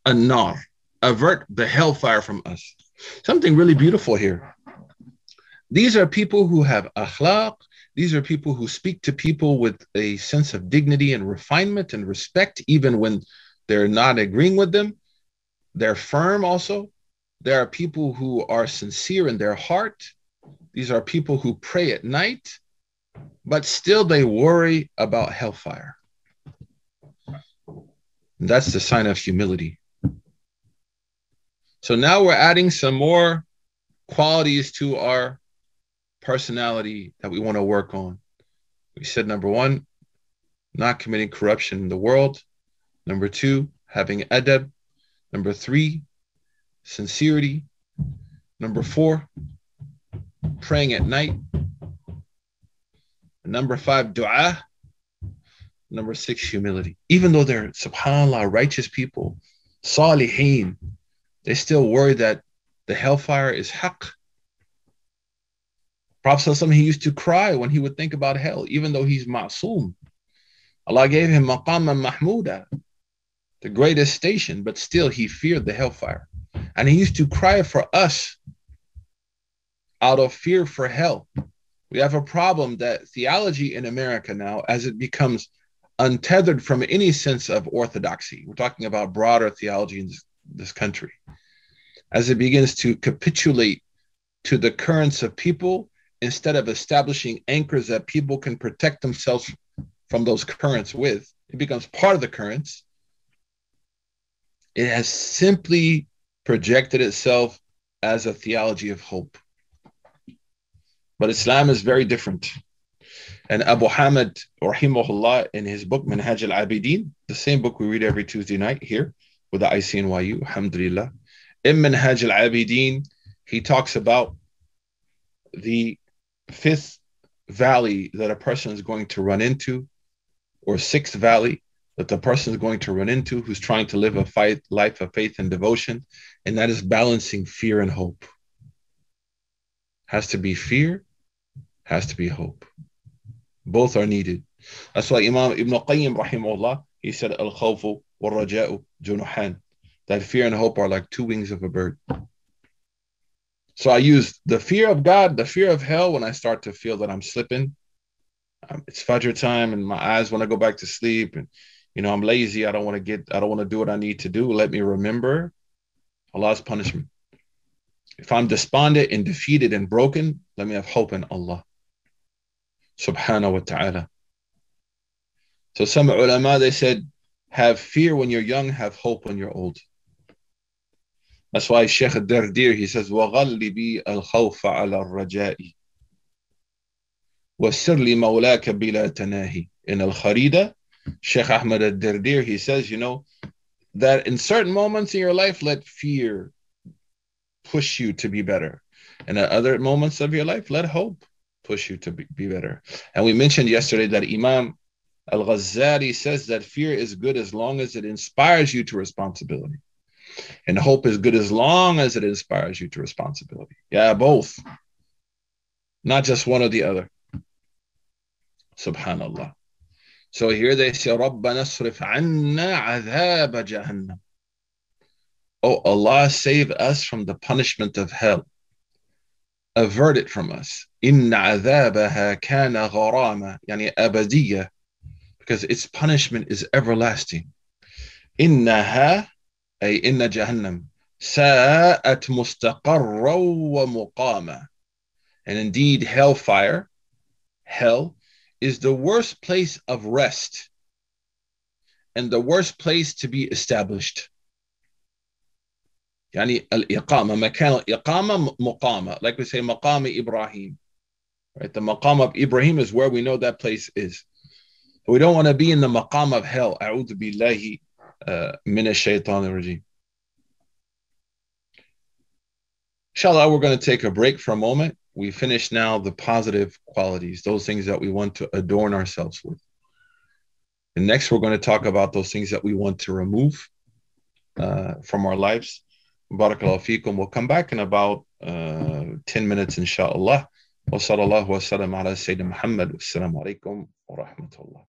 anar, 0.06 0.60
avert 1.02 1.46
the 1.50 1.68
hellfire 1.68 2.22
from 2.22 2.42
us. 2.46 2.76
Something 3.24 3.56
really 3.56 3.74
beautiful 3.74 4.16
here. 4.16 4.56
These 5.72 5.96
are 5.96 6.06
people 6.06 6.48
who 6.48 6.64
have 6.64 6.90
akhlaq. 6.96 7.56
These 7.96 8.14
are 8.14 8.22
people 8.22 8.54
who 8.54 8.68
speak 8.68 9.02
to 9.04 9.14
people 9.14 9.58
with 9.58 9.86
a 9.96 10.18
sense 10.18 10.54
of 10.54 10.70
dignity 10.70 11.14
and 11.14 11.28
refinement 11.28 11.94
and 11.94 12.08
respect, 12.08 12.62
even 12.68 13.00
when 13.00 13.22
they're 13.68 13.88
not 13.88 14.20
agreeing 14.20 14.56
with 14.56 14.72
them. 14.72 14.98
They're 15.76 15.96
firm 15.96 16.44
also. 16.44 16.90
There 17.42 17.60
are 17.62 17.68
people 17.68 18.14
who 18.14 18.46
are 18.48 18.68
sincere 18.68 19.28
in 19.28 19.38
their 19.38 19.56
heart. 19.56 20.04
These 20.74 20.92
are 20.92 21.02
people 21.02 21.38
who 21.38 21.56
pray 21.56 21.92
at 21.92 22.04
night, 22.04 22.60
but 23.46 23.66
still 23.66 24.04
they 24.04 24.24
worry 24.24 24.92
about 24.98 25.34
hellfire. 25.34 25.96
That's 28.40 28.74
the 28.74 28.80
sign 28.80 29.08
of 29.08 29.18
humility. 29.18 29.80
So 31.82 31.96
now 31.96 32.24
we're 32.24 32.34
adding 32.34 32.70
some 32.70 32.96
more 32.96 33.46
qualities 34.08 34.72
to 34.74 34.98
our 34.98 35.40
personality 36.22 37.14
that 37.22 37.32
we 37.32 37.40
want 37.40 37.58
to 37.58 37.64
work 37.64 37.94
on. 37.94 38.20
We 38.98 39.04
said 39.04 39.28
number 39.28 39.48
one, 39.48 39.86
not 40.76 41.00
committing 41.00 41.30
corruption 41.30 41.80
in 41.80 41.90
the 41.90 41.98
world. 41.98 42.42
Number 43.06 43.28
two, 43.30 43.70
having 43.88 44.22
adab. 44.22 44.72
Number 45.32 45.54
three, 45.54 46.04
sincerity. 46.84 47.64
Number 48.60 48.84
four, 48.84 49.28
praying 50.60 50.94
at 50.94 51.06
night. 51.06 51.34
Number 53.46 53.78
five, 53.78 54.14
dua. 54.14 54.64
Number 55.90 56.14
six, 56.14 56.48
humility. 56.48 56.98
Even 57.10 57.32
though 57.32 57.44
they're, 57.44 57.70
subhanAllah, 57.70 58.52
righteous 58.52 58.88
people, 58.88 59.38
salihin, 59.84 60.78
they 61.44 61.54
still 61.54 61.88
worry 61.88 62.14
that 62.16 62.44
the 62.88 62.94
hellfire 62.94 63.52
is 63.52 63.70
haqq. 63.72 64.12
Prophet 66.24 66.70
he 66.72 66.84
used 66.84 67.04
to 67.04 67.12
cry 67.12 67.56
when 67.56 67.72
he 67.72 67.80
would 67.80 67.98
think 67.98 68.14
about 68.14 68.38
hell, 68.38 68.66
even 68.68 68.94
though 68.94 69.04
he's 69.04 69.26
ma'soom. 69.26 69.96
Allah 70.86 71.10
gave 71.10 71.30
him 71.30 71.46
maqam 71.46 71.90
mahmuda, 71.90 72.66
the 73.62 73.70
greatest 73.70 74.14
station, 74.14 74.64
but 74.64 74.78
still 74.78 75.10
he 75.10 75.28
feared 75.28 75.66
the 75.66 75.74
hellfire. 75.74 76.28
And 76.76 76.88
he 76.88 76.98
used 76.98 77.16
to 77.18 77.28
cry 77.28 77.64
for 77.64 77.88
us 77.96 78.38
out 80.02 80.20
of 80.20 80.34
fear 80.34 80.66
for 80.66 80.88
hell. 80.88 81.28
We 81.92 82.00
have 82.00 82.14
a 82.14 82.22
problem 82.22 82.78
that 82.78 83.08
theology 83.10 83.76
in 83.76 83.86
America 83.86 84.34
now, 84.34 84.62
as 84.68 84.86
it 84.86 84.98
becomes 84.98 85.50
untethered 86.00 86.64
from 86.64 86.84
any 86.90 87.12
sense 87.12 87.50
of 87.50 87.68
orthodoxy, 87.68 88.46
we're 88.48 88.56
talking 88.56 88.86
about 88.86 89.14
broader 89.14 89.50
theology 89.50 90.00
in 90.00 90.08
this, 90.08 90.24
this 90.56 90.72
country, 90.72 91.12
as 92.12 92.30
it 92.30 92.40
begins 92.40 92.76
to 92.76 92.96
capitulate 92.96 93.84
to 94.46 94.58
the 94.58 94.72
currents 94.72 95.22
of 95.22 95.36
people 95.36 95.90
instead 96.22 96.56
of 96.56 96.70
establishing 96.70 97.44
anchors 97.48 97.88
that 97.88 98.08
people 98.08 98.38
can 98.38 98.58
protect 98.58 99.02
themselves 99.02 99.54
from 100.10 100.24
those 100.24 100.44
currents 100.44 100.96
with, 100.96 101.32
it 101.50 101.58
becomes 101.58 101.86
part 101.88 102.16
of 102.16 102.22
the 102.22 102.28
currents. 102.28 102.84
It 104.76 104.88
has 104.88 105.08
simply 105.08 106.08
projected 106.46 107.02
itself 107.02 107.60
as 108.02 108.26
a 108.26 108.34
theology 108.34 108.90
of 108.90 109.02
hope. 109.02 109.38
But 111.20 111.30
Islam 111.30 111.70
is 111.70 111.82
very 111.82 112.06
different. 112.06 112.52
And 113.50 113.64
Abu 113.64 113.88
Hamid, 113.88 114.40
rahimahullah, 114.64 115.50
in 115.54 115.66
his 115.66 115.84
book, 115.84 116.06
Minhaj 116.06 116.50
al-Abidin, 116.50 117.12
the 117.28 117.36
same 117.36 117.62
book 117.62 117.80
we 117.80 117.88
read 117.88 118.04
every 118.04 118.24
Tuesday 118.24 118.58
night 118.58 118.82
here 118.82 119.14
with 119.52 119.62
the 119.62 119.68
ICNYU, 119.68 120.42
alhamdulillah. 120.42 121.12
In 121.64 121.76
Minhaj 121.78 122.24
al-Abidin, 122.24 123.06
he 123.46 123.62
talks 123.62 123.96
about 123.96 124.36
the 125.54 126.00
fifth 126.50 126.98
valley 127.50 128.10
that 128.14 128.32
a 128.32 128.36
person 128.36 128.72
is 128.72 128.82
going 128.82 129.08
to 129.08 129.22
run 129.22 129.42
into, 129.42 129.88
or 130.62 130.78
sixth 130.78 131.14
valley 131.14 131.62
that 131.98 132.08
the 132.08 132.18
person 132.18 132.54
is 132.54 132.60
going 132.60 132.80
to 132.80 132.94
run 132.94 133.10
into 133.10 133.42
who's 133.42 133.60
trying 133.60 133.88
to 133.88 133.98
live 133.98 134.16
a 134.16 134.26
fight, 134.26 134.62
life 134.70 135.02
of 135.02 135.14
faith 135.14 135.40
and 135.40 135.50
devotion, 135.50 136.06
and 136.46 136.58
that 136.58 136.70
is 136.70 136.82
balancing 136.82 137.46
fear 137.46 137.82
and 137.82 137.92
hope. 137.92 138.26
Has 140.06 140.28
to 140.28 140.38
be 140.38 140.54
fear, 140.54 141.04
has 141.84 142.08
to 142.08 142.18
be 142.18 142.28
hope. 142.28 142.66
Both 143.66 143.96
are 143.98 144.08
needed. 144.08 144.44
That's 144.94 145.12
why 145.12 145.26
Imam 145.26 145.52
Ibn 145.54 145.74
Qayyim, 145.74 146.16
rahimahullah, 146.16 146.84
he 147.02 147.12
said, 147.12 147.40
Al 147.40 147.52
khawfu 147.52 148.02
wal 148.20 148.32
raja'u 148.32 148.84
junuhan. 149.04 149.58
That 150.08 150.24
fear 150.24 150.46
and 150.46 150.56
hope 150.56 150.78
are 150.78 150.90
like 150.90 151.10
two 151.10 151.24
wings 151.24 151.52
of 151.52 151.64
a 151.64 151.70
bird. 151.70 151.98
So 153.76 153.90
I 153.90 153.98
use 153.98 154.40
the 154.46 154.60
fear 154.60 154.90
of 154.90 155.04
God, 155.04 155.38
the 155.38 155.46
fear 155.46 155.72
of 155.72 155.82
hell 155.82 156.14
when 156.14 156.24
I 156.24 156.32
start 156.32 156.64
to 156.64 156.74
feel 156.74 156.98
that 156.98 157.10
I'm 157.10 157.22
slipping. 157.22 157.76
Um, 158.70 158.84
it's 158.88 159.04
Fajr 159.04 159.38
time 159.40 159.74
and 159.74 159.86
my 159.86 159.98
eyes 159.98 160.32
want 160.32 160.42
to 160.42 160.48
go 160.48 160.58
back 160.58 160.78
to 160.78 160.86
sleep 160.86 161.36
and 161.36 161.48
you 161.95 162.03
know 162.03 162.13
I'm 162.13 162.23
lazy. 162.23 162.67
I 162.67 162.73
don't 162.73 162.85
want 162.85 162.97
to 162.97 163.01
get 163.01 163.29
I 163.33 163.41
don't 163.41 163.49
want 163.49 163.61
to 163.61 163.65
do 163.67 163.79
what 163.79 163.91
I 163.91 163.97
need 163.97 164.21
to 164.21 164.29
do. 164.29 164.53
Let 164.53 164.71
me 164.71 164.81
remember 164.81 165.53
Allah's 166.35 166.61
punishment. 166.61 167.09
If 168.19 168.33
I'm 168.33 168.47
despondent 168.47 169.13
and 169.13 169.25
defeated 169.25 169.73
and 169.73 169.89
broken, 169.89 170.41
let 170.57 170.67
me 170.67 170.75
have 170.75 170.87
hope 170.87 171.13
in 171.13 171.25
Allah. 171.31 171.65
Subhanahu 172.99 173.53
wa 173.53 173.59
ta'ala. 173.61 174.09
So 175.77 175.85
some 175.85 176.09
ulama 176.09 176.59
they 176.59 176.71
said, 176.71 177.07
have 177.51 177.79
fear 177.79 178.17
when 178.17 178.31
you're 178.31 178.41
young, 178.41 178.71
have 178.71 178.97
hope 178.97 179.27
when 179.27 179.37
you're 179.37 179.55
old. 179.55 179.77
That's 181.53 181.69
why 181.69 181.87
Sheikh 181.87 182.13
Dardir, 182.13 182.75
he 182.75 182.87
says, 182.87 183.11
وَغَلِّبِي 183.11 184.03
الْخَوْفَ 184.05 184.61
عَلَى 184.61 184.97
الرَّجَاءِ 185.05 185.57
وَسِرْ 187.61 187.97
لِمَوْلَاكَ 187.97 188.71
بِلَا 188.79 189.09
تَنَاهِ 189.09 189.69
In 189.85 190.01
Al-Kharida, 190.01 190.75
Sheikh 191.20 191.50
Ahmad 191.50 191.84
al-Dardir, 191.84 192.44
he 192.44 192.58
says, 192.58 192.90
you 192.90 192.98
know, 192.98 193.26
that 193.96 194.28
in 194.28 194.38
certain 194.38 194.72
moments 194.72 195.14
in 195.14 195.20
your 195.20 195.34
life, 195.34 195.62
let 195.62 195.84
fear 195.84 196.52
push 197.66 198.00
you 198.00 198.14
to 198.14 198.30
be 198.30 198.42
better. 198.42 198.82
And 199.28 199.38
at 199.38 199.50
other 199.50 199.78
moments 199.78 200.22
of 200.22 200.34
your 200.34 200.46
life, 200.46 200.70
let 200.70 200.86
hope 200.86 201.24
push 201.64 201.90
you 201.90 201.98
to 201.98 202.12
be, 202.12 202.26
be 202.34 202.48
better. 202.48 202.82
And 203.14 203.26
we 203.26 203.34
mentioned 203.34 203.70
yesterday 203.70 204.08
that 204.08 204.24
Imam 204.24 204.78
Al-Ghazali 205.32 206.16
says 206.16 206.48
that 206.48 206.64
fear 206.64 206.94
is 206.94 207.16
good 207.16 207.38
as 207.38 207.54
long 207.54 207.80
as 207.80 207.96
it 207.96 208.06
inspires 208.06 208.74
you 208.74 208.84
to 208.86 208.98
responsibility. 208.98 209.78
And 210.66 210.78
hope 210.78 211.06
is 211.06 211.18
good 211.18 211.36
as 211.36 211.52
long 211.52 212.00
as 212.00 212.16
it 212.16 212.24
inspires 212.24 212.80
you 212.80 212.88
to 212.90 213.02
responsibility. 213.02 213.76
Yeah, 213.92 214.14
both. 214.14 214.58
Not 216.04 216.24
just 216.24 216.48
one 216.48 216.62
or 216.62 216.70
the 216.70 216.84
other. 216.84 217.10
Subhanallah. 218.78 219.54
So 220.31 220.51
here 220.51 220.75
they 220.75 220.93
say, 220.93 221.11
رَبَّنَا 221.11 221.63
اصْرِفْ 221.63 221.99
عَنَّا 222.03 222.79
عَذَابَ 222.79 223.53
جَهَنَّمَ 223.65 224.19
Oh 225.63 225.77
Allah, 225.79 226.29
save 226.31 226.71
us 226.71 227.03
from 227.05 227.25
the 227.25 227.35
punishment 227.35 227.97
of 227.97 228.13
hell. 228.13 228.47
Avert 229.75 230.17
it 230.17 230.31
from 230.31 230.53
us. 230.53 230.87
إِنَّ 231.03 231.31
عَذَابَهَا 231.31 232.41
كَانَ 232.41 232.89
غَرَامًا 232.89 233.59
يعني 233.69 233.93
أبدية 233.99 234.69
because 235.39 235.65
its 235.65 235.87
punishment 235.87 236.49
is 236.51 236.69
everlasting. 236.73 237.53
إِنَّهَا 238.39 239.29
أي 239.83 240.09
إن 240.09 240.31
جهنم 240.31 240.85
ساءت 241.19 242.31
مستقرا 242.31 243.35
ومقاما 243.35 244.67
and 245.47 245.59
indeed 245.59 246.03
hellfire 246.03 246.89
hell 247.65 248.17
is 248.61 248.79
the 248.79 248.93
worst 248.93 249.41
place 249.43 249.81
of 249.89 250.05
rest 250.07 250.71
and 252.15 252.31
the 252.31 252.41
worst 252.41 252.79
place 252.79 253.15
to 253.15 253.29
be 253.29 253.45
established 253.45 254.31
يعني 256.35 256.69
الإقامة 256.73 257.35
مكان 257.35 257.73
الإقامة 257.73 258.57
مقامة 258.61 259.19
like 259.23 259.39
we 259.39 259.45
say 259.45 259.61
مقام 259.61 260.07
إبراهيم 260.07 260.77
Right? 261.59 261.73
The 261.73 261.81
maqam 261.81 262.21
of 262.21 262.37
Ibrahim 262.37 262.79
is 262.79 262.93
where 262.93 263.09
we 263.09 263.23
know 263.23 263.37
that 263.39 263.59
place 263.59 263.91
is. 263.97 264.25
We 265.09 265.19
don't 265.19 265.35
want 265.35 265.49
to 265.49 265.55
be 265.55 265.73
in 265.73 265.81
the 265.81 265.89
maqam 265.89 266.37
of 266.37 266.45
hell. 266.45 266.77
A'udhu 266.81 267.13
billahi 267.13 267.81
uh, 268.27 268.53
min 268.67 268.93
shaitan 268.93 269.45
rajim. 269.45 269.83
Inshallah, 273.15 273.51
we're 273.51 273.61
going 273.61 273.79
to 273.79 273.85
take 273.85 274.05
a 274.05 274.11
break 274.11 274.39
for 274.39 274.53
a 274.53 274.57
moment. 274.57 274.99
we 275.14 275.32
finish 275.32 275.72
now 275.72 275.98
the 275.98 276.12
positive 276.12 276.78
qualities, 276.86 277.42
those 277.42 277.66
things 277.66 277.86
that 277.86 278.00
we 278.00 278.10
want 278.10 278.36
to 278.36 278.50
adorn 278.54 278.94
ourselves 278.94 279.42
with. 279.44 279.62
And 280.96 281.08
next, 281.08 281.32
we're 281.32 281.40
going 281.40 281.54
to 281.54 281.66
talk 281.66 281.86
about 281.86 282.14
those 282.14 282.32
things 282.32 282.52
that 282.52 282.64
we 282.64 282.74
want 282.74 283.00
to 283.00 283.14
remove 283.14 283.70
uh, 284.58 284.96
from 285.04 285.26
our 285.26 285.36
lives. 285.36 285.84
Barakallahu 286.32 286.82
fikum. 286.82 287.18
We'll 287.18 287.28
come 287.28 287.48
back 287.48 287.72
in 287.72 287.80
about 287.80 288.26
uh, 288.42 289.06
10 289.26 289.48
minutes, 289.48 289.78
inshallah. 289.78 290.48
Wa 290.90 290.98
sallallahu 290.98 291.48
wa 291.48 291.58
sallam 291.58 291.98
ala 291.98 292.12
Sayyidina 292.14 292.48
Muhammad. 292.48 292.92
Wassalamu 292.92 293.44
alaikum 293.44 293.88
wa 294.08 294.26
rahmatullah. 294.26 294.80